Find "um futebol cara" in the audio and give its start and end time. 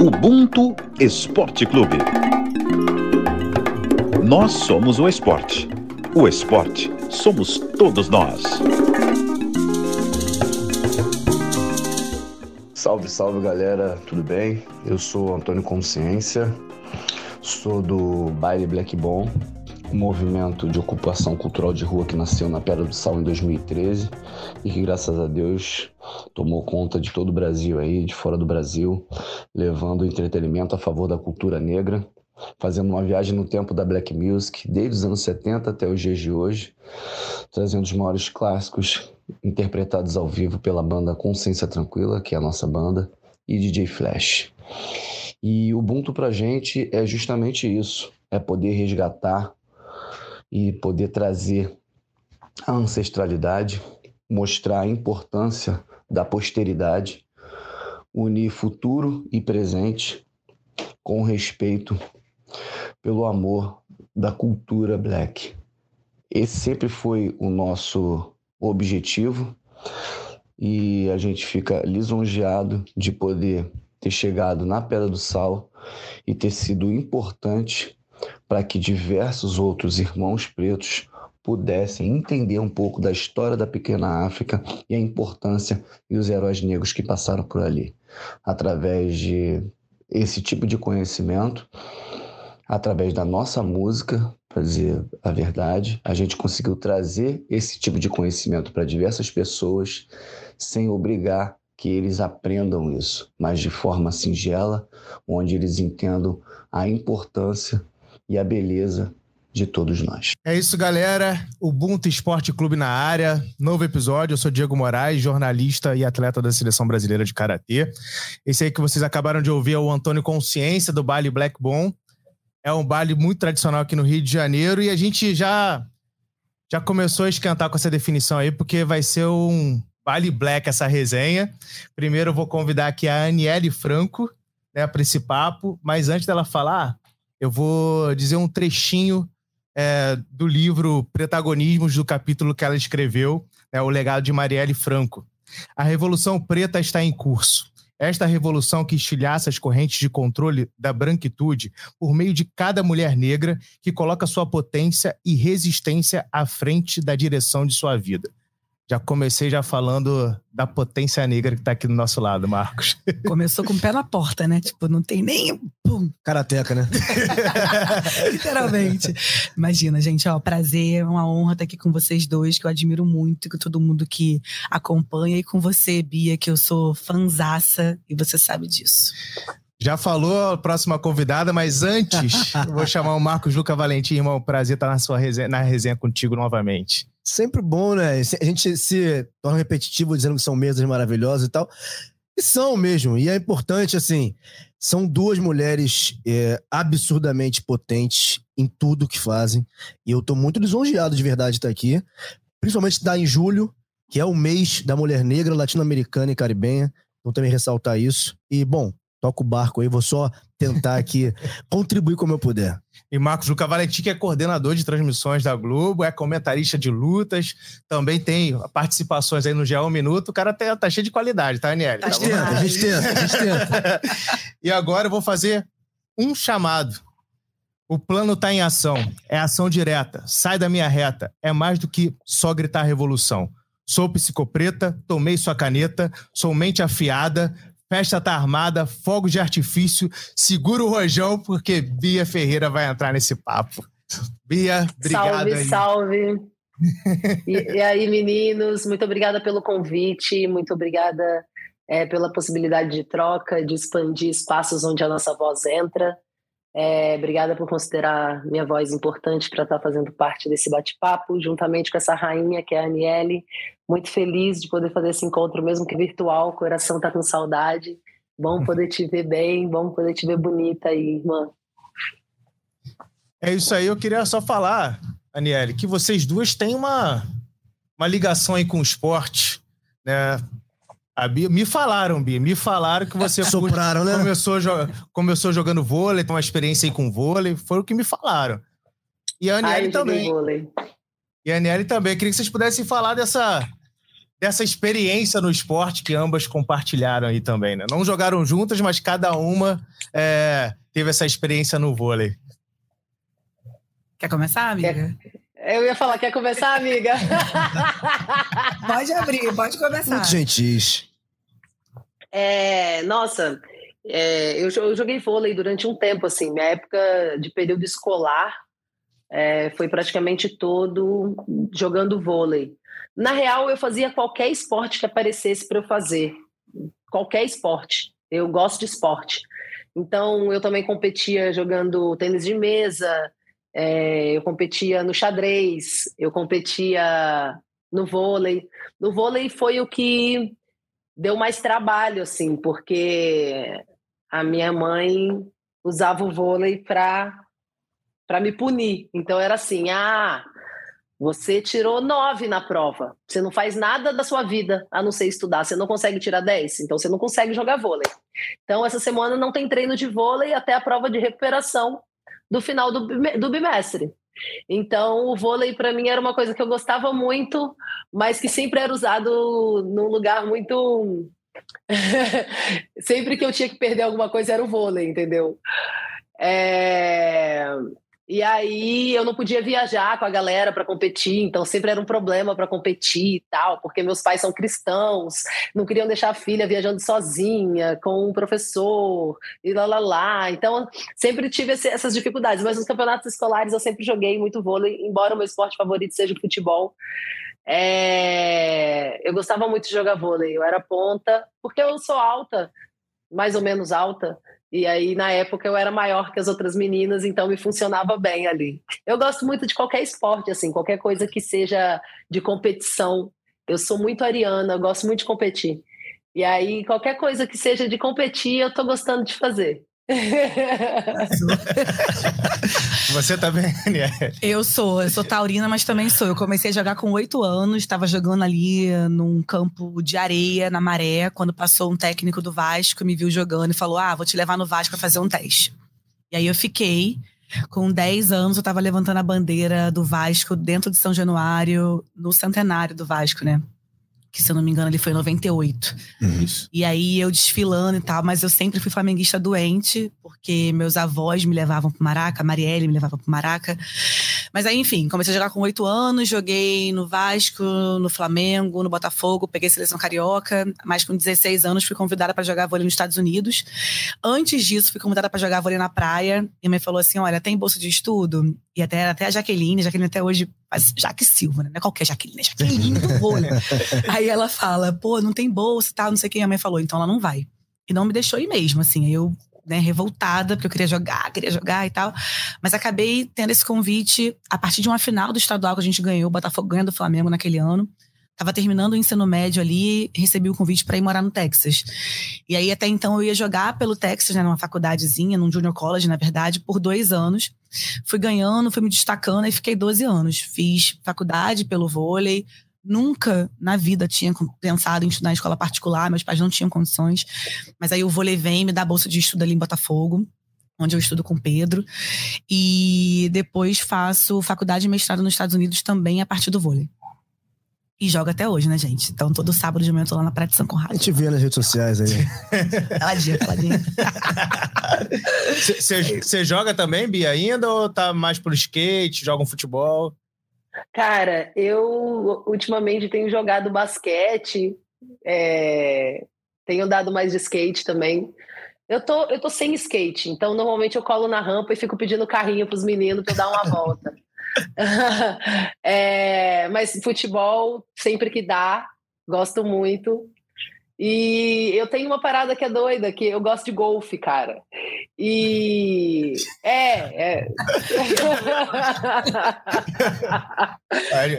529.42-531.50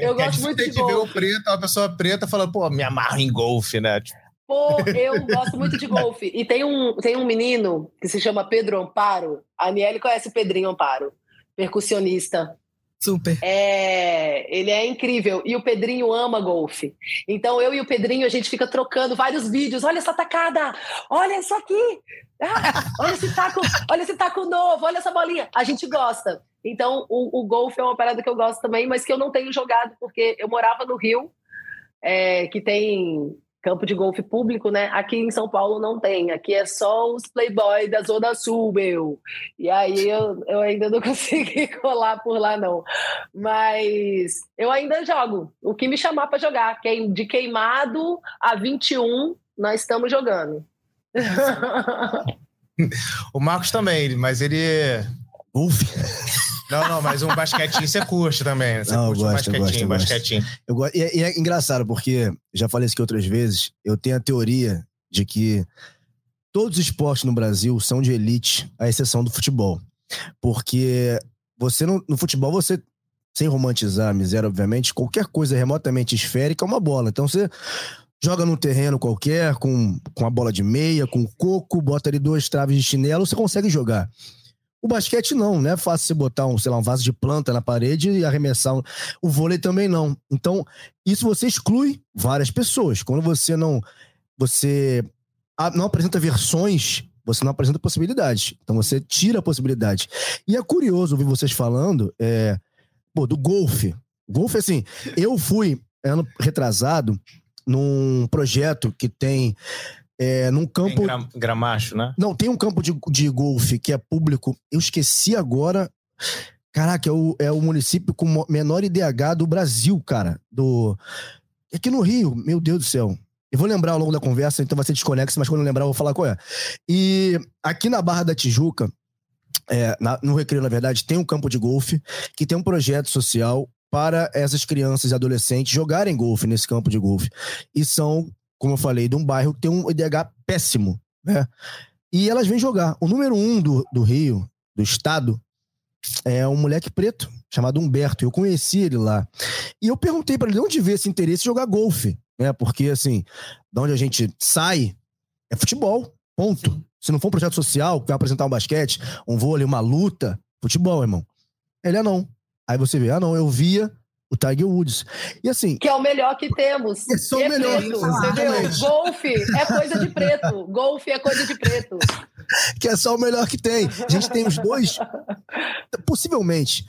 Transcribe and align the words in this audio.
eu 0.02 0.16
gosto 0.16 0.42
muito 0.42 0.64
de 0.64 0.72
golfe. 0.72 0.94
ver 0.94 1.00
o 1.00 1.08
preto, 1.08 1.50
uma 1.50 1.60
pessoa 1.60 1.90
preta 1.90 2.26
falando, 2.26 2.54
pô, 2.54 2.70
me 2.70 2.84
amarro 2.84 3.20
em 3.20 3.30
golfe, 3.30 3.82
né? 3.82 4.02
Pô, 4.48 4.80
eu 4.96 5.26
gosto 5.28 5.58
muito 5.58 5.78
de 5.78 5.88
golfe. 5.88 6.32
E 6.34 6.46
tem 6.46 6.64
um, 6.64 6.96
tem 6.96 7.18
um 7.18 7.26
menino 7.26 7.92
que 8.02 8.08
se 8.08 8.22
chama 8.22 8.48
Pedro 8.48 8.82
Amparo. 8.82 9.44
A 9.58 9.68
Aniele 9.68 10.00
conhece 10.00 10.30
o 10.30 10.34
Pedrinho 10.34 10.70
Amparo, 10.70 11.12
percussionista. 11.54 12.58
Super. 13.02 13.38
É, 13.42 14.46
ele 14.54 14.72
é 14.72 14.86
incrível. 14.86 15.42
E 15.46 15.56
o 15.56 15.62
Pedrinho 15.62 16.12
ama 16.12 16.42
golfe. 16.42 16.96
Então 17.28 17.62
eu 17.62 17.74
e 17.74 17.80
o 17.80 17.86
Pedrinho, 17.86 18.26
a 18.26 18.30
gente 18.30 18.50
fica 18.50 18.68
trocando 18.68 19.16
vários 19.16 19.50
vídeos. 19.50 19.84
Olha 19.84 20.00
essa 20.00 20.14
tacada! 20.14 20.76
Olha 21.10 21.40
isso 21.40 21.54
aqui! 21.56 22.02
Ah, 22.42 22.84
olha 23.00 23.14
esse 23.14 23.34
taco, 23.36 23.62
olha 23.90 24.02
esse 24.02 24.16
taco 24.16 24.46
novo, 24.46 24.86
olha 24.86 24.98
essa 24.98 25.12
bolinha. 25.12 25.50
A 25.56 25.64
gente 25.64 25.88
gosta. 25.88 26.42
Então, 26.64 27.06
o, 27.10 27.42
o 27.42 27.46
golfe 27.46 27.80
é 27.80 27.84
uma 27.84 27.96
parada 27.96 28.22
que 28.22 28.30
eu 28.30 28.36
gosto 28.36 28.62
também, 28.62 28.86
mas 28.86 29.06
que 29.06 29.12
eu 29.12 29.18
não 29.18 29.32
tenho 29.32 29.52
jogado, 29.52 29.96
porque 30.00 30.36
eu 30.38 30.48
morava 30.48 30.86
no 30.86 30.98
Rio 30.98 31.32
é, 32.02 32.48
que 32.48 32.62
tem 32.62 33.38
campo 33.62 33.86
de 33.86 33.94
golfe 33.94 34.22
público, 34.22 34.70
né? 34.70 34.90
Aqui 34.94 35.18
em 35.18 35.32
São 35.32 35.50
Paulo 35.50 35.80
não 35.80 36.00
tem. 36.00 36.32
Aqui 36.32 36.54
é 36.54 36.66
só 36.66 37.14
os 37.14 37.24
playboy 37.24 37.90
da 37.90 38.02
Zona 38.02 38.34
Sul, 38.34 38.72
meu. 38.74 39.20
E 39.58 39.70
aí 39.70 40.10
eu, 40.10 40.44
eu 40.48 40.62
ainda 40.62 40.90
não 40.90 41.02
consegui 41.02 41.68
colar 41.68 42.20
por 42.20 42.38
lá, 42.38 42.58
não. 42.58 42.84
Mas 43.34 44.42
eu 44.58 44.72
ainda 44.72 45.06
jogo. 45.06 45.54
O 45.62 45.74
que 45.74 45.88
me 45.88 45.98
chamar 45.98 46.28
para 46.28 46.40
jogar, 46.40 46.80
de 47.12 47.26
queimado 47.26 48.20
a 48.40 48.56
21, 48.56 49.36
nós 49.58 49.82
estamos 49.82 50.10
jogando. 50.10 50.66
o 53.34 53.40
Marcos 53.40 53.72
também, 53.72 54.16
mas 54.16 54.42
ele. 54.42 54.56
Uf. 55.54 55.86
Não, 56.70 56.88
não, 56.88 57.02
mas 57.02 57.24
um 57.24 57.28
basquetinho 57.28 57.88
você 57.88 58.06
curte 58.06 58.44
também. 58.44 58.84
Você 58.84 58.96
não, 58.96 59.08
curte 59.08 59.22
eu 59.22 59.32
gosto, 59.32 59.50
um 59.50 59.54
basquetinho, 59.54 59.84
eu 59.84 59.88
gosto, 59.88 60.08
basquetinho. 60.08 60.46
Eu 60.68 60.76
gosto. 60.76 60.96
E, 60.96 61.02
é, 61.02 61.18
e 61.18 61.24
é 61.24 61.40
engraçado, 61.40 61.86
porque 61.86 62.32
já 62.54 62.70
falei 62.70 62.86
isso 62.86 62.94
aqui 62.94 63.02
outras 63.02 63.26
vezes, 63.26 63.72
eu 63.84 63.98
tenho 63.98 64.16
a 64.16 64.20
teoria 64.20 64.86
de 65.12 65.26
que 65.26 65.66
todos 66.52 66.78
os 66.78 66.86
esportes 66.86 67.24
no 67.24 67.34
Brasil 67.34 67.80
são 67.80 68.02
de 68.02 68.12
elite, 68.12 68.72
à 68.78 68.88
exceção 68.88 69.24
do 69.24 69.32
futebol. 69.32 69.82
Porque 70.42 71.20
você 71.58 71.86
no, 71.86 72.04
no 72.08 72.18
futebol, 72.18 72.52
você, 72.52 72.82
sem 73.36 73.48
romantizar 73.48 74.10
a 74.10 74.14
miséria, 74.14 74.48
obviamente, 74.48 74.94
qualquer 74.94 75.26
coisa 75.26 75.58
remotamente 75.58 76.16
esférica 76.16 76.64
é 76.64 76.68
uma 76.68 76.80
bola. 76.80 77.10
Então 77.10 77.28
você 77.28 77.50
joga 78.24 78.46
num 78.46 78.56
terreno 78.56 79.00
qualquer, 79.00 79.56
com, 79.56 80.00
com 80.14 80.26
a 80.26 80.30
bola 80.30 80.52
de 80.52 80.64
meia, 80.64 81.08
com 81.08 81.26
coco, 81.26 81.82
bota 81.82 82.10
ali 82.10 82.20
duas 82.20 82.50
traves 82.50 82.78
de 82.78 82.84
chinelo, 82.84 83.26
você 83.26 83.36
consegue 83.36 83.70
jogar. 83.70 84.10
O 84.82 84.88
basquete 84.88 85.36
não, 85.36 85.62
né? 85.62 85.72
É 85.72 85.78
fácil 85.78 86.08
você 86.08 86.14
botar 86.14 86.48
um, 86.48 86.58
sei 86.58 86.72
lá, 86.72 86.78
um 86.78 86.84
vaso 86.84 87.04
de 87.04 87.12
planta 87.12 87.52
na 87.52 87.62
parede 87.62 88.10
e 88.10 88.24
arremessar. 88.24 88.76
O 89.22 89.30
vôlei 89.30 89.58
também 89.58 89.88
não. 89.88 90.16
Então, 90.32 90.66
isso 91.06 91.26
você 91.26 91.48
exclui 91.48 92.02
várias 92.16 92.50
pessoas. 92.50 93.04
Quando 93.04 93.22
você 93.22 93.58
não 93.58 93.82
você 94.38 95.04
não 95.76 95.86
apresenta 95.86 96.18
versões, 96.18 97.04
você 97.26 97.44
não 97.44 97.52
apresenta 97.52 97.78
possibilidades. 97.78 98.56
Então 98.64 98.76
você 98.76 99.02
tira 99.02 99.40
a 99.40 99.42
possibilidade. 99.42 100.08
E 100.48 100.56
é 100.56 100.64
curioso 100.64 101.16
ouvir 101.16 101.26
vocês 101.26 101.52
falando 101.52 102.14
é, 102.18 102.58
pô, 103.14 103.28
do 103.28 103.38
golfe. 103.38 103.94
Golfe, 104.28 104.58
assim, 104.58 104.84
eu 105.18 105.38
fui 105.38 105.82
ano 106.04 106.26
retrasado 106.40 107.20
num 107.68 108.28
projeto 108.32 108.94
que 108.98 109.10
tem 109.10 109.56
é, 110.20 110.52
num 110.52 110.68
campo. 110.68 111.02
Gra 111.02 111.28
gramacho, 111.34 111.96
né? 111.96 112.14
Não, 112.18 112.36
tem 112.36 112.50
um 112.50 112.58
campo 112.58 112.84
de, 112.84 112.94
de 113.10 113.30
golfe 113.30 113.80
que 113.80 113.94
é 113.94 113.98
público. 113.98 114.56
Eu 114.70 114.80
esqueci 114.80 115.36
agora. 115.36 115.90
Caraca, 116.74 117.10
é 117.10 117.12
o, 117.12 117.36
é 117.40 117.52
o 117.52 117.62
município 117.62 118.14
com 118.14 118.46
menor 118.50 118.84
IDH 118.84 119.36
do 119.38 119.48
Brasil, 119.48 120.00
cara. 120.06 120.40
Do. 120.52 120.98
Aqui 121.74 121.90
no 121.90 122.02
Rio, 122.02 122.36
meu 122.36 122.60
Deus 122.60 122.80
do 122.80 122.84
céu. 122.84 123.18
Eu 123.52 123.58
vou 123.58 123.68
lembrar 123.68 123.94
ao 123.94 124.00
longo 124.00 124.12
da 124.12 124.20
conversa, 124.20 124.62
então 124.62 124.76
vai 124.76 124.86
ser 124.86 124.94
desconexo, 124.94 125.40
mas 125.40 125.50
quando 125.50 125.62
eu 125.62 125.66
lembrar, 125.66 125.84
eu 125.84 125.88
vou 125.88 125.94
falar 125.94 126.14
qual 126.14 126.28
é. 126.28 126.38
E 126.88 127.40
aqui 127.64 127.90
na 127.90 128.00
Barra 128.00 128.24
da 128.24 128.36
Tijuca, 128.36 128.92
é, 129.68 129.98
na, 130.00 130.20
no 130.22 130.36
Recreio, 130.36 130.62
na 130.62 130.70
verdade, 130.70 131.04
tem 131.04 131.18
um 131.18 131.26
campo 131.26 131.50
de 131.50 131.58
golfe 131.58 132.00
que 132.36 132.46
tem 132.46 132.58
um 132.58 132.64
projeto 132.64 133.10
social 133.10 133.68
para 133.90 134.30
essas 134.36 134.66
crianças 134.66 135.10
e 135.10 135.16
adolescentes 135.16 135.74
jogarem 135.74 136.16
golfe 136.16 136.46
nesse 136.46 136.68
campo 136.68 136.92
de 136.92 137.00
golfe. 137.00 137.28
E 137.74 137.84
são 137.84 138.30
como 138.60 138.74
eu 138.74 138.78
falei, 138.78 139.08
de 139.08 139.16
um 139.16 139.26
bairro 139.26 139.54
que 139.54 139.62
tem 139.62 139.72
um 139.72 139.90
IDH 139.90 140.30
péssimo, 140.46 141.02
né? 141.24 141.48
E 142.12 142.30
elas 142.30 142.46
vêm 142.46 142.60
jogar. 142.60 142.98
O 143.00 143.08
número 143.08 143.36
um 143.36 143.62
do, 143.62 143.86
do 143.94 144.04
Rio, 144.04 144.48
do 144.76 144.84
estado, 144.84 145.40
é 146.26 146.48
um 146.48 146.56
moleque 146.56 146.90
preto 146.90 147.32
chamado 147.50 147.80
Humberto. 147.80 148.26
Eu 148.26 148.32
conheci 148.32 148.80
ele 148.80 148.98
lá. 148.98 149.28
E 149.82 149.88
eu 149.88 149.98
perguntei 149.98 150.38
para 150.38 150.50
ele 150.50 150.60
de 150.60 150.66
onde 150.66 150.82
veio 150.82 150.96
esse 150.96 151.10
interesse 151.10 151.44
em 151.44 151.46
jogar 151.46 151.66
golfe, 151.66 152.18
né? 152.40 152.52
Porque, 152.52 152.90
assim, 152.90 153.24
de 153.72 153.80
onde 153.80 153.94
a 153.94 153.98
gente 153.98 154.34
sai 154.40 154.96
é 155.52 155.56
futebol, 155.56 156.14
ponto. 156.36 156.84
Se 157.02 157.12
não 157.12 157.20
for 157.20 157.30
um 157.30 157.32
projeto 157.32 157.56
social 157.56 158.02
que 158.02 158.08
vai 158.08 158.16
apresentar 158.16 158.46
um 158.46 158.50
basquete, 158.50 159.00
um 159.28 159.38
vôlei, 159.38 159.66
uma 159.66 159.80
luta, 159.80 160.40
futebol, 160.62 161.02
irmão. 161.02 161.26
Ele 161.84 161.98
é 161.98 162.04
não. 162.04 162.28
Aí 162.68 162.78
você 162.78 163.00
vê, 163.00 163.10
ah, 163.10 163.20
não, 163.20 163.36
eu 163.36 163.50
via 163.50 163.92
o 164.32 164.38
Tiger 164.38 164.68
Woods. 164.68 165.06
E 165.44 165.50
assim. 165.50 165.78
Que 165.78 165.88
é 165.88 165.94
o 165.94 166.02
melhor 166.02 166.38
que 166.38 166.54
temos. 166.54 167.08
É 167.10 167.18
só 167.18 167.38
o 167.38 167.50
melhor. 167.50 167.82
Preto, 167.82 168.06
entendeu? 168.06 168.80
Golfe 168.80 169.34
é 169.34 169.66
coisa 169.66 170.00
de 170.00 170.10
preto. 170.10 170.68
Golfe 170.68 171.12
é 171.12 171.20
coisa 171.20 171.48
de 171.48 171.58
preto. 171.58 171.98
que 172.80 172.88
é 172.88 172.96
só 172.96 173.16
o 173.16 173.20
melhor 173.20 173.48
que 173.48 173.58
tem. 173.58 173.88
A 173.88 174.12
gente 174.12 174.30
tem 174.30 174.48
os 174.48 174.58
dois. 174.58 175.00
Possivelmente, 176.06 176.86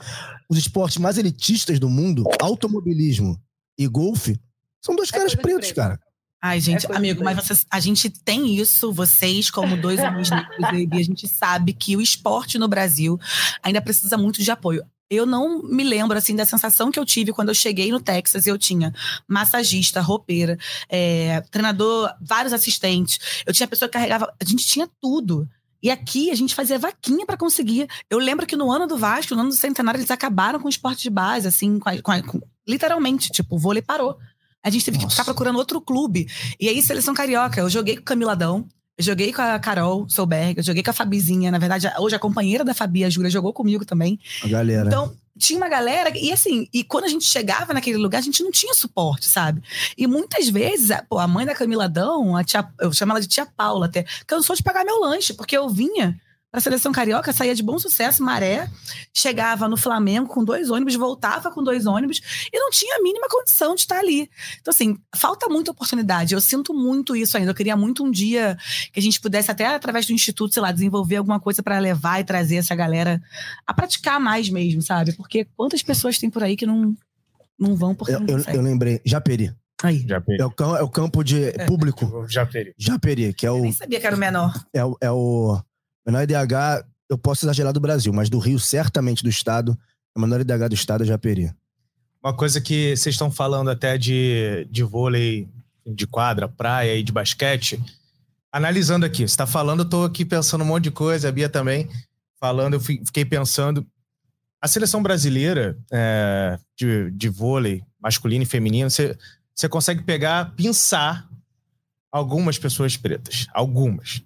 os 0.47 0.57
esportes 0.57 0.97
mais 0.97 1.17
elitistas 1.17 1.79
do 1.79 1.89
mundo, 1.89 2.23
automobilismo 2.39 3.41
e 3.77 3.87
golfe, 3.87 4.39
são 4.79 4.95
dois 4.95 5.09
é 5.09 5.17
caras 5.17 5.35
pretos, 5.35 5.71
preto. 5.71 5.75
cara. 5.75 5.99
Ai, 6.43 6.59
gente, 6.59 6.91
é 6.91 6.95
amigo, 6.95 7.23
mas 7.23 7.37
vocês, 7.37 7.65
a 7.69 7.79
gente 7.79 8.09
tem 8.09 8.55
isso, 8.55 8.91
vocês, 8.91 9.51
como 9.51 9.77
dois 9.77 9.99
homens 9.99 10.27
negros, 10.31 10.99
a 10.99 11.03
gente 11.03 11.27
sabe 11.27 11.71
que 11.71 11.95
o 11.95 12.01
esporte 12.01 12.57
no 12.57 12.67
Brasil 12.67 13.19
ainda 13.61 13.79
precisa 13.79 14.17
muito 14.17 14.41
de 14.41 14.49
apoio 14.49 14.83
eu 15.11 15.25
não 15.25 15.61
me 15.61 15.83
lembro 15.83 16.17
assim 16.17 16.33
da 16.33 16.45
sensação 16.45 16.89
que 16.89 16.97
eu 16.97 17.05
tive 17.05 17.33
quando 17.33 17.49
eu 17.49 17.55
cheguei 17.55 17.91
no 17.91 17.99
Texas. 17.99 18.47
Eu 18.47 18.57
tinha 18.57 18.93
massagista, 19.27 19.99
roupeira, 19.99 20.57
é, 20.87 21.41
treinador, 21.51 22.09
vários 22.21 22.53
assistentes. 22.53 23.43
Eu 23.45 23.53
tinha 23.53 23.67
pessoa 23.67 23.89
que 23.89 23.93
carregava. 23.93 24.33
A 24.41 24.45
gente 24.45 24.65
tinha 24.65 24.89
tudo. 25.01 25.47
E 25.83 25.91
aqui 25.91 26.31
a 26.31 26.35
gente 26.35 26.55
fazia 26.55 26.79
vaquinha 26.79 27.25
para 27.25 27.35
conseguir. 27.35 27.89
Eu 28.09 28.19
lembro 28.19 28.47
que 28.47 28.55
no 28.55 28.71
ano 28.71 28.87
do 28.87 28.97
Vasco, 28.97 29.35
no 29.35 29.41
ano 29.41 29.49
do 29.49 29.55
centenário, 29.55 29.97
eles 29.97 30.11
acabaram 30.11 30.59
com 30.59 30.67
o 30.67 30.69
esporte 30.69 31.03
de 31.03 31.09
base, 31.09 31.45
assim, 31.45 31.77
com 31.77 31.89
a, 31.89 32.01
com 32.01 32.11
a, 32.11 32.21
com, 32.21 32.39
literalmente, 32.65 33.31
tipo, 33.31 33.55
o 33.55 33.59
vôlei 33.59 33.81
parou. 33.81 34.17
A 34.63 34.69
gente 34.69 34.85
teve 34.85 34.97
Nossa. 34.97 35.07
que 35.07 35.13
ficar 35.13 35.25
procurando 35.25 35.57
outro 35.57 35.81
clube. 35.81 36.27
E 36.59 36.69
aí, 36.69 36.81
seleção 36.81 37.13
carioca, 37.13 37.59
eu 37.59 37.69
joguei 37.69 37.95
com 37.95 38.01
o 38.03 38.05
Camiladão, 38.05 38.65
joguei 38.99 39.33
com 39.33 39.41
a 39.41 39.59
Carol 39.59 40.07
Solberg, 40.09 40.61
joguei 40.61 40.83
com 40.83 40.91
a 40.91 40.93
Fabizinha. 40.93 41.51
Na 41.51 41.57
verdade, 41.57 41.87
hoje 41.99 42.15
a 42.15 42.19
companheira 42.19 42.63
da 42.63 42.73
Fabi, 42.73 43.03
a 43.03 43.09
Júlia, 43.09 43.29
jogou 43.29 43.53
comigo 43.53 43.85
também. 43.85 44.19
A 44.43 44.47
galera. 44.47 44.87
Então, 44.87 45.15
tinha 45.37 45.57
uma 45.57 45.69
galera. 45.69 46.11
E 46.15 46.31
assim, 46.31 46.67
e 46.73 46.83
quando 46.83 47.05
a 47.05 47.09
gente 47.09 47.25
chegava 47.25 47.73
naquele 47.73 47.97
lugar, 47.97 48.19
a 48.19 48.21
gente 48.21 48.43
não 48.43 48.51
tinha 48.51 48.73
suporte, 48.73 49.27
sabe? 49.27 49.61
E 49.97 50.07
muitas 50.07 50.49
vezes, 50.49 50.91
a, 50.91 51.03
pô, 51.03 51.17
a 51.17 51.27
mãe 51.27 51.45
da 51.45 51.55
Camila 51.55 51.89
Dão, 51.89 52.35
a 52.35 52.43
tia, 52.43 52.67
eu 52.79 52.93
chamo 52.93 53.11
ela 53.11 53.21
de 53.21 53.27
tia 53.27 53.45
Paula 53.45 53.87
até, 53.87 54.05
cansou 54.27 54.55
de 54.55 54.63
pagar 54.63 54.85
meu 54.85 54.99
lanche, 54.99 55.33
porque 55.33 55.57
eu 55.57 55.69
vinha 55.69 56.19
para 56.51 56.59
a 56.59 56.61
seleção 56.61 56.91
carioca, 56.91 57.31
saía 57.31 57.55
de 57.55 57.63
bom 57.63 57.79
sucesso, 57.79 58.21
maré, 58.21 58.69
chegava 59.13 59.69
no 59.69 59.77
Flamengo 59.77 60.27
com 60.27 60.43
dois 60.43 60.69
ônibus, 60.69 60.95
voltava 60.95 61.49
com 61.49 61.63
dois 61.63 61.85
ônibus 61.85 62.21
e 62.51 62.59
não 62.59 62.69
tinha 62.69 62.97
a 62.97 63.01
mínima 63.01 63.27
condição 63.29 63.73
de 63.73 63.81
estar 63.81 63.99
ali. 63.99 64.29
Então, 64.59 64.71
assim, 64.71 64.97
falta 65.15 65.47
muita 65.47 65.71
oportunidade. 65.71 66.33
Eu 66.33 66.41
sinto 66.41 66.73
muito 66.73 67.15
isso 67.15 67.37
ainda. 67.37 67.51
Eu 67.51 67.55
queria 67.55 67.77
muito 67.77 68.03
um 68.03 68.11
dia 68.11 68.57
que 68.91 68.99
a 68.99 69.01
gente 69.01 69.21
pudesse, 69.21 69.49
até 69.49 69.65
através 69.65 70.05
do 70.05 70.11
Instituto, 70.11 70.53
sei 70.53 70.61
lá, 70.61 70.73
desenvolver 70.73 71.15
alguma 71.15 71.39
coisa 71.39 71.63
para 71.63 71.79
levar 71.79 72.19
e 72.19 72.25
trazer 72.25 72.57
essa 72.57 72.75
galera 72.75 73.21
a 73.65 73.73
praticar 73.73 74.19
mais 74.19 74.49
mesmo, 74.49 74.81
sabe? 74.81 75.13
Porque 75.13 75.47
quantas 75.55 75.81
pessoas 75.81 76.19
tem 76.19 76.29
por 76.29 76.43
aí 76.43 76.57
que 76.57 76.65
não, 76.65 76.93
não 77.57 77.77
vão 77.77 77.95
porque 77.95 78.13
eu, 78.13 78.19
não 78.19 78.27
eu, 78.27 78.43
eu 78.55 78.61
lembrei, 78.61 78.99
Japeri. 79.05 79.55
Aí. 79.81 80.05
Japeri. 80.05 80.41
É, 80.41 80.45
o, 80.45 80.75
é 80.75 80.83
o 80.83 80.89
campo 80.89 81.23
de 81.23 81.45
é, 81.45 81.65
público. 81.65 82.25
Japeri. 82.27 82.73
Japeri, 82.77 83.33
que 83.33 83.47
é 83.47 83.51
o. 83.51 83.57
Eu 83.57 83.61
nem 83.61 83.71
sabia 83.71 84.01
que 84.01 84.05
era 84.05 84.15
o 84.15 84.19
menor. 84.19 84.53
É, 84.75 84.81
é 84.99 85.11
o 85.11 85.61
menor 86.05 86.23
IDH, 86.23 86.85
eu 87.09 87.17
posso 87.17 87.45
exagerar 87.45 87.73
do 87.73 87.79
Brasil, 87.79 88.13
mas 88.13 88.29
do 88.29 88.39
Rio, 88.39 88.59
certamente 88.59 89.23
do 89.23 89.29
estado, 89.29 89.77
o 90.15 90.19
menor 90.19 90.41
IDH 90.41 90.69
do 90.69 90.75
estado 90.75 91.03
é 91.03 91.07
Japeri. 91.07 91.53
Uma 92.23 92.33
coisa 92.35 92.61
que 92.61 92.95
vocês 92.95 93.15
estão 93.15 93.31
falando 93.31 93.69
até 93.69 93.97
de, 93.97 94.67
de 94.69 94.83
vôlei 94.83 95.47
de 95.85 96.05
quadra, 96.05 96.47
praia 96.47 96.95
e 96.95 97.03
de 97.03 97.11
basquete. 97.11 97.81
Analisando 98.51 99.05
aqui, 99.05 99.19
você 99.19 99.33
está 99.33 99.47
falando, 99.47 99.79
eu 99.79 99.85
estou 99.85 100.05
aqui 100.05 100.23
pensando 100.23 100.63
um 100.63 100.67
monte 100.67 100.85
de 100.85 100.91
coisa, 100.91 101.29
a 101.29 101.31
Bia 101.31 101.49
também 101.49 101.89
falando, 102.39 102.73
eu 102.73 102.79
fiquei 102.79 103.23
pensando. 103.23 103.85
A 104.59 104.67
seleção 104.67 105.01
brasileira 105.01 105.77
é, 105.91 106.59
de, 106.75 107.11
de 107.11 107.29
vôlei 107.29 107.83
masculino 107.99 108.43
e 108.43 108.47
feminino, 108.47 108.89
você, 108.89 109.17
você 109.53 109.69
consegue 109.69 110.03
pegar, 110.03 110.53
pinçar 110.55 111.27
algumas 112.11 112.57
pessoas 112.57 112.97
pretas. 112.97 113.47
Algumas. 113.53 114.21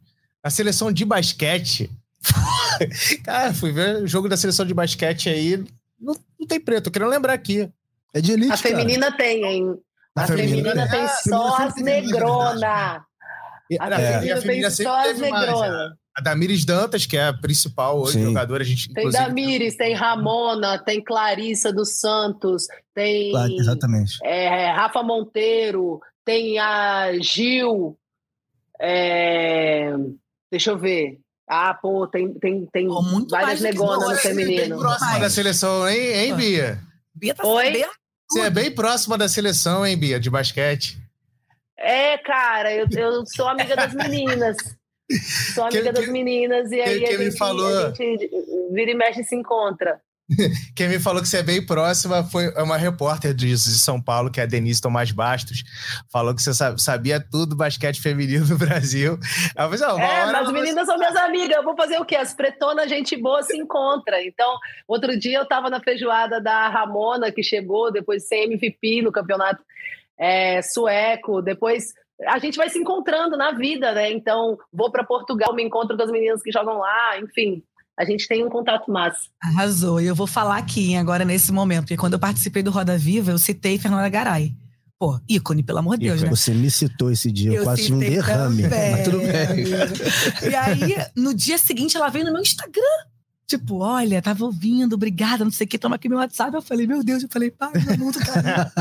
A 0.46 0.52
seleção 0.52 0.92
de 0.92 1.04
basquete. 1.04 1.90
Cara, 3.26 3.52
fui 3.52 3.72
ver 3.72 4.04
o 4.04 4.08
jogo 4.08 4.30
da 4.30 4.38
seleção 4.38 4.64
de 4.64 4.76
basquete 4.76 5.28
aí. 5.28 5.58
Não, 6.00 6.16
não 6.40 6.46
tem 6.46 6.60
preto, 6.60 6.86
eu 6.86 6.92
quero 6.92 7.10
lembrar 7.10 7.34
aqui. 7.34 7.68
É 8.14 8.22
de 8.22 8.34
elite. 8.34 8.54
A 8.54 8.58
feminina 8.58 9.08
cara. 9.08 9.18
tem, 9.18 9.44
hein? 9.44 9.76
A, 10.16 10.22
a 10.22 10.28
feminina, 10.28 10.70
feminina, 10.70 10.88
tem 10.88 11.02
é, 11.02 11.08
só 11.08 11.58
as 11.58 11.76
negrona. 11.78 13.04
A 13.80 13.98
feminina 13.98 14.40
tem 14.40 14.70
só 14.70 15.10
as 15.10 15.20
negrona. 15.20 15.98
A 16.16 16.22
Damires 16.22 16.64
Dantas, 16.64 17.08
que 17.08 17.18
é 17.18 17.26
a 17.26 17.34
principal 17.34 18.00
hoje 18.00 18.14
Sim. 18.14 18.26
jogadora, 18.26 18.62
a 18.62 18.66
gente 18.68 18.94
Tem 18.94 19.10
Damires, 19.10 19.76
tem 19.76 19.96
Ramona, 19.96 20.78
tem 20.78 21.04
Clarissa 21.04 21.74
dos 21.74 22.00
Santos, 22.00 22.68
tem 22.94 23.32
claro, 23.32 23.52
exatamente. 23.52 24.14
É, 24.24 24.72
Rafa 24.72 25.02
Monteiro, 25.02 26.00
tem 26.24 26.60
a 26.60 27.12
Gil, 27.20 27.98
é, 28.80 29.92
Deixa 30.56 30.72
eu 30.72 30.78
ver. 30.78 31.20
Ah, 31.46 31.74
pô, 31.74 32.08
tem, 32.08 32.34
tem, 32.36 32.66
tem 32.68 32.88
pô, 32.88 33.02
várias 33.30 33.60
negonas 33.60 34.08
no 34.08 34.16
feminino. 34.16 34.80
Próxima 34.80 35.20
da 35.20 35.30
seleção, 35.30 35.90
hein, 35.90 36.00
hein 36.00 36.34
Bia? 36.34 36.80
Bia 37.14 37.36
tá 37.36 37.46
Oi? 37.46 37.66
Sabendo, 37.66 37.90
Você 38.32 38.40
é 38.40 38.50
bem 38.50 38.72
próxima 38.74 39.18
da 39.18 39.28
seleção, 39.28 39.86
hein, 39.86 39.98
Bia, 39.98 40.18
de 40.18 40.30
basquete. 40.30 40.98
É, 41.78 42.18
cara, 42.20 42.74
eu, 42.74 42.88
eu 42.90 43.26
sou 43.26 43.50
amiga 43.50 43.76
das 43.76 43.94
meninas. 43.94 44.56
Sou 45.54 45.66
amiga 45.66 45.92
das 45.92 46.08
meninas 46.08 46.72
e 46.72 46.80
aí 46.80 47.06
a, 47.06 47.18
gente, 47.18 47.38
falou... 47.38 47.88
a 47.88 47.88
gente 47.90 48.30
vira 48.72 48.92
e 48.92 48.96
mexe 48.96 49.26
se 49.26 49.36
encontra. 49.36 50.02
Quem 50.76 50.90
me 50.90 51.00
falou 51.00 51.22
que 51.22 51.28
você 51.28 51.38
é 51.38 51.44
bem 51.44 51.64
próxima 51.64 52.24
foi 52.24 52.50
uma 52.56 52.78
repórter 52.78 53.34
de 53.34 53.58
São 53.58 54.02
Paulo, 54.02 54.32
que 54.32 54.40
é 54.40 54.44
a 54.44 54.48
Denise 54.48 54.82
Tomás 54.82 55.12
Bastos. 55.12 55.64
Falou 56.12 56.34
que 56.34 56.42
você 56.42 56.52
sabia 56.78 57.20
tudo 57.20 57.48
do 57.48 57.56
basquete 57.56 58.02
feminino 58.02 58.46
no 58.48 58.58
Brasil. 58.58 59.20
Ela 59.56 59.78
falou, 59.78 60.00
é, 60.00 60.26
mas 60.26 60.48
as 60.48 60.52
meninas 60.52 60.86
são 60.88 60.98
minhas 60.98 61.16
amigas. 61.16 61.56
Eu 61.56 61.64
vou 61.64 61.76
fazer 61.76 62.00
o 62.00 62.06
quê? 62.06 62.16
As 62.16 62.34
pretonas, 62.34 62.90
gente 62.90 63.16
boa, 63.16 63.44
se 63.44 63.56
encontra. 63.56 64.24
Então, 64.24 64.58
outro 64.88 65.18
dia 65.18 65.38
eu 65.38 65.44
estava 65.44 65.70
na 65.70 65.80
feijoada 65.80 66.42
da 66.42 66.70
Ramona, 66.70 67.32
que 67.32 67.44
chegou 67.44 67.92
depois 67.92 68.24
de 68.24 68.28
ser 68.28 68.44
MVP 68.46 69.04
no 69.04 69.12
campeonato 69.12 69.64
é, 70.18 70.60
sueco. 70.64 71.42
Depois 71.42 71.94
a 72.28 72.40
gente 72.40 72.58
vai 72.58 72.70
se 72.70 72.80
encontrando 72.80 73.38
na 73.38 73.52
vida, 73.52 73.92
né? 73.92 74.12
Então, 74.12 74.58
vou 74.74 74.92
para 74.92 75.04
Portugal, 75.04 75.54
me 75.54 75.64
encontro 75.64 75.96
com 75.96 76.04
as 76.04 76.12
meninas 76.12 76.42
que 76.42 76.52
jogam 76.52 76.80
lá, 76.80 77.20
enfim 77.20 77.64
a 77.98 78.06
gente 78.06 78.28
tem 78.28 78.46
um 78.46 78.50
contato 78.50 78.92
massa. 78.92 79.30
Arrasou. 79.42 80.02
E 80.02 80.06
eu 80.06 80.16
vou 80.16 80.28
falar 80.28 80.58
aqui 80.58 80.96
agora 80.96 81.24
nesse 81.24 81.52
momento, 81.52 81.82
porque 81.82 81.98
quando 81.98 82.14
eu 82.14 82.20
participei 82.20 82.62
do 82.62 82.72
Roda 82.72 82.98
Viva, 82.98 83.32
eu 83.32 83.38
citei 83.38 83.78
Fernanda 83.78 84.10
Garay. 84.10 84.56
Pô, 84.98 85.20
ícone, 85.28 85.62
pelo 85.62 85.80
amor 85.80 85.98
de 85.98 86.06
Deus, 86.06 86.22
né? 86.22 86.30
Você 86.30 86.54
me 86.54 86.72
citou 86.72 87.12
esse 87.12 87.30
dia, 87.32 87.52
eu, 87.52 87.56
eu 87.56 87.64
quase 87.64 87.84
tive 87.84 87.96
um 87.96 88.00
derrame. 88.00 88.64
Também. 88.64 88.92
Mas 88.92 89.04
tudo 89.04 89.18
bem. 89.20 90.52
E 90.52 90.56
aí, 90.56 90.96
no 91.16 91.34
dia 91.34 91.58
seguinte, 91.58 91.98
ela 91.98 92.10
veio 92.10 92.26
no 92.26 92.32
meu 92.32 92.42
Instagram. 92.42 92.82
Tipo, 93.48 93.80
olha, 93.84 94.22
tava 94.22 94.44
ouvindo, 94.46 94.94
obrigada, 94.94 95.44
não 95.44 95.52
sei 95.52 95.66
o 95.66 95.68
que, 95.68 95.78
toma 95.78 95.98
aqui 95.98 96.10
meu 96.10 96.18
WhatsApp. 96.18 96.56
Eu 96.56 96.62
falei, 96.62 96.88
meu 96.88 97.04
Deus, 97.04 97.22
eu 97.22 97.30
falei, 97.30 97.52
pai, 97.52 97.72
meu 97.86 97.98
mundo 97.98 98.18
cara. 98.20 98.72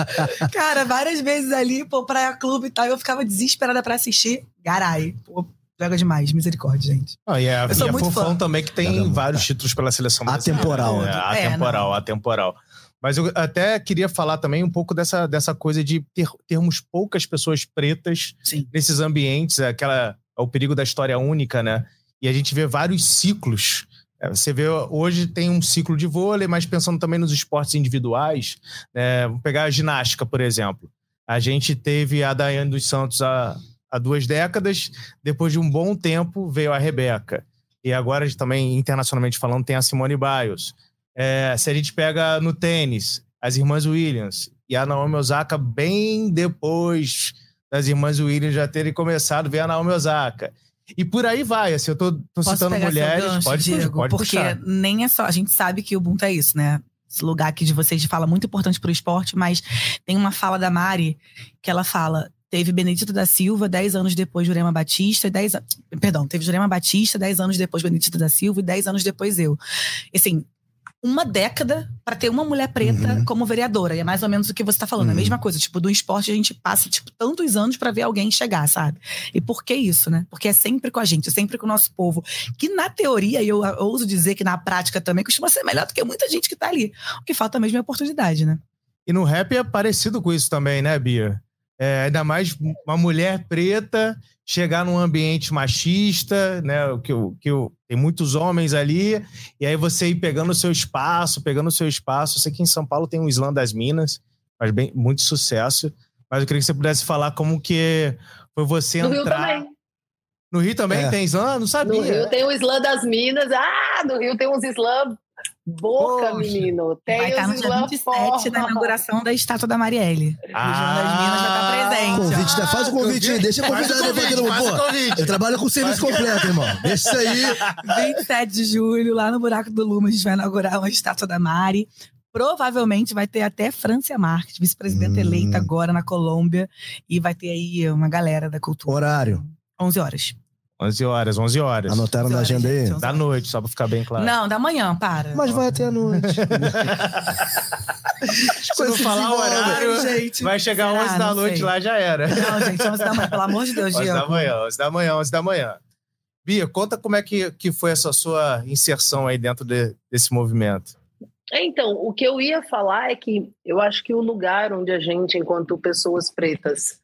cara, 0.50 0.84
várias 0.84 1.20
vezes 1.20 1.52
ali, 1.52 1.84
pô, 1.84 2.06
Praia 2.06 2.32
Clube 2.34 2.68
e 2.68 2.70
tal, 2.70 2.86
eu 2.86 2.96
ficava 2.96 3.24
desesperada 3.24 3.82
pra 3.82 3.96
assistir. 3.96 4.46
Garay, 4.64 5.14
pô, 5.24 5.44
Joga 5.80 5.96
demais, 5.96 6.32
misericórdia, 6.32 6.94
gente. 6.94 7.16
Ah, 7.26 7.40
e 7.40 7.48
a, 7.48 7.64
eu 7.64 7.74
sou 7.74 7.86
e 7.86 7.90
a 7.90 7.92
Fofão 7.92 8.26
fã. 8.26 8.36
também, 8.36 8.62
que 8.62 8.72
tem 8.72 9.12
vários 9.12 9.44
títulos 9.44 9.74
pela 9.74 9.90
seleção 9.90 10.24
brasileira. 10.24 10.60
Atemporal. 10.60 11.04
É, 11.04 11.10
atemporal, 11.10 11.94
é, 11.94 11.98
atemporal. 11.98 12.56
Mas 13.02 13.18
eu 13.18 13.30
até 13.34 13.78
queria 13.80 14.08
falar 14.08 14.38
também 14.38 14.62
um 14.64 14.70
pouco 14.70 14.94
dessa, 14.94 15.26
dessa 15.26 15.54
coisa 15.54 15.82
de 15.82 16.00
ter, 16.14 16.28
termos 16.46 16.80
poucas 16.80 17.26
pessoas 17.26 17.64
pretas 17.64 18.34
Sim. 18.42 18.66
nesses 18.72 19.00
ambientes, 19.00 19.60
aquela, 19.60 20.16
é 20.38 20.42
o 20.42 20.48
perigo 20.48 20.74
da 20.74 20.82
história 20.82 21.18
única, 21.18 21.62
né? 21.62 21.84
E 22.22 22.28
a 22.28 22.32
gente 22.32 22.54
vê 22.54 22.66
vários 22.66 23.04
ciclos. 23.04 23.86
É, 24.20 24.28
você 24.28 24.52
vê, 24.52 24.68
hoje 24.68 25.26
tem 25.26 25.50
um 25.50 25.60
ciclo 25.60 25.96
de 25.96 26.06
vôlei, 26.06 26.46
mas 26.46 26.64
pensando 26.64 26.98
também 26.98 27.18
nos 27.18 27.32
esportes 27.32 27.74
individuais, 27.74 28.56
né? 28.94 29.26
vamos 29.26 29.42
pegar 29.42 29.64
a 29.64 29.70
ginástica, 29.70 30.24
por 30.24 30.40
exemplo. 30.40 30.90
A 31.28 31.40
gente 31.40 31.74
teve 31.74 32.22
a 32.22 32.32
Daiane 32.32 32.70
dos 32.70 32.86
Santos, 32.86 33.20
a, 33.20 33.56
há 33.94 33.98
duas 33.98 34.26
décadas. 34.26 34.90
Depois 35.22 35.52
de 35.52 35.58
um 35.58 35.70
bom 35.70 35.94
tempo, 35.94 36.50
veio 36.50 36.72
a 36.72 36.78
Rebeca. 36.78 37.44
E 37.82 37.92
agora, 37.92 38.28
também, 38.34 38.76
internacionalmente 38.76 39.38
falando, 39.38 39.64
tem 39.64 39.76
a 39.76 39.82
Simone 39.82 40.16
Biles. 40.16 40.74
É, 41.14 41.54
se 41.56 41.70
a 41.70 41.74
gente 41.74 41.92
pega 41.92 42.40
no 42.40 42.52
tênis, 42.52 43.22
as 43.40 43.56
irmãs 43.56 43.86
Williams 43.86 44.50
e 44.68 44.74
a 44.74 44.84
Naomi 44.84 45.14
Osaka, 45.14 45.56
bem 45.56 46.28
depois 46.28 47.32
das 47.70 47.86
irmãs 47.86 48.18
Williams 48.18 48.54
já 48.54 48.66
terem 48.66 48.92
começado, 48.92 49.48
veio 49.48 49.64
a 49.64 49.66
Naomi 49.68 49.90
Osaka. 49.90 50.52
E 50.96 51.04
por 51.04 51.24
aí 51.24 51.44
vai, 51.44 51.72
assim, 51.72 51.92
eu 51.92 51.96
tô, 51.96 52.12
tô 52.34 52.42
citando 52.42 52.76
mulheres. 52.76 53.24
Gancho, 53.24 53.44
pode, 53.44 53.64
Diego, 53.64 53.94
pode 53.94 54.10
porque 54.16 54.36
puxar. 54.36 54.58
nem 54.66 55.04
é 55.04 55.08
só. 55.08 55.24
A 55.24 55.30
gente 55.30 55.50
sabe 55.50 55.82
que 55.82 55.96
o 55.96 55.98
Ubuntu 55.98 56.24
é 56.24 56.32
isso, 56.32 56.56
né? 56.56 56.80
Esse 57.08 57.24
lugar 57.24 57.48
aqui 57.48 57.64
de 57.64 57.72
vocês 57.72 58.02
de 58.02 58.08
fala 58.08 58.26
muito 58.26 58.46
importante 58.46 58.80
para 58.80 58.88
o 58.88 58.92
esporte, 58.92 59.36
mas 59.36 59.62
tem 60.04 60.16
uma 60.16 60.32
fala 60.32 60.58
da 60.58 60.68
Mari 60.68 61.16
que 61.62 61.70
ela 61.70 61.84
fala: 61.84 62.30
Teve 62.50 62.72
Benedito 62.72 63.12
da 63.12 63.26
Silva, 63.26 63.68
10 63.68 63.96
anos 63.96 64.14
depois 64.14 64.46
Jurema 64.46 64.70
Batista, 64.70 65.28
10 65.28 65.54
Perdão, 66.00 66.26
teve 66.26 66.44
Jurema 66.44 66.68
Batista, 66.68 67.18
10 67.18 67.40
anos 67.40 67.56
depois 67.56 67.82
Benedito 67.82 68.16
da 68.16 68.28
Silva 68.28 68.60
e 68.60 68.62
10 68.62 68.86
anos 68.86 69.02
depois 69.02 69.38
eu. 69.38 69.58
Assim, 70.14 70.44
uma 71.04 71.22
década 71.22 71.90
para 72.02 72.16
ter 72.16 72.30
uma 72.30 72.42
mulher 72.46 72.72
preta 72.72 73.12
uhum. 73.12 73.24
como 73.26 73.44
vereadora. 73.44 73.94
E 73.94 73.98
é 73.98 74.04
mais 74.04 74.22
ou 74.22 74.28
menos 74.28 74.48
o 74.48 74.54
que 74.54 74.64
você 74.64 74.76
está 74.76 74.86
falando. 74.86 75.08
Uhum. 75.08 75.12
A 75.12 75.16
mesma 75.16 75.38
coisa. 75.38 75.58
Tipo, 75.58 75.78
do 75.78 75.90
esporte 75.90 76.30
a 76.30 76.34
gente 76.34 76.54
passa, 76.54 76.88
tipo, 76.88 77.10
tantos 77.10 77.58
anos 77.58 77.76
para 77.76 77.90
ver 77.90 78.02
alguém 78.02 78.30
chegar, 78.30 78.66
sabe? 78.66 78.98
E 79.34 79.38
por 79.38 79.62
que 79.62 79.74
isso, 79.74 80.08
né? 80.08 80.26
Porque 80.30 80.48
é 80.48 80.52
sempre 80.54 80.90
com 80.90 80.98
a 80.98 81.04
gente, 81.04 81.28
é 81.28 81.30
sempre 81.30 81.58
com 81.58 81.66
o 81.66 81.68
nosso 81.68 81.92
povo. 81.92 82.24
Que 82.56 82.70
na 82.70 82.88
teoria, 82.88 83.42
e 83.42 83.48
eu, 83.48 83.62
eu 83.62 83.84
ouso 83.84 84.06
dizer 84.06 84.34
que 84.34 84.42
na 84.42 84.56
prática 84.56 84.98
também, 84.98 85.22
costuma 85.22 85.50
ser 85.50 85.62
melhor 85.62 85.86
do 85.86 85.92
que 85.92 86.02
muita 86.02 86.26
gente 86.26 86.48
que 86.48 86.56
tá 86.56 86.68
ali. 86.68 86.90
O 87.20 87.24
que 87.24 87.34
falta 87.34 87.60
mesmo 87.60 87.76
é 87.76 87.80
oportunidade, 87.82 88.46
né? 88.46 88.58
E 89.06 89.12
no 89.12 89.24
rap 89.24 89.54
é 89.54 89.62
parecido 89.62 90.22
com 90.22 90.32
isso 90.32 90.48
também, 90.48 90.80
né, 90.80 90.98
Bia? 90.98 91.43
É, 91.78 92.04
ainda 92.04 92.22
mais 92.22 92.56
uma 92.86 92.96
mulher 92.96 93.46
preta 93.48 94.16
chegar 94.46 94.84
num 94.84 94.98
ambiente 94.98 95.52
machista, 95.52 96.60
né? 96.62 96.80
Que, 97.02 97.12
que 97.40 97.50
tem 97.88 97.96
muitos 97.96 98.34
homens 98.34 98.74
ali, 98.74 99.24
e 99.58 99.66
aí 99.66 99.76
você 99.76 100.08
ir 100.08 100.16
pegando 100.16 100.50
o 100.50 100.54
seu 100.54 100.70
espaço, 100.70 101.42
pegando 101.42 101.68
o 101.68 101.72
seu 101.72 101.88
espaço. 101.88 102.38
Eu 102.38 102.42
sei 102.42 102.52
que 102.52 102.62
em 102.62 102.66
São 102.66 102.86
Paulo 102.86 103.08
tem 103.08 103.20
o 103.20 103.28
Islã 103.28 103.52
das 103.52 103.72
Minas, 103.72 104.20
faz 104.58 104.70
bem, 104.70 104.92
muito 104.94 105.22
sucesso. 105.22 105.92
Mas 106.30 106.40
eu 106.40 106.46
queria 106.46 106.60
que 106.60 106.66
você 106.66 106.74
pudesse 106.74 107.04
falar 107.04 107.32
como 107.32 107.60
que 107.60 108.16
foi 108.54 108.64
você 108.64 109.02
no 109.02 109.14
entrar. 109.14 109.46
Rio 109.46 109.54
também. 109.56 109.74
No 110.52 110.60
Rio 110.60 110.74
também 110.74 111.04
é. 111.04 111.10
tem 111.10 111.24
Islã? 111.24 111.58
Não 111.58 111.66
sabia. 111.66 112.00
No 112.00 112.06
Rio 112.06 112.28
tem 112.28 112.44
o 112.44 112.52
Islã 112.52 112.80
das 112.80 113.04
Minas. 113.04 113.50
Ah, 113.50 114.04
no 114.04 114.18
Rio 114.18 114.36
tem 114.36 114.48
uns 114.48 114.62
Islã 114.62 115.16
Boca, 115.66 116.26
Poxa. 116.26 116.34
menino. 116.34 116.94
Tem 117.06 117.18
Vai 117.18 117.30
estar 117.30 117.48
no 117.48 117.54
dia 117.54 117.86
27 117.88 118.50
da 118.50 118.58
inauguração 118.58 119.22
da 119.24 119.32
estátua 119.32 119.66
da 119.66 119.78
Marielle. 119.78 120.36
Ah, 120.52 120.70
o 120.70 120.74
João 120.74 120.94
das 120.94 121.20
Minas 121.20 121.40
já 121.40 121.48
está 121.48 121.70
presente. 121.70 122.16
Convite, 122.16 122.60
né? 122.60 122.66
Faz 122.66 122.88
o 122.88 122.90
convite 122.92 123.30
aí, 123.30 123.38
deixa 123.38 123.66
convidado 123.66 124.20
aqui 124.20 124.36
no 124.36 124.42
Pô, 124.42 125.20
eu 125.20 125.26
trabalho 125.26 125.58
com 125.58 125.68
serviço 125.70 126.02
completo, 126.02 126.46
irmão. 126.46 126.66
Deixa 126.82 127.08
isso 127.08 127.16
aí. 127.16 128.14
27 128.14 128.52
de 128.52 128.64
julho, 128.64 129.14
lá 129.14 129.30
no 129.30 129.40
Buraco 129.40 129.70
do 129.70 129.86
Luma, 129.86 130.08
a 130.08 130.12
gente 130.12 130.22
vai 130.22 130.34
inaugurar 130.34 130.78
uma 130.78 130.88
estátua 130.88 131.26
da 131.26 131.38
Mari. 131.38 131.88
Provavelmente 132.30 133.14
vai 133.14 133.26
ter 133.26 133.42
até 133.42 133.70
Francia 133.70 134.18
Marques, 134.18 134.58
vice-presidenta 134.58 135.18
hum. 135.18 135.20
eleita 135.20 135.56
agora 135.56 135.94
na 135.94 136.02
Colômbia. 136.02 136.68
E 137.08 137.18
vai 137.18 137.34
ter 137.34 137.48
aí 137.48 137.90
uma 137.90 138.08
galera 138.08 138.50
da 138.50 138.60
cultura. 138.60 138.96
Horário. 138.96 139.42
11 139.80 139.98
horas. 139.98 140.34
11 140.84 141.04
horas, 141.04 141.38
11 141.38 141.60
horas. 141.60 141.92
Anotaram 141.92 142.26
11 142.26 142.34
na 142.34 142.40
agenda 142.40 142.68
aí? 142.68 142.90
Da 143.00 143.12
noite, 143.12 143.48
só 143.48 143.60
pra 143.60 143.68
ficar 143.68 143.86
bem 143.86 144.04
claro. 144.04 144.24
Não, 144.24 144.48
da 144.48 144.58
manhã, 144.58 144.94
para. 144.94 145.34
Mas 145.34 145.50
vai 145.50 145.68
até 145.68 145.84
a 145.86 145.90
noite. 145.90 146.28
Se 148.74 148.84
não 148.84 148.96
falar 148.96 149.30
o 149.32 149.38
horário, 149.38 150.00
gente, 150.00 150.42
vai 150.42 150.58
chegar 150.58 150.90
será? 150.90 151.04
11 151.04 151.18
da 151.18 151.34
noite 151.34 151.56
sei. 151.56 151.64
lá, 151.64 151.80
já 151.80 151.98
era. 151.98 152.26
Não, 152.28 152.60
gente, 152.60 152.82
11 152.82 152.98
da 152.98 153.14
manhã, 153.14 153.28
pelo 153.28 153.42
amor 153.42 153.64
de 153.64 153.74
Deus, 153.74 153.94
11 153.94 154.02
Diego. 154.02 154.18
da 154.18 154.28
manhã, 154.28 154.56
11 154.66 154.78
da 154.78 154.90
manhã, 154.90 155.16
11 155.16 155.30
da 155.30 155.42
manhã. 155.42 155.74
Bia, 156.44 156.66
conta 156.66 156.96
como 156.98 157.16
é 157.16 157.22
que, 157.22 157.50
que 157.52 157.72
foi 157.72 157.90
essa 157.90 158.12
sua 158.12 158.62
inserção 158.66 159.26
aí 159.26 159.38
dentro 159.38 159.64
de, 159.64 159.94
desse 160.10 160.32
movimento. 160.32 160.96
Então, 161.52 161.92
o 161.92 162.12
que 162.12 162.24
eu 162.24 162.40
ia 162.40 162.62
falar 162.62 163.10
é 163.10 163.16
que 163.16 163.50
eu 163.64 163.80
acho 163.80 164.02
que 164.02 164.14
o 164.14 164.20
lugar 164.20 164.72
onde 164.72 164.90
a 164.90 164.98
gente, 164.98 165.38
enquanto 165.38 165.78
pessoas 165.78 166.30
pretas, 166.30 167.00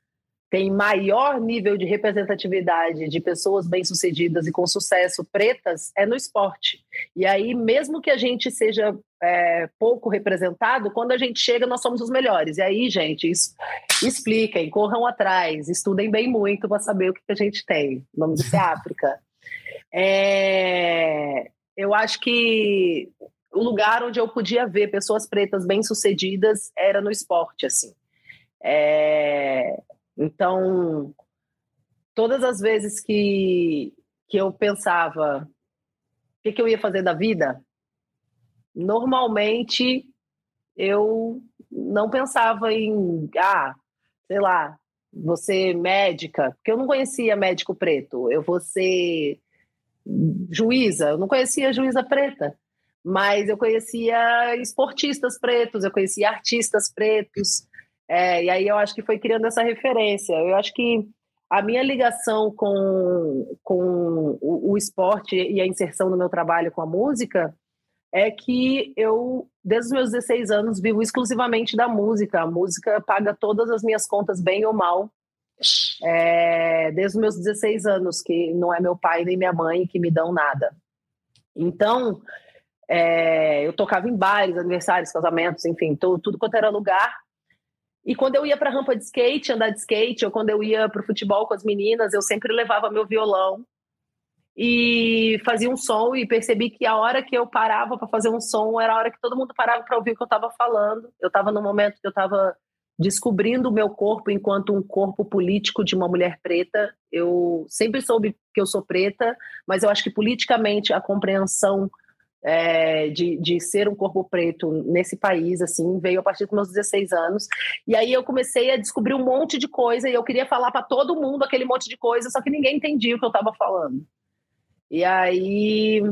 tem 0.50 0.68
maior 0.68 1.40
nível 1.40 1.76
de 1.76 1.84
representatividade 1.84 3.08
de 3.08 3.20
pessoas 3.20 3.68
bem-sucedidas 3.68 4.48
e 4.48 4.52
com 4.52 4.66
sucesso 4.66 5.24
pretas 5.24 5.92
é 5.96 6.04
no 6.04 6.16
esporte. 6.16 6.84
E 7.14 7.24
aí, 7.24 7.54
mesmo 7.54 8.00
que 8.00 8.10
a 8.10 8.16
gente 8.16 8.50
seja 8.50 8.98
é, 9.22 9.70
pouco 9.78 10.08
representado, 10.08 10.90
quando 10.90 11.12
a 11.12 11.18
gente 11.18 11.38
chega, 11.38 11.68
nós 11.68 11.80
somos 11.80 12.00
os 12.00 12.10
melhores. 12.10 12.58
E 12.58 12.62
aí, 12.62 12.90
gente, 12.90 13.30
isso, 13.30 13.54
expliquem, 14.02 14.68
corram 14.68 15.06
atrás, 15.06 15.68
estudem 15.68 16.10
bem 16.10 16.28
muito 16.28 16.68
para 16.68 16.80
saber 16.80 17.10
o 17.10 17.14
que, 17.14 17.20
a 17.28 17.34
gente 17.34 17.64
tem. 17.64 18.04
O 18.12 18.20
nome 18.20 18.34
disso 18.34 18.54
é 18.54 18.58
África. 18.58 19.18
É, 19.92 21.50
eu 21.76 21.92
acho 21.92 22.20
que 22.20 23.10
o 23.52 23.60
lugar 23.60 24.04
onde 24.04 24.20
eu 24.20 24.28
podia 24.28 24.64
ver 24.64 24.88
pessoas 24.88 25.28
pretas 25.28 25.66
bem-sucedidas 25.66 26.70
era 26.78 27.00
no 27.00 27.10
esporte, 27.10 27.66
assim. 27.66 27.92
É, 28.62 29.80
então, 30.20 31.14
todas 32.14 32.44
as 32.44 32.60
vezes 32.60 33.00
que, 33.00 33.94
que 34.28 34.36
eu 34.36 34.52
pensava 34.52 35.48
o 35.48 36.42
que, 36.42 36.52
que 36.52 36.60
eu 36.60 36.68
ia 36.68 36.78
fazer 36.78 37.02
da 37.02 37.14
vida, 37.14 37.58
normalmente 38.74 40.04
eu 40.76 41.42
não 41.70 42.10
pensava 42.10 42.70
em, 42.70 43.30
ah, 43.38 43.74
sei 44.26 44.40
lá, 44.40 44.78
você 45.10 45.72
médica, 45.72 46.52
porque 46.52 46.70
eu 46.70 46.76
não 46.76 46.86
conhecia 46.86 47.34
médico 47.34 47.74
preto, 47.74 48.30
eu 48.30 48.42
vou 48.42 48.60
ser 48.60 49.40
juíza, 50.50 51.10
eu 51.10 51.18
não 51.18 51.28
conhecia 51.28 51.72
juíza 51.72 52.02
preta, 52.02 52.54
mas 53.02 53.48
eu 53.48 53.56
conhecia 53.56 54.54
esportistas 54.56 55.38
pretos, 55.38 55.82
eu 55.82 55.90
conhecia 55.90 56.28
artistas 56.28 56.92
pretos, 56.92 57.66
é, 58.10 58.42
e 58.42 58.50
aí 58.50 58.66
eu 58.66 58.76
acho 58.76 58.92
que 58.92 59.02
foi 59.02 59.20
criando 59.20 59.46
essa 59.46 59.62
referência. 59.62 60.34
Eu 60.34 60.56
acho 60.56 60.74
que 60.74 61.08
a 61.48 61.62
minha 61.62 61.80
ligação 61.80 62.52
com, 62.52 63.56
com 63.62 64.36
o, 64.40 64.72
o, 64.72 64.76
esporte 64.76 65.36
e 65.36 65.60
a 65.60 65.66
inserção 65.66 66.10
no 66.10 66.16
meu 66.16 66.28
trabalho 66.28 66.72
com 66.72 66.82
a 66.82 66.86
música 66.86 67.54
é 68.12 68.28
que 68.28 68.92
eu, 68.96 69.48
desde 69.62 69.86
os 69.86 69.92
meus 69.92 70.10
16 70.10 70.50
anos, 70.50 70.80
vivo 70.80 71.00
exclusivamente 71.00 71.76
da 71.76 71.86
música. 71.86 72.40
A 72.40 72.50
música 72.50 73.00
paga 73.00 73.32
todas 73.32 73.70
as 73.70 73.84
minhas 73.84 74.08
contas, 74.08 74.40
bem 74.40 74.66
ou 74.66 74.72
mal. 74.72 75.08
É, 76.02 76.90
desde 76.90 77.16
os 77.16 77.20
meus 77.20 77.36
16 77.36 77.86
anos, 77.86 78.20
que 78.20 78.52
não 78.54 78.74
é 78.74 78.80
meu 78.80 78.96
pai 78.96 79.24
nem 79.24 79.36
minha 79.36 79.52
mãe 79.52 79.86
que 79.86 80.00
me 80.00 80.10
dão 80.10 80.32
nada. 80.32 80.74
Então, 81.54 82.20
é, 82.88 83.64
eu 83.64 83.72
tocava 83.72 84.08
em 84.08 84.16
bares, 84.16 84.58
aniversários, 84.58 85.12
casamentos, 85.12 85.64
enfim, 85.64 85.94
tudo, 85.94 86.20
tudo 86.20 86.38
quanto 86.38 86.56
era 86.56 86.70
lugar. 86.70 87.29
E 88.04 88.14
quando 88.14 88.36
eu 88.36 88.46
ia 88.46 88.56
para 88.56 88.70
rampa 88.70 88.96
de 88.96 89.04
skate, 89.04 89.52
andar 89.52 89.70
de 89.70 89.78
skate, 89.78 90.24
ou 90.24 90.30
quando 90.30 90.50
eu 90.50 90.62
ia 90.62 90.88
para 90.88 91.02
o 91.02 91.06
futebol 91.06 91.46
com 91.46 91.54
as 91.54 91.64
meninas, 91.64 92.14
eu 92.14 92.22
sempre 92.22 92.52
levava 92.52 92.90
meu 92.90 93.06
violão 93.06 93.64
e 94.56 95.40
fazia 95.44 95.70
um 95.70 95.76
som 95.76 96.14
e 96.14 96.26
percebi 96.26 96.70
que 96.70 96.84
a 96.84 96.96
hora 96.96 97.22
que 97.22 97.36
eu 97.36 97.46
parava 97.46 97.96
para 97.96 98.08
fazer 98.08 98.28
um 98.28 98.40
som 98.40 98.80
era 98.80 98.92
a 98.92 98.96
hora 98.96 99.10
que 99.10 99.20
todo 99.20 99.36
mundo 99.36 99.54
parava 99.56 99.82
para 99.84 99.96
ouvir 99.96 100.12
o 100.12 100.16
que 100.16 100.22
eu 100.22 100.26
estava 100.26 100.50
falando. 100.50 101.10
Eu 101.20 101.28
estava 101.28 101.52
no 101.52 101.62
momento 101.62 102.00
que 102.00 102.06
eu 102.06 102.10
estava 102.10 102.56
descobrindo 102.98 103.70
o 103.70 103.72
meu 103.72 103.88
corpo 103.88 104.30
enquanto 104.30 104.74
um 104.74 104.82
corpo 104.82 105.24
político 105.24 105.82
de 105.82 105.94
uma 105.94 106.06
mulher 106.06 106.38
preta. 106.42 106.92
Eu 107.10 107.64
sempre 107.68 108.02
soube 108.02 108.36
que 108.52 108.60
eu 108.60 108.66
sou 108.66 108.82
preta, 108.82 109.34
mas 109.66 109.82
eu 109.82 109.88
acho 109.88 110.02
que 110.02 110.10
politicamente 110.10 110.92
a 110.92 111.00
compreensão 111.00 111.90
é, 112.42 113.08
de, 113.08 113.36
de 113.36 113.60
ser 113.60 113.88
um 113.88 113.94
corpo 113.94 114.24
preto 114.24 114.70
nesse 114.86 115.16
país, 115.16 115.60
assim, 115.60 115.98
veio 115.98 116.20
a 116.20 116.22
partir 116.22 116.44
dos 116.46 116.54
meus 116.54 116.68
16 116.68 117.12
anos. 117.12 117.46
E 117.86 117.94
aí 117.94 118.12
eu 118.12 118.24
comecei 118.24 118.70
a 118.70 118.76
descobrir 118.76 119.14
um 119.14 119.24
monte 119.24 119.58
de 119.58 119.68
coisa 119.68 120.08
e 120.08 120.14
eu 120.14 120.24
queria 120.24 120.46
falar 120.46 120.70
para 120.70 120.82
todo 120.82 121.20
mundo 121.20 121.44
aquele 121.44 121.64
monte 121.64 121.88
de 121.88 121.96
coisa, 121.96 122.30
só 122.30 122.40
que 122.40 122.50
ninguém 122.50 122.76
entendia 122.76 123.16
o 123.16 123.18
que 123.18 123.24
eu 123.24 123.30
estava 123.30 123.52
falando. 123.54 124.04
E 124.90 125.04
aí, 125.04 126.02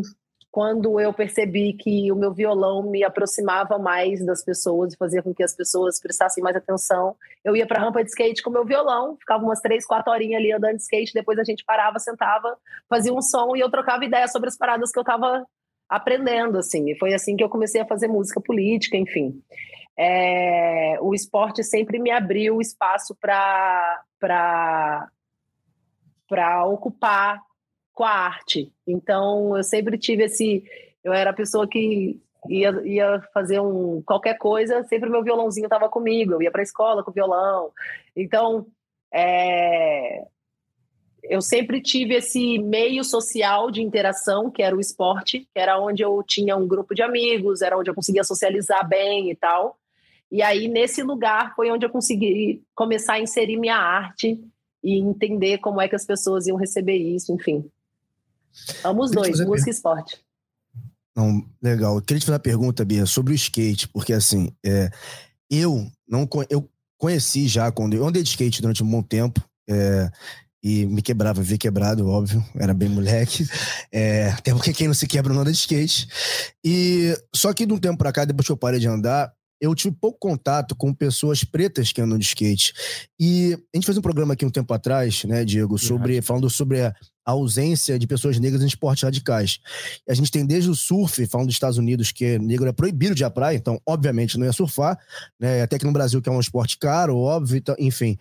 quando 0.51 1.01
eu 1.01 1.13
percebi 1.13 1.73
que 1.73 2.13
o 2.13 2.17
meu 2.17 2.33
violão 2.33 2.83
me 2.83 3.03
aproximava 3.03 3.79
mais 3.79 4.25
das 4.25 4.45
pessoas 4.45 4.93
e 4.93 4.97
fazia 4.97 5.23
com 5.23 5.35
que 5.35 5.43
as 5.43 5.55
pessoas 5.55 6.01
prestassem 6.01 6.45
mais 6.45 6.57
atenção, 6.57 7.17
eu 7.45 7.57
ia 7.57 7.67
para 7.67 7.81
a 7.81 7.85
rampa 7.85 8.05
de 8.05 8.11
skate 8.11 8.43
com 8.43 8.51
o 8.51 8.53
meu 8.53 8.65
violão, 8.65 9.17
ficava 9.17 9.43
umas 9.43 9.61
três, 9.61 9.85
quatro 9.85 10.13
horinhas 10.13 10.41
ali 10.41 10.53
andando 10.53 10.77
de 10.77 10.83
skate, 10.83 11.13
depois 11.13 11.39
a 11.39 11.45
gente 11.45 11.65
parava, 11.65 11.99
sentava, 11.99 12.57
fazia 12.89 13.13
um 13.13 13.21
som 13.21 13.57
e 13.57 13.61
eu 13.61 13.71
trocava 13.71 14.05
ideia 14.05 14.29
sobre 14.29 14.49
as 14.49 14.57
paradas 14.57 14.93
que 14.93 14.99
eu 14.99 15.03
estava 15.03 15.45
aprendendo, 15.89 16.59
assim. 16.59 16.91
E 16.91 16.99
foi 16.99 17.15
assim 17.15 17.37
que 17.37 17.43
eu 17.43 17.49
comecei 17.49 17.81
a 17.81 17.87
fazer 17.87 18.09
música 18.09 18.41
política, 18.41 18.97
enfim. 18.97 19.43
É, 19.97 20.97
o 21.01 21.15
esporte 21.15 21.65
sempre 21.65 21.99
me 21.99 22.11
abriu 22.11 22.61
espaço 22.61 23.17
para 23.21 24.01
ocupar 26.67 27.41
com 27.93 28.05
a 28.05 28.11
arte. 28.11 28.73
Então, 28.87 29.57
eu 29.57 29.65
sempre 29.65 29.99
tive 29.99 30.25
esse. 30.25 30.63
Eu 31.03 31.13
era 31.13 31.31
a 31.31 31.35
pessoa 31.35 31.67
que 31.67 32.21
ia, 32.49 32.71
ia 32.85 33.21
fazer 33.35 33.61
um 33.61 34.03
qualquer 34.03 34.39
coisa, 34.39 34.85
sempre 34.85 35.11
meu 35.11 35.23
violãozinho 35.23 35.67
estava 35.67 35.89
comigo. 35.89 36.35
Eu 36.35 36.43
ia 36.43 36.51
para 36.51 36.61
a 36.61 36.63
escola 36.63 37.03
com 37.03 37.11
violão. 37.11 37.73
Então, 38.15 38.67
é, 39.13 40.25
eu 41.29 41.43
sempre 41.43 41.81
tive 41.81 42.15
esse 42.15 42.59
meio 42.59 43.05
social 43.05 43.71
de 43.71 43.83
interação, 43.83 44.51
que 44.51 44.63
era 44.63 44.75
o 44.75 44.81
esporte, 44.81 45.41
que 45.41 45.61
era 45.61 45.79
onde 45.81 46.03
eu 46.03 46.23
tinha 46.27 46.57
um 46.57 46.67
grupo 46.67 46.95
de 46.95 47.03
amigos, 47.03 47.61
era 47.61 47.79
onde 47.79 47.91
eu 47.91 47.95
conseguia 47.95 48.25
socializar 48.25 48.87
bem 48.89 49.31
e 49.31 49.37
tal. 49.37 49.79
E 50.31 50.43
aí, 50.43 50.69
nesse 50.69 51.03
lugar, 51.03 51.55
foi 51.55 51.71
onde 51.71 51.85
eu 51.85 51.91
consegui 51.91 52.63
começar 52.75 53.15
a 53.15 53.21
inserir 53.21 53.59
minha 53.59 53.77
arte 53.77 54.41
e 54.83 54.99
entender 54.99 55.59
como 55.59 55.81
é 55.81 55.89
que 55.89 55.97
as 55.97 56.05
pessoas 56.05 56.47
iam 56.47 56.57
receber 56.57 56.97
isso, 56.97 57.33
enfim. 57.33 57.65
Amo 58.85 59.03
os 59.03 59.11
dois, 59.11 59.41
música 59.41 59.71
e 59.71 59.73
esporte. 59.73 60.19
Não, 61.15 61.45
legal. 61.63 61.97
Eu 61.97 62.03
queria 62.03 62.21
te 62.21 62.27
fazer 62.27 62.35
uma 62.37 62.43
pergunta, 62.43 62.85
Bia, 62.85 63.05
sobre 63.07 63.33
o 63.33 63.37
skate, 63.37 63.89
porque 63.89 64.13
assim, 64.13 64.53
é, 64.65 64.91
eu 65.51 65.87
não 66.07 66.29
eu 66.49 66.69
conheci 66.97 67.49
já 67.49 67.71
quando 67.73 67.95
eu 67.95 68.07
andei 68.07 68.23
de 68.23 68.29
skate 68.29 68.63
durante 68.63 68.83
um 68.83 68.91
bom 68.91 69.03
tempo. 69.03 69.43
É, 69.69 70.11
e 70.63 70.87
me 70.87 71.03
quebrava, 71.03 71.43
vi 71.43 71.57
quebrado, 71.57 72.09
óbvio, 72.09 72.45
era 72.57 72.75
bem 72.75 72.89
moleque. 72.89 73.49
É, 73.93 74.31
até 74.31 74.53
porque 74.53 74.73
quem 74.73 74.87
não 74.87 74.95
se 74.95 75.07
quebra 75.07 75.33
não 75.33 75.43
anda 75.43 75.53
de 75.53 75.59
skate. 75.59 76.09
E 76.65 77.17
só 77.35 77.53
que 77.53 77.65
de 77.65 77.73
um 77.73 77.79
tempo 77.79 77.99
pra 77.99 78.13
cá, 78.13 78.25
depois 78.25 78.47
que 78.47 78.53
eu 78.53 78.57
parei 78.57 78.81
de 78.81 78.89
andar, 78.89 79.33
eu 79.61 79.75
tive 79.75 79.95
pouco 80.01 80.19
contato 80.19 80.77
com 80.77 80.95
pessoas 80.95 81.43
pretas 81.43 81.93
que 81.93 82.01
andam 82.01 82.19
de 82.19 82.25
skate. 82.25 82.73
E 83.19 83.59
a 83.75 83.77
gente 83.77 83.87
fez 83.87 83.99
um 83.99 84.03
programa 84.03 84.35
aqui 84.35 84.45
um 84.45 84.51
tempo 84.51 84.73
atrás, 84.73 85.25
né, 85.25 85.45
Diego, 85.45 85.79
sobre 85.79 86.23
falando 86.23 86.49
sobre 86.49 86.83
a 86.83 86.95
ausência 87.25 87.99
de 87.99 88.07
pessoas 88.07 88.39
negras 88.39 88.63
em 88.63 88.67
esportes 88.67 89.03
radicais. 89.03 89.59
A 90.09 90.15
gente 90.15 90.31
tem 90.31 90.47
desde 90.47 90.71
o 90.71 90.75
surf, 90.75 91.27
falando 91.27 91.49
dos 91.49 91.57
Estados 91.57 91.77
Unidos, 91.77 92.13
que 92.13 92.39
negro 92.39 92.69
é 92.69 92.73
proibido 92.73 93.15
de 93.15 93.23
ir 93.23 93.27
à 93.27 93.31
praia, 93.31 93.57
então, 93.57 93.81
obviamente, 93.87 94.39
não 94.39 94.47
ia 94.47 94.53
surfar, 94.53 94.99
né? 95.39 95.61
Até 95.61 95.79
que 95.79 95.85
no 95.85 95.93
Brasil, 95.93 96.23
que 96.23 96.29
é 96.29 96.33
um 96.33 96.41
esporte 96.41 96.79
caro, 96.79 97.19
óbvio, 97.19 97.59
então, 97.59 97.75
enfim. 97.79 98.17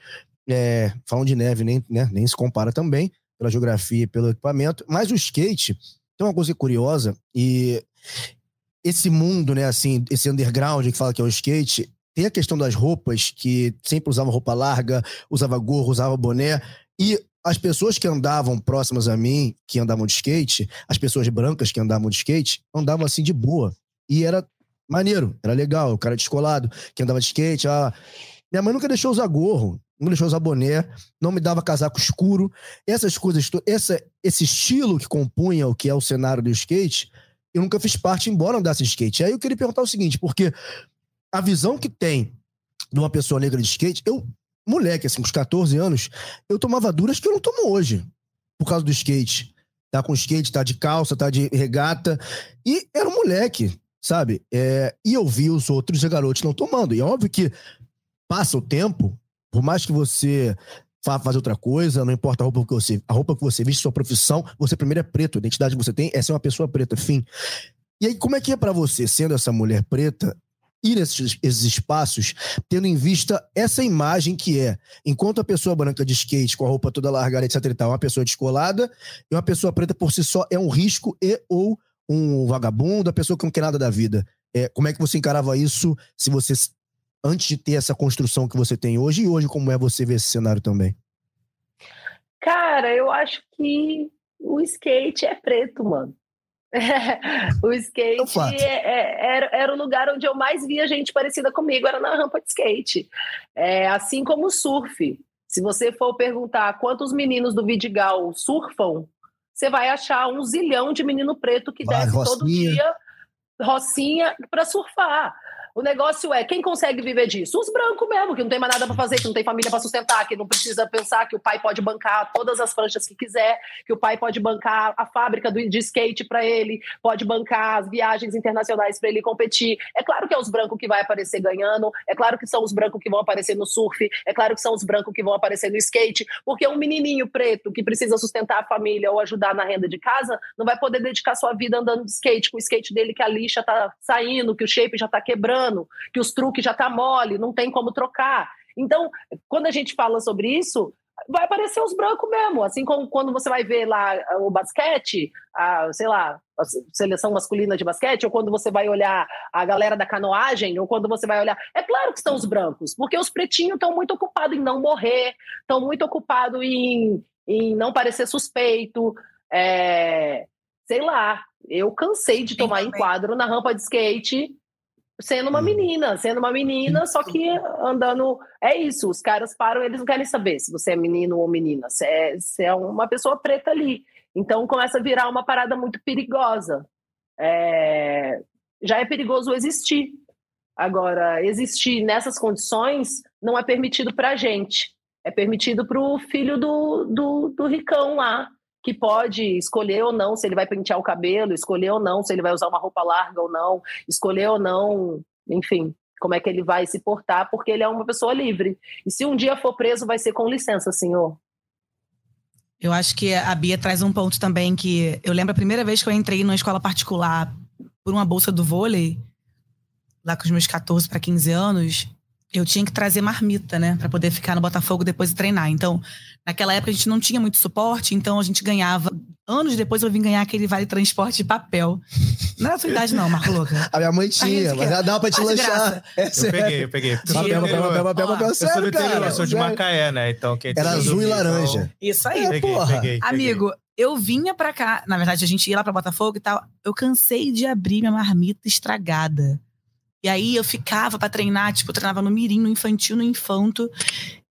É, 0.50 0.94
falando 1.06 1.28
de 1.28 1.36
neve, 1.36 1.64
nem, 1.64 1.84
né, 1.90 2.10
nem 2.12 2.26
se 2.26 2.36
compara 2.36 2.72
também, 2.72 3.12
pela 3.38 3.52
geografia 3.52 4.04
e 4.04 4.08
pelo 4.08 4.30
equipamento. 4.30 4.86
Mas 4.88 5.12
o 5.12 5.16
skate 5.16 5.78
tem 6.18 6.26
uma 6.26 6.34
coisa 6.34 6.56
curiosa, 6.56 7.16
e 7.36 7.84
esse 8.84 9.10
mundo, 9.10 9.54
né, 9.54 9.66
assim, 9.66 10.04
esse 10.10 10.30
underground 10.30 10.86
que 10.86 10.98
fala 10.98 11.14
que 11.14 11.22
é 11.22 11.24
o 11.24 11.28
skate, 11.28 11.92
tem 12.16 12.26
a 12.26 12.32
questão 12.32 12.58
das 12.58 12.74
roupas, 12.74 13.32
que 13.36 13.76
sempre 13.84 14.10
usava 14.10 14.32
roupa 14.32 14.54
larga, 14.54 15.04
usava 15.30 15.58
gorro, 15.60 15.92
usava 15.92 16.18
boné, 16.18 16.62
e 17.00 17.20
as 17.44 17.58
pessoas 17.58 17.98
que 17.98 18.08
andavam 18.08 18.58
próximas 18.58 19.08
a 19.08 19.16
mim, 19.16 19.54
que 19.68 19.80
andavam 19.80 20.06
de 20.06 20.14
skate, 20.14 20.68
as 20.88 20.98
pessoas 20.98 21.30
brancas 21.30 21.72
que 21.72 21.80
andavam 21.80 22.10
de 22.10 22.18
skate, 22.18 22.62
andavam 22.74 23.06
assim 23.06 23.22
de 23.22 23.32
boa. 23.32 23.74
E 24.10 24.24
era 24.26 24.46
maneiro, 24.90 25.38
era 25.44 25.54
legal, 25.54 25.94
o 25.94 25.98
cara 25.98 26.16
descolado, 26.16 26.70
que 26.96 27.04
andava 27.04 27.20
de 27.20 27.26
skate, 27.28 27.68
ah, 27.68 27.94
minha 28.52 28.62
mãe 28.62 28.74
nunca 28.74 28.88
deixou 28.88 29.12
usar 29.12 29.28
gorro, 29.28 29.82
não 30.00 30.10
deixou 30.10 30.28
usar 30.28 30.40
boné, 30.40 30.88
não 31.22 31.32
me 31.32 31.40
dava 31.40 31.62
casaco 31.62 32.00
escuro. 32.00 32.52
Essas 32.86 33.18
coisas, 33.18 33.50
essa, 33.66 34.02
esse 34.24 34.44
estilo 34.44 34.98
que 34.98 35.08
compunha 35.08 35.68
o 35.68 35.76
que 35.76 35.90
é 35.90 35.94
o 35.94 36.02
cenário 36.02 36.44
do 36.44 36.50
skate, 36.50 37.12
eu 37.54 37.62
nunca 37.62 37.80
fiz 37.80 37.98
parte, 37.98 38.30
embora 38.30 38.58
andasse 38.58 38.84
de 38.84 38.90
skate. 38.90 39.24
Aí 39.24 39.32
eu 39.32 39.40
queria 39.40 39.58
perguntar 39.58 39.82
o 39.82 39.88
seguinte, 39.88 40.20
porque 40.20 40.54
a 41.34 41.42
visão 41.42 41.78
que 41.78 41.90
tem 41.90 42.34
de 42.92 43.00
uma 43.00 43.10
pessoa 43.10 43.40
negra 43.40 43.62
de 43.62 43.68
skate, 43.68 44.02
eu, 44.06 44.26
moleque, 44.68 45.08
assim, 45.08 45.18
com 45.18 45.26
os 45.26 45.32
14 45.32 45.76
anos, 45.78 46.10
eu 46.48 46.60
tomava 46.60 46.92
duras 46.92 47.20
que 47.20 47.28
eu 47.28 47.34
não 47.34 47.40
tomo 47.40 47.72
hoje, 47.72 48.06
por 48.58 48.66
causa 48.68 48.86
do 48.86 48.92
skate. 48.92 49.54
Tá 49.92 50.04
com 50.04 50.14
skate, 50.14 50.52
tá 50.52 50.64
de 50.64 50.76
calça, 50.76 51.16
tá 51.16 51.30
de 51.30 51.50
regata. 51.52 52.20
E 52.66 52.88
era 52.94 53.08
um 53.08 53.16
moleque, 53.16 53.80
sabe? 54.02 54.42
É, 54.54 54.94
e 55.04 55.14
eu 55.14 55.26
vi 55.26 55.50
os 55.50 55.70
outros 55.70 56.04
garotos 56.04 56.44
não 56.44 56.54
tomando. 56.54 56.94
E 56.94 57.00
é 57.00 57.04
óbvio 57.04 57.30
que 57.30 57.52
passa 58.28 58.58
o 58.58 58.62
tempo, 58.62 59.18
por 59.52 59.64
mais 59.64 59.86
que 59.86 59.92
você 59.92 60.56
vá 61.06 61.20
fazer 61.20 61.38
outra 61.38 61.56
coisa, 61.56 62.04
não 62.04 62.12
importa 62.12 62.44
a 62.44 62.46
roupa 62.46 62.66
que 62.66 62.74
você, 62.74 63.02
a 63.08 63.14
roupa 63.14 63.36
que 63.36 63.42
você 63.42 63.64
veste, 63.64 63.82
sua 63.82 63.92
profissão, 63.92 64.44
você 64.60 64.76
primeiro 64.76 65.00
é 65.00 65.04
preto, 65.04 65.38
a 65.38 65.40
identidade 65.40 65.76
que 65.76 65.84
você 65.84 65.94
tem 65.94 66.12
é 66.14 66.22
ser 66.22 66.34
uma 66.34 66.40
pessoa 66.40 66.68
preta, 66.68 66.98
fim. 66.98 67.26
E 68.02 68.08
aí, 68.08 68.16
como 68.16 68.36
é 68.36 68.42
que 68.42 68.52
é 68.52 68.58
para 68.58 68.72
você, 68.72 69.08
sendo 69.08 69.34
essa 69.34 69.52
mulher 69.52 69.84
preta, 69.84 70.36
ir 70.84 70.96
nesses 70.96 71.38
esses 71.42 71.64
espaços, 71.64 72.34
tendo 72.70 72.86
em 72.86 72.96
vista 72.96 73.44
essa 73.56 73.84
imagem 73.84 74.36
que 74.36 74.60
é, 74.60 74.78
enquanto 75.06 75.42
a 75.42 75.44
pessoa 75.44 75.76
branca 75.76 76.06
de 76.06 76.14
skate, 76.14 76.56
com 76.56 76.66
a 76.66 76.70
roupa 76.70 76.92
toda 76.92 77.10
largada, 77.10 77.46
etc 77.46 77.66
e 77.66 77.74
tal, 77.74 77.90
é 77.90 77.92
uma 77.94 78.00
pessoa 78.00 78.24
descolada, 78.24 78.92
e 79.32 79.36
uma 79.36 79.42
pessoa 79.42 79.74
preta 79.74 79.96
por 79.96 80.12
si 80.12 80.24
só 80.24 80.46
é 80.52 80.60
um 80.60 80.70
risco 80.70 81.18
e 81.22 81.42
ou 81.50 81.80
um 82.10 82.46
vagabundo, 82.46 83.10
a 83.10 83.14
pessoa 83.14 83.38
que 83.38 83.46
não 83.46 83.52
quer 83.52 83.62
nada 83.62 83.78
da 83.78 83.90
vida. 83.90 84.26
É, 84.54 84.70
como 84.70 84.88
é 84.88 84.94
que 84.94 85.00
você 85.00 85.18
encarava 85.18 85.58
isso 85.58 85.96
se 86.16 86.30
você 86.30 86.54
antes 87.24 87.48
de 87.48 87.58
ter 87.58 87.74
essa 87.74 87.96
construção 87.96 88.48
que 88.48 88.58
você 88.58 88.78
tem 88.78 88.98
hoje 88.98 89.24
e 89.24 89.28
hoje 89.28 89.48
como 89.48 89.72
é 89.72 89.78
você 89.78 90.06
ver 90.06 90.16
esse 90.16 90.28
cenário 90.28 90.62
também? 90.62 90.96
Cara, 92.40 92.94
eu 92.94 93.12
acho 93.12 93.42
que 93.54 94.12
o 94.40 94.62
skate 94.62 95.26
é 95.26 95.36
preto, 95.36 95.84
mano. 95.84 96.16
o 97.64 97.72
skate 97.74 98.64
é, 98.64 98.66
é, 98.66 99.36
era, 99.38 99.50
era 99.54 99.74
o 99.74 99.78
lugar 99.78 100.10
onde 100.10 100.26
eu 100.26 100.36
mais 100.36 100.66
via 100.66 100.88
gente 100.88 101.14
parecida 101.14 101.52
comigo, 101.52 101.88
era 101.88 102.00
na 102.00 102.16
rampa 102.16 102.40
de 102.40 102.48
skate. 102.48 103.10
É, 103.56 103.88
assim 103.88 104.24
como 104.24 104.48
o 104.48 104.52
surf. 104.52 105.20
Se 105.48 105.62
você 105.62 105.92
for 105.92 106.14
perguntar 106.16 106.78
quantos 106.78 107.14
meninos 107.14 107.56
do 107.56 107.66
Vidigal 107.66 108.34
surfam, 108.34 109.08
você 109.54 109.70
vai 109.70 109.90
achar 109.90 110.28
um 110.28 110.44
zilhão 110.44 110.94
de 110.94 111.04
menino 111.04 111.36
preto 111.36 111.74
que 111.74 111.86
vai, 111.86 112.02
desce 112.02 112.16
Rocinha. 112.16 112.38
todo 112.38 112.46
dia, 112.46 112.96
rocinha, 113.62 114.36
para 114.52 114.66
surfar. 114.66 115.36
O 115.78 115.84
negócio 115.84 116.34
é 116.34 116.44
quem 116.44 116.60
consegue 116.60 117.04
viver 117.04 117.28
disso? 117.28 117.60
Os 117.60 117.72
brancos 117.72 118.10
mesmo, 118.10 118.36
que 118.36 118.42
não 118.42 118.50
tem 118.50 118.58
mais 118.58 118.74
nada 118.74 118.88
para 118.88 118.96
fazer, 118.96 119.18
que 119.18 119.26
não 119.26 119.34
tem 119.34 119.44
família 119.44 119.70
para 119.70 119.80
sustentar, 119.80 120.28
que 120.28 120.36
não 120.36 120.48
precisa 120.48 120.88
pensar 120.88 121.28
que 121.28 121.36
o 121.36 121.40
pai 121.40 121.62
pode 121.62 121.84
bancar 121.84 122.32
todas 122.34 122.60
as 122.60 122.74
pranchas 122.74 123.06
que 123.06 123.14
quiser, 123.14 123.60
que 123.86 123.94
o 123.94 123.98
pai 123.98 124.18
pode 124.18 124.40
bancar 124.40 124.96
a 124.98 125.06
fábrica 125.06 125.52
de 125.52 125.78
skate 125.78 126.26
para 126.26 126.44
ele, 126.44 126.82
pode 127.00 127.24
bancar 127.24 127.78
as 127.78 127.90
viagens 127.92 128.34
internacionais 128.34 129.00
para 129.00 129.10
ele 129.10 129.22
competir. 129.22 129.78
É 129.96 130.02
claro 130.02 130.28
que 130.28 130.34
é 130.34 130.40
os 130.40 130.50
brancos 130.50 130.80
que 130.80 130.88
vai 130.88 131.00
aparecer 131.00 131.40
ganhando, 131.40 131.92
é 132.10 132.16
claro 132.16 132.40
que 132.40 132.48
são 132.48 132.64
os 132.64 132.74
brancos 132.74 133.00
que 133.00 133.08
vão 133.08 133.20
aparecer 133.20 133.54
no 133.54 133.68
surf, 133.68 134.10
é 134.26 134.34
claro 134.34 134.56
que 134.56 134.62
são 134.62 134.74
os 134.74 134.84
brancos 134.84 135.14
que 135.14 135.22
vão 135.22 135.36
aparecer 135.36 135.70
no 135.70 135.78
skate, 135.78 136.26
porque 136.44 136.68
um 136.68 136.76
menininho 136.76 137.28
preto 137.28 137.72
que 137.72 137.84
precisa 137.84 138.18
sustentar 138.18 138.62
a 138.62 138.66
família 138.66 139.12
ou 139.12 139.20
ajudar 139.20 139.54
na 139.54 139.64
renda 139.64 139.88
de 139.88 140.00
casa 140.00 140.40
não 140.58 140.66
vai 140.66 140.80
poder 140.80 141.04
dedicar 141.04 141.36
sua 141.36 141.54
vida 141.54 141.78
andando 141.78 142.04
de 142.04 142.10
skate, 142.10 142.50
com 142.50 142.58
o 142.58 142.60
skate 142.60 142.96
dele 142.96 143.14
que 143.14 143.22
a 143.22 143.28
lixa 143.28 143.62
tá 143.62 143.94
saindo, 144.00 144.56
que 144.56 144.64
o 144.64 144.68
shape 144.68 144.98
já 144.98 145.08
tá 145.08 145.22
quebrando, 145.22 145.67
que 146.14 146.20
os 146.20 146.32
truques 146.34 146.64
já 146.64 146.74
tá 146.74 146.90
mole, 146.90 147.38
não 147.38 147.54
tem 147.54 147.72
como 147.72 147.92
trocar. 147.92 148.50
Então, 148.78 149.10
quando 149.48 149.66
a 149.66 149.72
gente 149.72 149.96
fala 149.96 150.20
sobre 150.20 150.58
isso, 150.58 150.94
vai 151.28 151.46
aparecer 151.46 151.82
os 151.82 151.96
brancos 151.96 152.30
mesmo. 152.30 152.64
Assim 152.64 152.86
como 152.86 153.10
quando 153.10 153.34
você 153.34 153.50
vai 153.50 153.64
ver 153.64 153.86
lá 153.86 154.16
o 154.40 154.52
basquete, 154.52 155.32
a, 155.56 155.92
sei 155.92 156.08
lá, 156.08 156.40
a 156.60 156.64
seleção 156.94 157.32
masculina 157.32 157.76
de 157.76 157.84
basquete, 157.84 158.26
ou 158.26 158.32
quando 158.32 158.52
você 158.52 158.70
vai 158.70 158.88
olhar 158.88 159.28
a 159.52 159.66
galera 159.66 159.96
da 159.98 160.06
canoagem, 160.06 160.78
ou 160.80 160.88
quando 160.88 161.08
você 161.08 161.26
vai 161.26 161.40
olhar. 161.40 161.58
É 161.76 161.82
claro 161.82 162.12
que 162.12 162.20
estão 162.20 162.36
os 162.36 162.46
brancos, 162.46 162.94
porque 162.96 163.18
os 163.18 163.30
pretinhos 163.30 163.76
estão 163.76 163.94
muito 163.96 164.14
ocupados 164.14 164.58
em 164.58 164.62
não 164.62 164.80
morrer, 164.80 165.34
estão 165.62 165.82
muito 165.82 166.04
ocupados 166.06 166.62
em, 166.62 167.24
em 167.48 167.76
não 167.76 167.92
parecer 167.92 168.28
suspeito. 168.28 169.16
É, 169.52 170.46
sei 170.86 171.02
lá, 171.02 171.44
eu 171.68 171.92
cansei 171.92 172.44
de 172.44 172.56
tomar 172.56 172.84
enquadro 172.84 173.36
na 173.36 173.46
rampa 173.46 173.74
de 173.74 173.82
skate 173.82 174.56
sendo 175.20 175.50
uma 175.50 175.60
hum. 175.60 175.64
menina, 175.64 176.18
sendo 176.18 176.40
uma 176.40 176.52
menina, 176.52 177.06
só 177.06 177.24
que 177.24 177.50
andando. 177.82 178.40
É 178.62 178.78
isso, 178.78 179.10
os 179.10 179.22
caras 179.22 179.56
param, 179.56 179.84
eles 179.84 180.00
não 180.00 180.06
querem 180.06 180.26
saber 180.26 180.60
se 180.60 180.72
você 180.72 180.92
é 180.92 180.96
menino 180.96 181.38
ou 181.38 181.48
menina, 181.48 181.90
você 181.90 182.06
é, 182.06 182.40
você 182.40 182.64
é 182.66 182.74
uma 182.74 183.08
pessoa 183.08 183.38
preta 183.38 183.72
ali. 183.72 184.04
Então 184.36 184.68
começa 184.68 185.00
a 185.00 185.02
virar 185.02 185.30
uma 185.30 185.44
parada 185.44 185.76
muito 185.76 186.00
perigosa. 186.04 186.88
É, 187.40 188.42
já 188.82 189.00
é 189.00 189.06
perigoso 189.06 189.54
existir. 189.54 190.12
Agora, 190.76 191.44
existir 191.44 192.04
nessas 192.04 192.38
condições 192.38 193.24
não 193.42 193.58
é 193.58 193.64
permitido 193.64 194.14
para 194.14 194.30
a 194.30 194.36
gente. 194.36 194.92
É 195.24 195.32
permitido 195.32 195.86
para 195.88 196.00
o 196.00 196.20
filho 196.20 196.58
do, 196.58 197.06
do, 197.06 197.50
do 197.50 197.68
ricão 197.68 198.16
lá, 198.16 198.48
que 198.88 198.94
pode 198.94 199.44
escolher 199.58 200.02
ou 200.02 200.14
não 200.14 200.38
se 200.38 200.48
ele 200.48 200.56
vai 200.56 200.66
pentear 200.66 200.98
o 200.98 201.04
cabelo, 201.04 201.54
escolher 201.54 201.92
ou 201.92 202.00
não 202.00 202.24
se 202.24 202.32
ele 202.32 202.42
vai 202.42 202.54
usar 202.54 202.70
uma 202.70 202.80
roupa 202.80 203.04
larga 203.04 203.42
ou 203.42 203.52
não, 203.52 203.82
escolher 204.08 204.48
ou 204.48 204.58
não, 204.58 205.20
enfim, 205.50 205.94
como 206.22 206.34
é 206.34 206.40
que 206.40 206.50
ele 206.50 206.64
vai 206.64 206.88
se 206.88 206.98
portar, 206.98 207.50
porque 207.52 207.70
ele 207.70 207.84
é 207.84 207.88
uma 207.90 208.06
pessoa 208.06 208.34
livre. 208.34 208.80
E 209.06 209.12
se 209.12 209.26
um 209.26 209.36
dia 209.36 209.58
for 209.58 209.76
preso, 209.76 210.06
vai 210.06 210.18
ser 210.18 210.32
com 210.32 210.50
licença, 210.50 210.90
senhor. 210.94 211.38
Eu 212.80 212.94
acho 212.94 213.14
que 213.14 213.34
a 213.34 213.54
Bia 213.54 213.78
traz 213.78 214.02
um 214.02 214.14
ponto 214.14 214.40
também 214.40 214.74
que 214.74 215.20
eu 215.22 215.34
lembro 215.34 215.52
a 215.52 215.56
primeira 215.56 215.84
vez 215.84 216.02
que 216.02 216.08
eu 216.08 216.14
entrei 216.14 216.46
numa 216.46 216.56
escola 216.56 216.80
particular 216.80 217.54
por 218.06 218.14
uma 218.14 218.24
bolsa 218.24 218.54
do 218.54 218.64
vôlei, 218.64 219.20
lá 220.24 220.38
com 220.38 220.46
os 220.46 220.52
meus 220.52 220.66
14 220.66 221.10
para 221.10 221.20
15 221.20 221.52
anos, 221.52 222.08
eu 222.54 222.66
tinha 222.66 222.86
que 222.86 222.92
trazer 222.92 223.22
marmita, 223.22 223.78
né, 223.78 223.96
para 224.00 224.08
poder 224.08 224.32
ficar 224.32 224.56
no 224.56 224.62
Botafogo 224.62 225.04
depois 225.04 225.30
de 225.30 225.36
treinar. 225.36 225.70
Então, 225.70 226.02
naquela 226.46 226.74
época 226.74 226.92
a 226.92 226.94
gente 226.94 227.10
não 227.10 227.20
tinha 227.20 227.40
muito 227.40 227.58
suporte, 227.58 228.16
então 228.16 228.40
a 228.40 228.44
gente 228.44 228.64
ganhava. 228.64 229.12
Anos 229.46 229.76
depois 229.76 230.04
eu 230.04 230.12
vim 230.12 230.22
ganhar 230.22 230.42
aquele 230.42 230.68
vale 230.68 230.86
transporte 230.86 231.38
de 231.38 231.44
papel. 231.44 232.00
Não 232.60 232.68
era 232.68 232.76
a 232.76 232.80
sua 232.80 232.90
idade, 232.90 233.16
não, 233.16 233.30
Marco 233.30 233.52
Louca. 233.52 233.88
A 233.92 233.98
minha 233.98 234.12
mãe 234.12 234.30
tinha, 234.30 234.76
mas 234.76 234.90
já 234.90 235.02
dava 235.02 235.20
pra 235.22 235.32
te 235.32 235.42
lanchar. 235.42 236.04
É 236.18 236.28
eu 236.28 236.52
peguei, 236.52 236.84
eu 236.84 236.90
peguei. 236.90 237.18
Papel, 237.18 237.62
papel, 237.62 237.82
papel, 237.82 238.04
papel, 238.04 238.28
papel, 238.28 238.56
sério, 238.56 238.92
cara. 238.92 239.26
Eu 239.28 239.32
sou 239.32 239.46
de 239.46 239.56
Macaé, 239.56 240.12
né? 240.12 240.30
Então, 240.32 240.58
quem 240.58 240.74
Era 240.76 240.92
azul 240.92 241.22
e 241.22 241.26
laranja. 241.26 241.80
Então... 241.80 241.90
Isso 242.02 242.28
aí. 242.28 242.46
É, 242.46 242.50
peguei, 242.50 242.62
porra. 242.62 242.96
Peguei, 242.96 243.20
peguei. 243.20 243.30
Amigo, 243.30 243.72
eu 243.98 244.16
vinha 244.18 244.54
pra 244.54 244.74
cá, 244.74 245.04
na 245.08 245.18
verdade 245.18 245.44
a 245.44 245.48
gente 245.48 245.70
ia 245.70 245.78
lá 245.78 245.84
pra 245.84 245.94
Botafogo 245.94 246.38
e 246.38 246.42
tal. 246.42 246.64
Eu 246.84 246.94
cansei 246.94 247.52
de 247.52 247.66
abrir 247.66 248.00
minha 248.00 248.12
marmita 248.12 248.68
estragada. 248.68 249.60
E 250.28 250.30
aí 250.30 250.56
eu 250.58 250.64
ficava 250.64 251.18
para 251.18 251.30
treinar, 251.30 251.72
tipo, 251.72 251.94
treinava 251.94 252.22
no 252.22 252.30
mirim, 252.30 252.60
no 252.60 252.68
infantil, 252.68 253.16
no 253.16 253.24
infanto. 253.24 253.90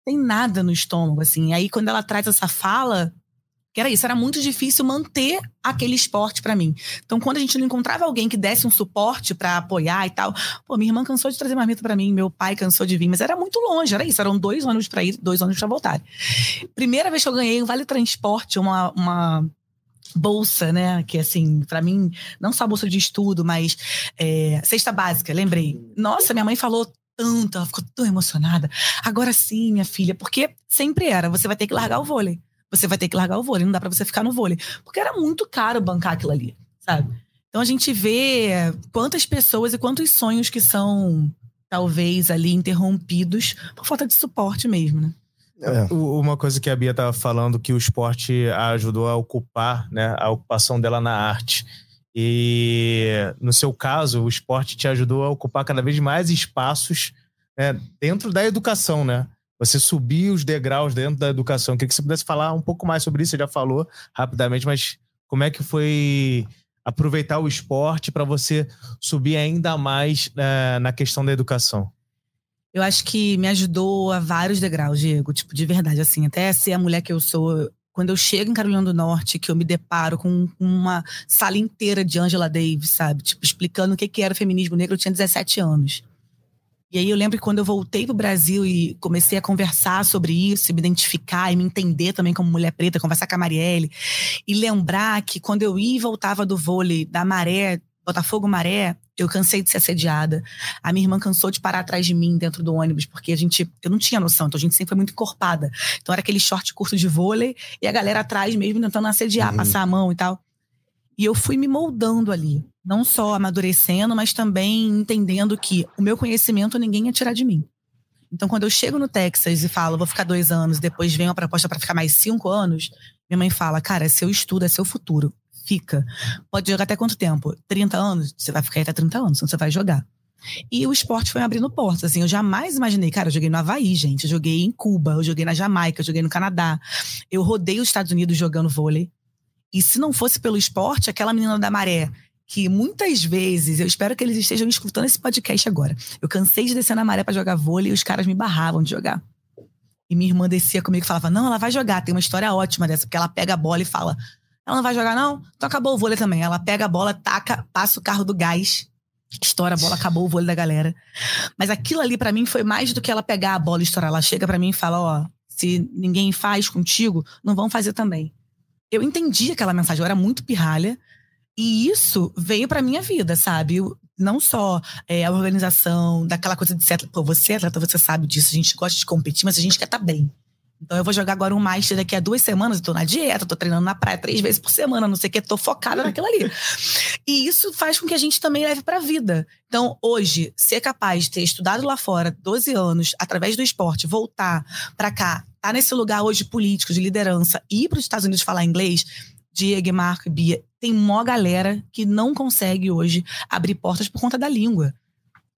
Tem 0.06 0.18
nada 0.18 0.64
no 0.64 0.72
estômago, 0.72 1.22
assim. 1.22 1.50
E 1.50 1.54
aí 1.54 1.70
quando 1.70 1.90
ela 1.90 2.02
traz 2.02 2.28
essa 2.28 2.48
fala, 2.48 3.14
que 3.74 3.82
era 3.82 3.90
isso, 3.90 4.06
era 4.06 4.16
muito 4.16 4.42
difícil 4.42 4.86
manter 4.86 5.38
aquele 5.62 5.96
esporte 5.96 6.42
para 6.42 6.56
mim. 6.56 6.74
Então, 7.06 7.20
quando 7.20 7.36
a 7.36 7.40
gente 7.42 7.58
não 7.58 7.66
encontrava 7.66 8.06
alguém 8.06 8.30
que 8.30 8.38
desse 8.38 8.66
um 8.66 8.72
suporte 8.72 9.36
para 9.36 9.58
apoiar 9.58 10.08
e 10.08 10.12
tal, 10.12 10.34
pô, 10.66 10.78
minha 10.78 10.92
irmã 10.92 11.04
cansou 11.04 11.30
de 11.30 11.38
trazer 11.38 11.56
marmita 11.56 11.82
para 11.82 11.94
mim, 11.94 12.14
meu 12.14 12.30
pai 12.30 12.56
cansou 12.56 12.86
de 12.86 12.96
vir, 12.96 13.10
mas 13.10 13.20
era 13.20 13.36
muito 13.36 13.60
longe, 13.60 13.94
era 13.94 14.06
isso, 14.06 14.22
eram 14.22 14.40
dois 14.40 14.66
anos 14.66 14.88
para 14.88 15.04
ir, 15.04 15.18
dois 15.22 15.42
anos 15.42 15.60
para 15.60 15.68
voltar. 15.68 16.02
Primeira 16.74 17.12
vez 17.12 17.22
que 17.22 17.28
eu 17.28 17.34
ganhei 17.34 17.62
um 17.62 17.66
vale 17.66 17.84
transporte, 17.84 18.58
uma, 18.58 18.92
uma 18.92 19.46
bolsa, 20.16 20.72
né? 20.72 21.04
Que 21.04 21.20
assim, 21.20 21.62
para 21.62 21.82
mim, 21.82 22.12
não 22.40 22.54
só 22.54 22.66
bolsa 22.66 22.90
de 22.90 22.98
estudo, 22.98 23.44
mas 23.44 23.78
é, 24.18 24.62
cesta 24.64 24.92
básica, 24.92 25.34
lembrei. 25.34 25.80
Nossa, 25.96 26.34
minha 26.34 26.46
mãe 26.46 26.56
falou 26.56 26.92
tanto, 27.18 27.58
ela 27.58 27.66
ficou 27.66 27.84
tão 27.94 28.06
emocionada. 28.06 28.70
Agora 29.04 29.32
sim, 29.34 29.74
minha 29.74 29.86
filha, 29.86 30.16
porque 30.16 30.56
sempre 30.68 31.08
era, 31.08 31.30
você 31.30 31.48
vai 31.48 31.56
ter 31.56 31.68
que 31.68 31.74
largar 31.74 32.00
o 32.00 32.04
vôlei. 32.04 32.42
Você 32.72 32.88
vai 32.88 32.98
ter 32.98 33.08
que 33.08 33.16
largar 33.16 33.38
o 33.38 33.44
vôlei, 33.44 33.66
não 33.66 33.72
dá 33.72 33.80
para 33.80 33.90
você 33.90 34.04
ficar 34.04 34.24
no 34.24 34.32
vôlei. 34.32 34.58
Porque 34.84 35.00
era 35.00 35.14
muito 35.14 35.48
caro 35.48 35.80
bancar 35.80 36.14
aquilo 36.14 36.32
ali, 36.32 36.56
sabe? 36.80 37.14
Então 37.50 37.62
a 37.62 37.66
gente 37.66 37.94
vê 37.94 38.74
quantas 38.92 39.26
pessoas 39.26 39.74
e 39.74 39.78
quantos 39.78 40.12
sonhos 40.12 40.50
que 40.50 40.60
são 40.60 41.32
talvez 41.70 42.30
ali 42.30 42.54
interrompidos 42.54 43.56
por 43.76 43.86
falta 43.86 44.06
de 44.06 44.14
suporte 44.14 44.68
mesmo, 44.68 45.00
né? 45.00 45.14
É. 45.62 45.94
Uma 45.94 46.36
coisa 46.36 46.60
que 46.60 46.70
a 46.70 46.76
Bia 46.76 46.92
estava 46.92 47.14
falando, 47.14 47.60
que 47.60 47.72
o 47.72 47.78
esporte 47.78 48.48
ajudou 48.50 49.08
a 49.08 49.16
ocupar, 49.16 49.90
né, 49.90 50.16
a 50.20 50.30
ocupação 50.30 50.80
dela 50.80 51.00
na 51.00 51.14
arte. 51.14 51.66
E 52.14 53.34
no 53.40 53.54
seu 53.54 53.74
caso, 53.74 54.24
o 54.24 54.30
esporte 54.30 54.78
te 54.78 54.88
ajudou 54.88 55.24
a 55.24 55.30
ocupar 55.30 55.66
cada 55.66 55.82
vez 55.82 56.00
mais 56.00 56.30
espaços 56.30 57.14
né, 57.58 57.80
dentro 58.00 58.32
da 58.32 58.46
educação, 58.46 59.04
né? 59.06 59.28
Você 59.60 59.80
subir 59.80 60.32
os 60.32 60.44
degraus 60.44 60.94
dentro 60.94 61.18
da 61.18 61.30
educação. 61.30 61.76
Queria 61.76 61.88
que 61.88 61.96
você 61.96 62.02
pudesse 62.02 62.26
falar 62.26 62.52
um 62.54 62.62
pouco 62.62 62.86
mais 62.86 63.04
sobre 63.04 63.24
isso. 63.24 63.32
Você 63.32 63.38
já 63.38 63.48
falou 63.48 63.88
rapidamente, 64.14 64.66
mas 64.66 64.98
como 65.28 65.44
é 65.44 65.50
que 65.50 65.64
foi 65.64 66.46
aproveitar 66.84 67.40
o 67.40 67.48
esporte 67.48 68.12
para 68.12 68.24
você 68.24 68.68
subir 69.00 69.38
ainda 69.38 69.78
mais 69.78 70.28
uh, 70.28 70.80
na 70.82 70.92
questão 70.92 71.24
da 71.24 71.32
educação? 71.32 71.92
Eu 72.76 72.84
acho 72.84 73.06
que 73.06 73.38
me 73.38 73.48
ajudou 73.48 74.12
a 74.12 74.20
vários 74.20 74.60
degraus, 74.60 75.00
Diego. 75.00 75.32
Tipo, 75.32 75.56
de 75.56 75.66
verdade, 75.66 76.02
assim, 76.02 76.26
até 76.26 76.52
ser 76.52 76.74
a 76.74 76.78
mulher 76.78 77.02
que 77.02 77.14
eu 77.14 77.22
sou. 77.22 77.72
Quando 77.94 78.10
eu 78.10 78.18
chego 78.18 78.52
em 78.52 78.54
Carolina 78.54 78.84
do 78.84 78.94
Norte, 78.94 79.40
que 79.40 79.50
eu 79.50 79.56
me 79.56 79.64
deparo 79.64 80.18
com 80.18 80.50
uma 80.60 81.02
sala 81.26 81.58
inteira 81.58 82.04
de 82.04 82.20
Angela 82.20 82.50
Davis, 82.50 82.90
sabe? 82.90 83.24
Tipo, 83.24 83.46
explicando 83.46 83.94
o 83.94 83.98
que, 83.98 84.10
que 84.10 84.22
era 84.22 84.36
feminismo 84.36 84.76
negro, 84.76 84.96
eu 84.96 84.98
tinha 84.98 85.14
17 85.14 85.62
anos. 85.62 86.04
E 86.92 87.00
aí 87.00 87.10
eu 87.10 87.16
lembro 87.16 87.38
que 87.38 87.44
quando 87.44 87.60
eu 87.60 87.66
voltei 87.66 88.06
pro 88.06 88.14
Brasil 88.14 88.66
e 88.66 88.96
comecei 88.96 89.38
a 89.38 89.42
conversar 89.42 90.04
sobre 90.04 90.34
isso, 90.52 90.74
me 90.74 90.80
identificar 90.80 91.54
e 91.54 91.56
me 91.56 91.64
entender 91.64 92.12
também 92.12 92.34
como 92.34 92.52
mulher 92.52 92.74
preta, 92.74 93.00
conversar 93.00 93.26
com 93.26 93.36
a 93.36 93.38
Marielle, 93.38 93.90
e 94.46 94.54
lembrar 94.54 95.22
que 95.22 95.40
quando 95.40 95.64
eu 95.64 95.80
ia 95.80 95.96
e 95.96 96.00
voltava 96.00 96.46
do 96.46 96.58
vôlei, 96.58 97.06
da 97.06 97.24
maré, 97.24 97.80
Botafogo 98.06 98.50
Maré, 98.50 98.98
eu 99.18 99.28
cansei 99.28 99.62
de 99.62 99.70
ser 99.70 99.78
assediada. 99.78 100.44
A 100.84 100.92
minha 100.92 101.06
irmã 101.06 101.20
cansou 101.20 101.50
de 101.50 101.60
parar 101.60 101.80
atrás 101.80 102.06
de 102.06 102.14
mim 102.14 102.38
dentro 102.38 102.62
do 102.62 102.74
ônibus, 102.74 103.06
porque 103.06 103.32
a 103.32 103.38
gente, 103.38 103.70
eu 103.82 103.90
não 103.90 103.98
tinha 103.98 104.20
noção, 104.20 104.48
então 104.48 104.58
a 104.58 104.62
gente 104.62 104.76
sempre 104.76 104.90
foi 104.90 104.98
muito 104.98 105.12
encorpada. 105.12 105.72
Então 106.02 106.14
era 106.14 106.20
aquele 106.20 106.40
short 106.40 106.74
curto 106.74 106.98
de 106.98 107.08
vôlei 107.08 107.56
e 107.82 107.88
a 107.88 107.92
galera 107.92 108.22
atrás 108.22 108.56
mesmo 108.56 108.82
tentando 108.82 109.08
assediar, 109.08 109.52
uhum. 109.52 109.58
passar 109.58 109.82
a 109.82 109.86
mão 109.86 110.12
e 110.12 110.16
tal. 110.16 110.40
E 111.18 111.24
eu 111.24 111.34
fui 111.34 111.56
me 111.56 111.68
moldando 111.68 112.32
ali, 112.32 112.66
não 112.84 113.06
só 113.06 113.36
amadurecendo, 113.36 114.16
mas 114.16 114.34
também 114.34 114.90
entendendo 114.90 115.58
que 115.58 115.88
o 115.98 116.02
meu 116.02 116.18
conhecimento 116.18 116.78
ninguém 116.78 117.06
ia 117.06 117.14
tirar 117.14 117.34
de 117.34 117.46
mim. 117.46 117.64
Então, 118.32 118.50
quando 118.50 118.64
eu 118.64 118.70
chego 118.70 119.00
no 119.00 119.08
Texas 119.08 119.64
e 119.64 119.70
falo, 119.70 119.98
vou 119.98 120.06
ficar 120.06 120.26
dois 120.26 120.52
anos, 120.52 120.78
depois 120.78 121.16
vem 121.16 121.28
uma 121.28 121.36
proposta 121.36 121.70
para 121.70 121.80
ficar 121.80 121.94
mais 121.94 122.16
cinco 122.16 122.50
anos, 122.50 122.92
minha 123.30 123.38
mãe 123.38 123.50
fala, 123.50 123.80
cara, 123.80 124.04
é 124.04 124.10
seu 124.10 124.30
estudo, 124.30 124.66
é 124.66 124.68
seu 124.68 124.84
futuro 124.84 125.34
fica. 125.66 126.06
Pode 126.52 126.72
jogar 126.72 126.84
até 126.84 126.96
quanto 126.96 127.18
tempo? 127.18 127.56
30 127.68 127.98
anos? 127.98 128.34
Você 128.38 128.52
vai 128.52 128.62
ficar 128.62 128.82
até 128.82 128.94
30 128.94 129.18
anos, 129.18 129.38
então 129.38 129.48
você 129.48 129.58
vai 129.58 129.72
jogar. 129.72 130.06
E 130.72 130.86
o 130.86 130.94
esporte 130.94 131.32
foi 131.32 131.42
abrindo 131.42 131.70
portas, 131.70 132.04
assim, 132.04 132.22
eu 132.22 132.28
jamais 132.28 132.76
imaginei, 132.76 133.10
cara, 133.10 133.30
eu 133.30 133.32
joguei 133.32 133.50
no 133.50 133.58
Havaí, 133.58 133.96
gente, 133.96 134.26
eu 134.26 134.30
joguei 134.30 134.64
em 134.64 134.72
Cuba, 134.72 135.14
eu 135.14 135.24
joguei 135.24 135.44
na 135.44 135.54
Jamaica, 135.54 136.02
eu 136.02 136.06
joguei 136.06 136.22
no 136.22 136.30
Canadá, 136.30 136.80
eu 137.32 137.42
rodei 137.42 137.80
os 137.80 137.88
Estados 137.88 138.12
Unidos 138.12 138.38
jogando 138.38 138.70
vôlei, 138.70 139.12
e 139.74 139.82
se 139.82 139.98
não 139.98 140.14
fosse 140.14 140.40
pelo 140.40 140.56
esporte, 140.56 141.10
aquela 141.10 141.34
menina 141.34 141.58
da 141.58 141.72
maré, 141.72 142.12
que 142.46 142.70
muitas 142.70 143.24
vezes, 143.24 143.80
eu 143.80 143.88
espero 143.88 144.16
que 144.16 144.24
eles 144.24 144.38
estejam 144.38 144.68
escutando 144.68 145.06
esse 145.06 145.18
podcast 145.18 145.68
agora, 145.68 145.96
eu 146.22 146.30
cansei 146.30 146.66
de 146.66 146.76
descer 146.76 146.96
na 146.96 147.04
maré 147.04 147.24
para 147.24 147.34
jogar 147.34 147.56
vôlei 147.56 147.92
e 147.92 147.94
os 147.94 148.04
caras 148.04 148.28
me 148.28 148.36
barravam 148.36 148.84
de 148.84 148.92
jogar. 148.92 149.22
E 150.08 150.16
minha 150.16 150.30
irmã 150.30 150.48
descia 150.48 150.84
comigo 150.84 151.04
e 151.04 151.08
falava, 151.08 151.32
não, 151.32 151.48
ela 151.48 151.58
vai 151.58 151.72
jogar, 151.72 152.02
tem 152.02 152.14
uma 152.14 152.20
história 152.20 152.54
ótima 152.54 152.88
dessa, 152.88 153.08
porque 153.08 153.18
ela 153.18 153.28
pega 153.28 153.56
a 153.56 153.58
bola 153.58 153.82
e 153.82 153.86
fala, 153.86 154.16
ela 154.66 154.78
não 154.78 154.84
vai 154.84 154.96
jogar, 154.96 155.16
não? 155.16 155.42
Então 155.56 155.68
acabou 155.68 155.94
o 155.94 155.98
vôlei 155.98 156.18
também. 156.18 156.42
Ela 156.42 156.60
pega 156.60 156.86
a 156.86 156.88
bola, 156.88 157.14
taca, 157.14 157.66
passa 157.72 158.00
o 158.00 158.04
carro 158.04 158.24
do 158.24 158.34
gás 158.34 158.90
estoura 159.44 159.76
a 159.76 159.78
bola, 159.78 159.96
acabou 159.96 160.26
o 160.26 160.30
vôlei 160.30 160.48
da 160.48 160.56
galera. 160.56 160.96
Mas 161.58 161.70
aquilo 161.70 162.02
ali 162.02 162.18
para 162.18 162.32
mim 162.32 162.46
foi 162.46 162.64
mais 162.64 162.94
do 162.94 163.02
que 163.02 163.12
ela 163.12 163.24
pegar 163.24 163.56
a 163.56 163.60
bola 163.60 163.82
e 163.82 163.84
estourar. 163.84 164.10
Ela 164.10 164.22
chega 164.22 164.48
para 164.48 164.60
mim 164.60 164.70
e 164.70 164.74
fala: 164.74 165.00
ó, 165.00 165.26
se 165.48 165.90
ninguém 165.94 166.32
faz 166.32 166.70
contigo, 166.70 167.26
não 167.44 167.56
vão 167.56 167.70
fazer 167.70 167.94
também. 167.94 168.34
Eu 168.92 169.02
entendi 169.02 169.52
aquela 169.52 169.74
mensagem, 169.74 170.02
eu 170.02 170.06
era 170.06 170.16
muito 170.16 170.44
pirralha. 170.44 170.98
E 171.58 171.88
isso 171.88 172.34
veio 172.38 172.68
pra 172.68 172.82
minha 172.82 173.02
vida, 173.02 173.36
sabe? 173.36 173.80
não 174.18 174.40
só 174.40 174.82
é, 175.10 175.26
a 175.26 175.32
organização, 175.32 176.26
daquela 176.26 176.56
coisa 176.56 176.74
de 176.74 176.82
ser 176.84 177.06
pô, 177.10 177.22
você 177.22 177.54
é 177.54 177.56
atleta, 177.58 177.82
você 177.82 177.98
sabe 177.98 178.26
disso, 178.26 178.50
a 178.52 178.56
gente 178.56 178.74
gosta 178.74 178.98
de 178.98 179.06
competir, 179.06 179.44
mas 179.44 179.58
a 179.58 179.62
gente 179.62 179.78
quer 179.78 179.86
estar 179.86 180.00
tá 180.00 180.04
bem. 180.04 180.32
Então 180.82 180.98
eu 180.98 181.04
vou 181.04 181.14
jogar 181.14 181.34
agora 181.34 181.56
um 181.56 181.60
Master 181.60 181.98
daqui 181.98 182.16
a 182.16 182.20
duas 182.20 182.42
semanas, 182.42 182.78
eu 182.78 182.84
tô 182.84 182.94
na 182.94 183.04
dieta, 183.04 183.46
tô 183.46 183.56
treinando 183.56 183.86
na 183.86 183.96
praia 183.96 184.18
três 184.18 184.42
vezes 184.42 184.60
por 184.60 184.70
semana, 184.70 185.08
não 185.08 185.16
sei 185.16 185.30
o 185.30 185.32
que, 185.32 185.42
tô 185.42 185.58
focada 185.58 186.04
naquilo 186.04 186.28
ali. 186.28 186.52
E 187.28 187.48
isso 187.48 187.74
faz 187.74 188.00
com 188.00 188.06
que 188.06 188.14
a 188.14 188.18
gente 188.18 188.40
também 188.40 188.64
leve 188.64 188.84
pra 188.84 189.00
vida. 189.00 189.48
Então, 189.68 189.98
hoje, 190.02 190.54
ser 190.56 190.82
capaz 190.82 191.24
de 191.26 191.32
ter 191.32 191.42
estudado 191.42 191.86
lá 191.86 191.98
fora 191.98 192.36
12 192.42 192.74
anos, 192.74 193.12
através 193.20 193.56
do 193.56 193.64
esporte, 193.64 194.06
voltar 194.06 194.66
para 194.96 195.12
cá, 195.12 195.46
tá 195.62 195.74
nesse 195.74 195.94
lugar 195.96 196.24
hoje 196.24 196.44
político, 196.46 196.94
de 196.94 197.00
liderança, 197.00 197.62
ir 197.70 197.90
para 197.90 197.98
os 197.98 198.06
Estados 198.06 198.26
Unidos 198.26 198.44
falar 198.44 198.64
inglês, 198.64 199.06
Diego, 199.52 199.94
Marco 199.94 200.28
e 200.28 200.32
Bia, 200.32 200.64
tem 200.80 200.94
mó 200.94 201.24
galera 201.24 201.82
que 201.92 202.06
não 202.06 202.34
consegue 202.34 202.92
hoje 202.92 203.24
abrir 203.50 203.76
portas 203.76 204.10
por 204.10 204.20
conta 204.20 204.38
da 204.38 204.50
língua 204.50 204.94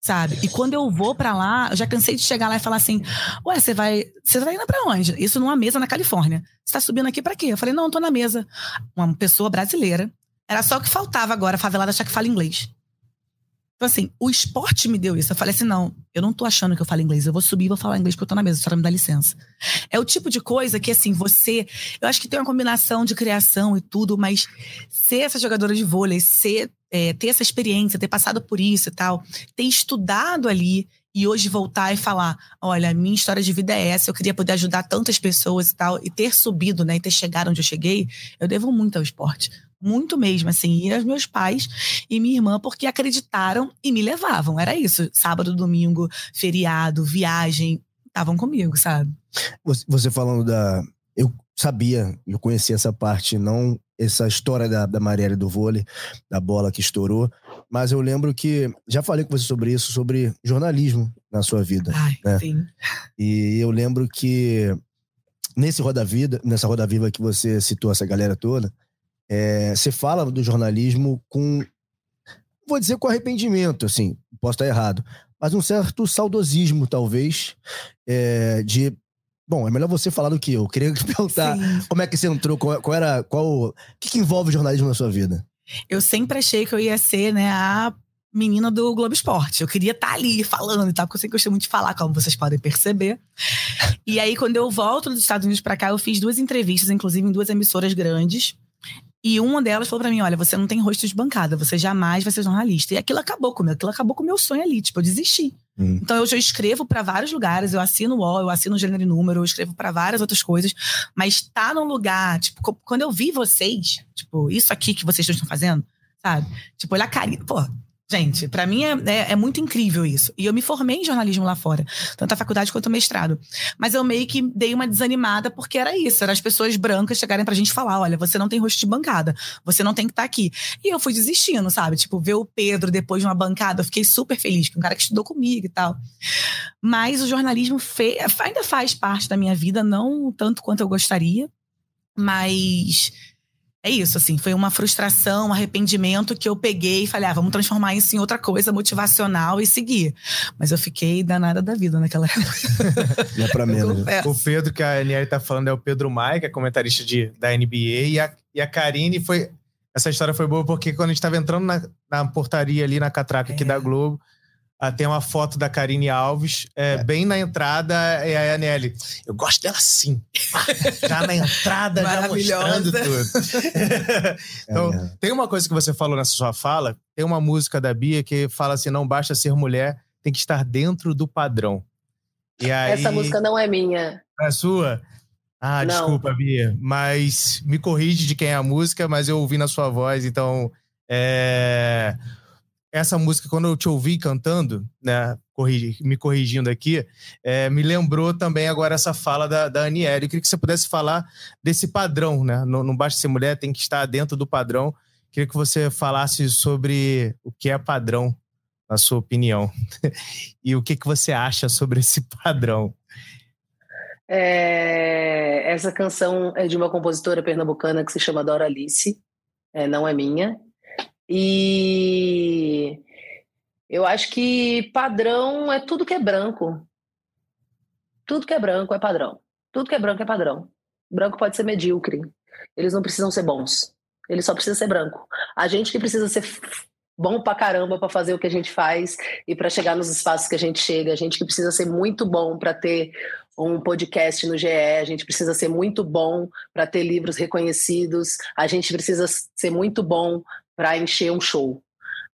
sabe? 0.02 0.40
E 0.44 0.48
quando 0.48 0.74
eu 0.74 0.90
vou 0.90 1.14
para 1.16 1.34
lá, 1.34 1.70
eu 1.72 1.76
já 1.76 1.88
cansei 1.88 2.16
de 2.16 2.22
chegar 2.22 2.48
lá 2.48 2.56
e 2.56 2.60
falar 2.60 2.78
assim: 2.78 3.02
"Ué, 3.46 3.60
você 3.60 3.74
vai, 3.74 4.06
você 4.24 4.40
vai 4.40 4.56
indo 4.56 4.66
para 4.66 4.84
onde?" 4.90 5.16
Isso 5.22 5.40
numa 5.40 5.56
mesa 5.56 5.80
na 5.80 5.88
Califórnia. 5.88 6.44
Você 6.64 6.74
tá 6.74 6.80
subindo 6.80 7.08
aqui 7.08 7.22
para 7.22 7.36
quê? 7.36 7.48
Eu 7.48 7.58
falei: 7.58 7.74
"Não, 7.74 7.86
eu 7.86 7.92
tô 7.92 8.00
na 8.00 8.12
mesa". 8.12 8.48
Uma 8.96 9.14
pessoa 9.16 9.50
brasileira. 9.50 10.12
Era 10.48 10.64
só 10.64 10.78
o 10.78 10.82
que 10.82 10.90
faltava 10.90 11.34
agora, 11.34 11.56
a 11.56 11.60
favelada 11.60 11.90
achar 11.92 12.06
que 12.06 12.12
fala 12.12 12.28
inglês. 12.28 12.70
Então, 13.78 13.86
assim, 13.86 14.10
o 14.20 14.28
esporte 14.28 14.88
me 14.88 14.98
deu 14.98 15.16
isso. 15.16 15.32
Eu 15.32 15.36
falei 15.36 15.54
assim: 15.54 15.64
não, 15.64 15.96
eu 16.14 16.22
não 16.22 16.34
tô 16.34 16.46
achando 16.46 16.76
que 16.76 16.82
eu 16.82 16.86
falo 16.86 17.02
inglês. 17.02 17.28
Eu 17.28 17.34
vou 17.34 17.44
subir 17.44 17.66
e 17.66 17.68
vou 17.68 17.78
falar 17.78 17.98
inglês 17.98 18.16
porque 18.16 18.24
eu 18.24 18.28
tô 18.28 18.34
na 18.34 18.42
mesa. 18.42 18.60
A 18.60 18.64
senhora 18.64 18.76
me 18.76 18.82
dá 18.82 18.90
licença. 18.90 19.36
É 19.92 20.00
o 20.00 20.06
tipo 20.06 20.32
de 20.32 20.42
coisa 20.42 20.80
que, 20.80 20.90
assim, 20.90 21.14
você. 21.14 21.68
Eu 22.02 22.08
acho 22.08 22.20
que 22.20 22.28
tem 22.28 22.40
uma 22.40 22.46
combinação 22.46 23.06
de 23.06 23.14
criação 23.14 23.78
e 23.78 23.82
tudo, 23.82 24.18
mas 24.18 24.48
ser 24.90 25.20
essa 25.20 25.38
jogadora 25.38 25.76
de 25.76 25.84
vôlei, 25.84 26.20
ser, 26.20 26.72
é, 26.92 27.14
ter 27.14 27.28
essa 27.28 27.44
experiência, 27.44 28.00
ter 28.00 28.08
passado 28.08 28.42
por 28.42 28.60
isso 28.60 28.90
e 28.90 28.92
tal, 28.92 29.24
ter 29.56 29.64
estudado 29.64 30.48
ali 30.48 30.88
e 31.14 31.28
hoje 31.28 31.50
voltar 31.50 31.94
e 31.94 31.98
falar: 31.98 32.38
olha, 32.62 32.94
minha 32.94 33.16
história 33.16 33.42
de 33.42 33.54
vida 33.54 33.74
é 33.74 33.88
essa, 33.88 34.10
eu 34.10 34.14
queria 34.14 34.34
poder 34.34 34.54
ajudar 34.54 34.84
tantas 34.84 35.18
pessoas 35.20 35.72
e 35.72 35.76
tal, 35.76 36.00
e 36.04 36.10
ter 36.10 36.34
subido, 36.34 36.86
né, 36.86 36.96
e 36.98 37.00
ter 37.00 37.12
chegado 37.12 37.50
onde 37.50 37.60
eu 37.60 37.66
cheguei, 37.66 38.08
eu 38.40 38.48
devo 38.48 38.72
muito 38.72 38.98
ao 38.98 39.04
esporte 39.04 39.50
muito 39.80 40.18
mesmo, 40.18 40.50
assim, 40.50 40.88
e 40.88 40.94
aos 40.94 41.04
meus 41.04 41.26
pais 41.26 41.68
e 42.10 42.20
minha 42.20 42.36
irmã, 42.36 42.60
porque 42.60 42.88
acreditaram 42.88 43.72
e 43.84 43.92
me 43.92 44.02
levavam. 44.02 44.60
Era 44.60 44.76
isso. 44.76 45.08
Sábado, 45.14 45.56
domingo, 45.56 46.10
feriado, 46.34 47.06
viagem, 47.06 47.80
estavam 48.08 48.36
comigo, 48.36 48.76
sabe? 48.76 49.12
Você 49.88 50.10
falando 50.10 50.44
da. 50.44 50.84
Eu 51.16 51.32
sabia, 51.58 52.18
eu 52.26 52.40
conhecia 52.40 52.76
essa 52.76 52.94
parte, 52.94 53.38
não 53.38 53.80
essa 54.00 54.28
história 54.28 54.70
da, 54.70 54.86
da 54.86 55.00
Marielle 55.00 55.36
do 55.36 55.50
vôlei, 55.50 55.84
da 56.30 56.40
bola 56.40 56.72
que 56.72 56.82
estourou, 56.82 57.32
mas 57.70 57.92
eu 57.92 58.00
lembro 58.00 58.34
que. 58.34 58.72
Já 58.88 59.02
falei 59.02 59.26
com 59.26 59.36
você 59.36 59.46
sobre 59.46 59.74
isso, 59.74 59.92
sobre 59.92 60.34
jornalismo 60.44 61.12
na 61.32 61.42
sua 61.42 61.64
vida. 61.64 61.92
Ai, 61.96 62.18
né? 62.24 62.40
sim. 62.40 62.66
E 63.18 63.58
eu 63.60 63.72
lembro 63.72 64.08
que 64.08 64.72
nesse 65.56 65.82
Roda 65.82 66.06
Vida, 66.06 66.40
nessa 66.44 66.68
Roda 66.68 66.86
Viva 66.86 67.10
que 67.10 67.22
você 67.22 67.60
citou 67.60 67.92
essa 67.92 68.06
galera 68.06 68.36
toda, 68.36 68.72
é, 69.28 69.76
você 69.76 69.92
fala 69.92 70.30
do 70.32 70.44
jornalismo 70.44 71.22
com, 71.28 71.66
vou 72.68 72.80
dizer 72.80 72.98
com 72.98 73.08
arrependimento, 73.08 73.88
assim, 73.88 74.16
posso 74.40 74.54
estar 74.54 74.68
errado, 74.68 75.04
mas 75.42 75.54
um 75.54 75.62
certo 75.62 76.06
saudosismo, 76.06 76.86
talvez, 76.86 77.56
é, 78.08 78.62
de 78.64 78.96
Bom, 79.48 79.68
é 79.68 79.72
melhor 79.72 79.88
você 79.88 80.12
falar 80.12 80.30
do 80.30 80.40
que 80.40 80.54
eu. 80.54 80.64
eu 80.64 80.68
queria 80.68 80.94
te 80.94 81.04
perguntar 81.06 81.58
Sim. 81.58 81.82
como 81.88 82.02
é 82.02 82.08
que 82.08 82.18
você 82.18 82.28
entrou, 82.28 82.58
qual, 82.58 82.82
qual 82.82 82.96
era, 82.96 83.24
qual, 83.24 83.46
o 83.46 83.74
que, 84.00 84.10
que 84.10 84.20
envolve 84.20 84.52
jornalismo 84.52 84.88
na 84.88 84.94
sua 84.94 85.10
vida? 85.10 85.46
Eu 85.90 86.02
sempre 86.02 86.40
achei 86.40 86.66
que 86.66 86.74
eu 86.74 86.80
ia 86.80 86.98
ser, 86.98 87.34
né, 87.34 87.50
a 87.50 87.94
menina 88.34 88.70
do 88.70 88.94
Globo 88.94 89.14
Esporte. 89.14 89.62
Eu 89.62 89.68
queria 89.68 89.92
estar 89.92 90.14
ali 90.14 90.44
falando 90.44 90.90
e 90.90 90.94
tal, 90.94 91.08
porque 91.08 91.18
eu 91.18 91.22
sempre 91.22 91.36
gostei 91.36 91.50
muito 91.50 91.64
de 91.64 91.68
falar, 91.68 91.94
como 91.94 92.14
vocês 92.14 92.36
podem 92.36 92.60
perceber. 92.60 93.20
E 94.06 94.20
aí, 94.20 94.36
quando 94.36 94.56
eu 94.56 94.70
volto 94.70 95.10
dos 95.10 95.20
Estados 95.20 95.46
Unidos 95.46 95.62
para 95.62 95.78
cá, 95.78 95.90
eu 95.90 95.98
fiz 95.98 96.20
duas 96.20 96.38
entrevistas, 96.38 96.90
inclusive 96.90 97.28
em 97.28 97.32
duas 97.32 97.50
emissoras 97.50 97.94
grandes. 97.94 98.56
E 99.24 99.40
uma 99.40 99.62
delas 99.62 99.88
falou 99.88 100.02
para 100.02 100.10
mim: 100.10 100.22
olha, 100.22 100.38
você 100.38 100.56
não 100.56 100.68
tem 100.68 100.80
rosto 100.80 101.08
de 101.08 101.16
bancada, 101.16 101.58
você 101.58 101.78
jamais 101.78 102.24
vai 102.24 102.32
ser 102.32 102.44
jornalista. 102.44 102.94
E 102.94 102.98
aquilo 102.98 103.20
acabou 103.20 103.54
comigo, 103.54 103.74
aquilo 103.74 103.92
acabou 103.92 104.16
com 104.16 104.24
o 104.24 104.26
meu 104.26 104.38
sonho 104.38 104.62
ali, 104.62 104.82
tipo, 104.82 105.00
eu 105.00 105.04
desisti. 105.04 105.54
Hum. 105.78 106.00
Então 106.02 106.18
eu 106.18 106.26
já 106.26 106.38
escrevo 106.38 106.86
para 106.86 107.02
vários 107.02 107.32
lugares, 107.32 107.74
eu 107.74 107.80
assino 107.80 108.16
o 108.16 108.20
UOL, 108.20 108.42
eu 108.42 108.50
assino 108.50 108.78
gênero 108.78 109.04
e 109.04 109.06
número, 109.06 109.42
eu 109.42 109.46
escrevo 109.46 109.74
para 109.74 109.92
várias 109.92 110.22
outras 110.22 110.42
coisas, 110.42 110.74
mas 111.16 111.42
tá 111.42 111.74
num 111.74 111.86
lugar, 111.86 112.40
tipo, 112.40 112.62
quando 112.84 113.02
eu 113.02 113.12
vi 113.12 113.32
vocês, 113.32 114.04
tipo, 114.16 114.50
isso 114.50 114.72
aqui 114.74 114.94
que 114.94 115.06
vocês 115.06 115.28
estão 115.28 115.48
fazendo, 115.48 115.86
sabe? 116.22 116.48
Tipo, 116.78 116.96
olhar 116.96 117.08
carinho, 117.08 117.46
pô, 117.46 117.64
Gente, 118.10 118.48
para 118.48 118.66
mim 118.66 118.86
é, 118.86 118.92
é, 119.06 119.32
é, 119.34 119.36
muito 119.36 119.60
incrível 119.60 120.06
isso. 120.06 120.32
E 120.38 120.46
eu 120.46 120.54
me 120.54 120.62
formei 120.62 120.96
em 120.96 121.04
jornalismo 121.04 121.44
lá 121.44 121.56
fora, 121.56 121.86
tanto 122.16 122.32
a 122.32 122.38
faculdade 122.38 122.72
quanto 122.72 122.86
o 122.86 122.90
mestrado. 122.90 123.38
Mas 123.78 123.94
eu 123.94 124.02
meio 124.02 124.26
que 124.26 124.42
dei 124.42 124.74
uma 124.74 124.88
desanimada 124.88 125.52
porque 125.52 125.78
era 125.78 125.98
isso, 125.98 126.24
era 126.24 126.32
as 126.32 126.40
pessoas 126.40 126.78
brancas 126.78 127.18
chegarem 127.18 127.44
pra 127.44 127.54
gente 127.54 127.74
falar: 127.74 128.00
olha, 128.00 128.16
você 128.16 128.38
não 128.38 128.48
tem 128.48 128.60
rosto 128.60 128.80
de 128.80 128.86
bancada, 128.86 129.36
você 129.66 129.84
não 129.84 129.94
tem 129.94 130.08
que 130.08 130.14
estar 130.14 130.22
tá 130.22 130.26
aqui. 130.26 130.52
E 130.82 130.94
eu 130.94 131.00
fui 131.02 131.12
desistindo, 131.12 131.70
sabe? 131.70 131.98
Tipo, 131.98 132.18
ver 132.18 132.36
o 132.36 132.46
Pedro 132.46 132.90
depois 132.90 133.22
de 133.22 133.28
uma 133.28 133.36
bancada, 133.36 133.82
eu 133.82 133.86
fiquei 133.86 134.06
super 134.06 134.40
feliz, 134.40 134.70
que 134.70 134.78
é 134.78 134.80
um 134.80 134.82
cara 134.82 134.96
que 134.96 135.02
estudou 135.02 135.26
comigo 135.26 135.66
e 135.66 135.70
tal. 135.70 135.98
Mas 136.82 137.22
o 137.22 137.28
jornalismo 137.28 137.78
fe... 137.78 138.18
ainda 138.40 138.64
faz 138.64 138.94
parte 138.94 139.28
da 139.28 139.36
minha 139.36 139.54
vida, 139.54 139.84
não 139.84 140.32
tanto 140.32 140.62
quanto 140.62 140.80
eu 140.80 140.88
gostaria, 140.88 141.50
mas 142.16 143.12
é 143.84 143.90
isso, 143.90 144.18
assim, 144.18 144.38
foi 144.38 144.54
uma 144.54 144.70
frustração, 144.70 145.50
um 145.50 145.54
arrependimento 145.54 146.36
que 146.36 146.50
eu 146.50 146.56
peguei 146.56 147.04
e 147.04 147.08
falei, 147.08 147.30
ah, 147.30 147.34
vamos 147.34 147.52
transformar 147.52 147.96
isso 147.96 148.16
em 148.16 148.20
outra 148.20 148.38
coisa 148.38 148.74
motivacional 148.74 149.62
e 149.62 149.68
seguir. 149.68 150.14
Mas 150.60 150.72
eu 150.72 150.78
fiquei 150.78 151.24
danada 151.24 151.62
da 151.62 151.74
vida 151.76 152.00
naquela 152.00 152.26
época. 152.28 153.28
Não 153.38 153.46
é 153.46 153.48
pra 153.48 153.66
menos. 153.66 154.04
O 154.26 154.36
Pedro 154.36 154.74
que 154.74 154.84
a 154.84 155.00
Aniele 155.00 155.26
tá 155.26 155.40
falando 155.40 155.70
é 155.70 155.72
o 155.72 155.78
Pedro 155.78 156.10
Maia, 156.10 156.40
que 156.40 156.46
é 156.46 156.50
comentarista 156.50 157.06
de, 157.06 157.32
da 157.40 157.56
NBA, 157.56 158.08
e 158.08 158.20
a, 158.20 158.34
e 158.54 158.60
a 158.60 158.68
Karine 158.68 159.20
foi. 159.20 159.52
Essa 159.96 160.10
história 160.10 160.34
foi 160.34 160.46
boa 160.46 160.64
porque 160.64 160.94
quando 160.94 161.10
a 161.10 161.14
gente 161.14 161.22
tava 161.22 161.38
entrando 161.38 161.66
na, 161.66 161.82
na 162.12 162.28
portaria 162.28 162.84
ali 162.84 163.00
na 163.00 163.10
catraca 163.10 163.54
aqui 163.54 163.64
é. 163.64 163.66
da 163.66 163.80
Globo, 163.80 164.20
ah, 164.80 164.92
tem 164.92 165.08
uma 165.08 165.22
foto 165.22 165.58
da 165.58 165.68
Karine 165.68 166.08
Alves, 166.08 166.68
é, 166.76 166.94
é. 166.94 167.04
bem 167.04 167.26
na 167.26 167.40
entrada, 167.40 167.96
é 167.96 168.52
a 168.52 168.54
Anelli. 168.54 168.94
Eu 169.26 169.34
gosto 169.34 169.64
dela 169.64 169.78
sim. 169.80 170.22
Já 171.08 171.26
na 171.26 171.34
entrada, 171.36 172.04
já 172.04 172.28
mostrando 172.28 172.92
tudo. 172.92 173.40
então, 174.70 174.94
é. 174.94 175.12
tem 175.20 175.32
uma 175.32 175.48
coisa 175.48 175.68
que 175.68 175.74
você 175.74 175.94
falou 175.96 176.16
nessa 176.16 176.32
sua 176.32 176.54
fala, 176.54 176.96
tem 177.16 177.26
uma 177.26 177.42
música 177.42 177.82
da 177.82 177.92
Bia 177.92 178.24
que 178.24 178.48
fala 178.50 178.76
assim: 178.76 178.92
não 178.92 179.08
basta 179.08 179.34
ser 179.34 179.54
mulher, 179.54 179.98
tem 180.22 180.32
que 180.32 180.40
estar 180.40 180.64
dentro 180.64 181.16
do 181.16 181.28
padrão. 181.28 181.84
E 182.62 182.72
aí... 182.72 182.92
Essa 182.92 183.12
música 183.12 183.42
não 183.42 183.58
é 183.58 183.68
minha. 183.68 184.22
É 184.40 184.52
sua? 184.52 185.02
Ah, 185.60 185.84
não. 185.84 185.88
desculpa, 185.88 186.34
Bia. 186.34 186.78
Mas 186.80 187.64
me 187.66 187.80
corrige 187.80 188.28
de 188.28 188.36
quem 188.36 188.50
é 188.50 188.56
a 188.56 188.64
música, 188.64 189.08
mas 189.08 189.28
eu 189.28 189.40
ouvi 189.40 189.58
na 189.58 189.68
sua 189.68 189.90
voz, 189.90 190.24
então. 190.24 190.72
É 191.10 192.16
essa 192.92 193.18
música, 193.18 193.50
quando 193.50 193.68
eu 193.68 193.78
te 193.78 193.90
ouvi 193.90 194.18
cantando, 194.18 194.88
né, 195.02 195.38
corrigi, 195.54 195.98
me 196.02 196.16
corrigindo 196.16 196.70
aqui, 196.70 197.06
é, 197.44 197.70
me 197.70 197.84
lembrou 197.84 198.34
também 198.34 198.68
agora 198.68 198.96
essa 198.96 199.14
fala 199.14 199.48
da, 199.48 199.68
da 199.70 199.86
Aniele. 199.86 200.26
Eu 200.26 200.30
queria 200.30 200.42
que 200.42 200.48
você 200.48 200.58
pudesse 200.58 200.88
falar 200.88 201.26
desse 201.64 201.88
padrão, 201.88 202.44
né? 202.44 202.64
Não, 202.66 202.84
não 202.84 202.96
basta 202.96 203.20
ser 203.20 203.28
mulher, 203.28 203.58
tem 203.58 203.74
que 203.74 203.80
estar 203.80 204.06
dentro 204.06 204.38
do 204.38 204.48
padrão. 204.48 204.94
Queria 205.32 205.48
que 205.48 205.56
você 205.56 205.90
falasse 205.90 206.50
sobre 206.50 207.36
o 207.44 207.52
que 207.52 207.70
é 207.70 207.78
padrão, 207.78 208.36
na 208.90 208.98
sua 208.98 209.18
opinião, 209.18 209.70
e 210.64 210.76
o 210.76 210.82
que, 210.82 210.96
que 210.96 211.06
você 211.06 211.34
acha 211.34 211.68
sobre 211.68 212.00
esse 212.00 212.22
padrão. 212.44 212.94
É, 214.30 215.72
essa 215.72 215.92
canção 215.92 216.54
é 216.56 216.68
de 216.68 216.76
uma 216.76 216.90
compositora 216.90 217.44
pernambucana 217.44 218.04
que 218.04 218.12
se 218.12 218.20
chama 218.20 218.44
Dora 218.44 218.66
Alice, 218.66 219.22
é, 219.74 219.88
não 219.88 220.08
é 220.08 220.14
minha, 220.14 220.58
e 221.30 223.00
eu 223.90 224.06
acho 224.06 224.30
que 224.30 224.92
padrão 224.92 225.72
é 225.72 225.80
tudo 225.80 226.06
que 226.06 226.14
é 226.14 226.20
branco. 226.20 226.86
Tudo 228.26 228.46
que 228.46 228.54
é 228.54 228.60
branco 228.60 228.94
é 228.94 229.00
padrão. 229.00 229.40
Tudo 229.72 229.90
que 229.90 229.96
é 229.96 230.00
branco 230.00 230.22
é 230.22 230.26
padrão. 230.26 230.70
Branco 231.10 231.38
pode 231.38 231.56
ser 231.56 231.64
medíocre. 231.64 232.22
Eles 232.76 232.94
não 232.94 233.02
precisam 233.02 233.32
ser 233.32 233.44
bons. 233.44 233.94
Eles 234.30 234.46
só 234.46 234.54
precisam 234.54 234.78
ser 234.78 234.88
branco. 234.88 235.28
A 235.56 235.68
gente 235.68 235.92
que 235.92 236.00
precisa 236.00 236.28
ser 236.28 236.44
bom 237.18 237.42
pra 237.42 237.56
caramba 237.56 237.98
para 237.98 238.10
fazer 238.10 238.34
o 238.34 238.40
que 238.40 238.48
a 238.48 238.52
gente 238.52 238.70
faz 238.70 239.18
e 239.48 239.56
para 239.56 239.70
chegar 239.70 239.96
nos 239.96 240.10
espaços 240.10 240.48
que 240.48 240.56
a 240.56 240.60
gente 240.60 240.80
chega. 240.80 241.14
A 241.14 241.16
gente 241.16 241.38
que 241.38 241.46
precisa 241.46 241.72
ser 241.72 241.86
muito 241.86 242.26
bom 242.26 242.58
para 242.58 242.74
ter 242.74 243.12
um 243.58 243.82
podcast 243.82 244.46
no 244.46 244.56
GE, 244.56 244.68
a 244.68 245.04
gente 245.04 245.26
precisa 245.26 245.54
ser 245.54 245.68
muito 245.68 246.04
bom 246.04 246.48
para 246.72 246.86
ter 246.86 247.02
livros 247.02 247.38
reconhecidos, 247.38 248.38
a 248.56 248.68
gente 248.68 248.94
precisa 248.94 249.26
ser 249.56 249.72
muito 249.72 250.04
bom 250.04 250.44
para 250.78 250.98
encher 250.98 251.32
um 251.32 251.42
show. 251.42 251.84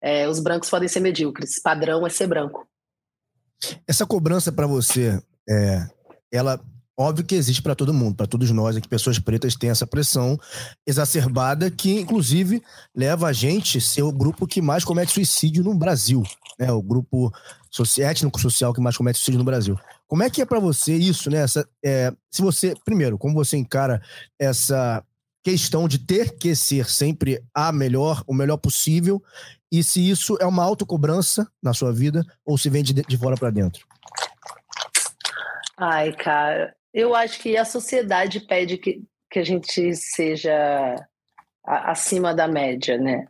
é, 0.02 0.28
os 0.28 0.40
brancos 0.40 0.70
podem 0.70 0.90
ser 0.90 1.00
medíocres. 1.00 1.62
Padrão 1.62 2.06
é 2.06 2.10
ser 2.10 2.26
branco. 2.28 2.68
Essa 3.88 4.06
cobrança 4.06 4.52
para 4.52 4.66
você, 4.66 5.22
é, 5.48 5.88
ela 6.32 6.60
óbvio 6.98 7.26
que 7.26 7.36
existe 7.36 7.62
para 7.62 7.76
todo 7.76 7.94
mundo, 7.94 8.16
para 8.16 8.28
todos 8.28 8.50
nós 8.52 8.76
aqui, 8.76 8.88
pessoas 8.88 9.18
pretas 9.18 9.56
têm 9.56 9.70
essa 9.70 9.88
pressão 9.88 10.38
exacerbada 10.86 11.70
que, 11.72 12.00
inclusive, 12.00 12.62
leva 12.96 13.28
a 13.28 13.34
gente 13.34 13.80
ser 13.80 14.04
o 14.04 14.12
grupo 14.12 14.48
que 14.48 14.62
mais 14.62 14.84
comete 14.84 15.12
suicídio 15.12 15.64
no 15.64 15.74
Brasil, 15.74 16.24
né? 16.60 16.72
O 16.72 16.82
grupo 16.82 17.32
étnico-social 18.00 18.74
que 18.74 18.82
mais 18.82 18.98
comete 18.98 19.18
suicídio 19.18 19.40
no 19.40 19.46
Brasil. 19.46 19.78
Como 20.08 20.24
é 20.24 20.30
que 20.30 20.42
é 20.42 20.46
para 20.46 20.60
você 20.60 20.94
isso, 20.94 21.30
né? 21.30 21.40
Essa, 21.40 21.68
é, 21.84 22.14
se 22.30 22.42
você, 22.42 22.76
primeiro, 22.84 23.18
como 23.18 23.34
você 23.34 23.58
encara 23.58 24.02
essa 24.40 25.04
questão 25.44 25.88
de 25.88 26.00
ter 26.00 26.38
que 26.38 26.56
ser 26.56 26.90
sempre 26.90 27.44
a 27.54 27.72
melhor, 27.72 28.24
o 28.28 28.34
melhor 28.34 28.58
possível, 28.58 29.22
e 29.72 29.84
se 29.84 30.08
isso 30.10 30.38
é 30.40 30.46
uma 30.46 30.64
autocobrança 30.64 31.50
na 31.62 31.74
sua 31.74 31.94
vida 31.94 32.24
ou 32.46 32.58
se 32.58 32.70
vem 32.70 32.84
de, 32.84 32.94
de 32.94 33.18
fora 33.18 33.36
para 33.38 33.50
dentro? 33.50 33.86
Ai, 35.78 36.14
cara, 36.14 36.76
eu 36.94 37.16
acho 37.16 37.40
que 37.40 37.56
a 37.58 37.66
sociedade 37.66 38.42
pede 38.42 38.78
que, 38.78 39.04
que 39.30 39.40
a 39.40 39.44
gente 39.44 39.96
seja 39.96 40.96
acima 41.66 42.34
da 42.34 42.48
média, 42.48 42.98
né? 42.98 43.26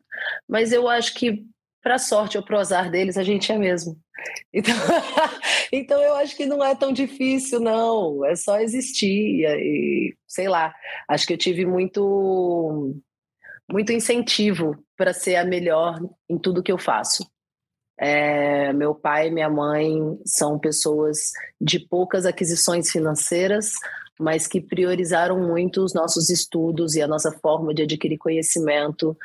Mas 0.47 0.71
eu 0.71 0.89
acho 0.89 1.13
que, 1.13 1.45
para 1.81 1.97
sorte 1.97 2.37
ou 2.37 2.43
para 2.43 2.59
azar 2.59 2.89
deles, 2.89 3.17
a 3.17 3.23
gente 3.23 3.51
é 3.51 3.57
mesmo. 3.57 3.97
Então, 4.53 4.75
então 5.71 6.01
eu 6.01 6.15
acho 6.15 6.35
que 6.35 6.45
não 6.45 6.63
é 6.63 6.75
tão 6.75 6.91
difícil, 6.91 7.59
não. 7.59 8.23
É 8.25 8.35
só 8.35 8.59
existir. 8.59 9.45
E, 9.45 10.15
sei 10.27 10.47
lá, 10.47 10.73
acho 11.07 11.25
que 11.25 11.33
eu 11.33 11.37
tive 11.37 11.65
muito, 11.65 12.95
muito 13.71 13.91
incentivo 13.91 14.75
para 14.97 15.13
ser 15.13 15.37
a 15.37 15.45
melhor 15.45 15.99
em 16.29 16.37
tudo 16.37 16.61
que 16.61 16.71
eu 16.71 16.77
faço. 16.77 17.25
É, 17.99 18.73
meu 18.73 18.95
pai 18.95 19.27
e 19.27 19.31
minha 19.31 19.49
mãe 19.49 20.19
são 20.25 20.57
pessoas 20.57 21.31
de 21.59 21.79
poucas 21.79 22.25
aquisições 22.25 22.89
financeiras, 22.89 23.73
mas 24.19 24.47
que 24.47 24.59
priorizaram 24.59 25.39
muito 25.39 25.83
os 25.83 25.93
nossos 25.93 26.29
estudos 26.29 26.95
e 26.95 27.01
a 27.01 27.07
nossa 27.07 27.31
forma 27.31 27.73
de 27.73 27.83
adquirir 27.83 28.17
conhecimento, 28.17 29.15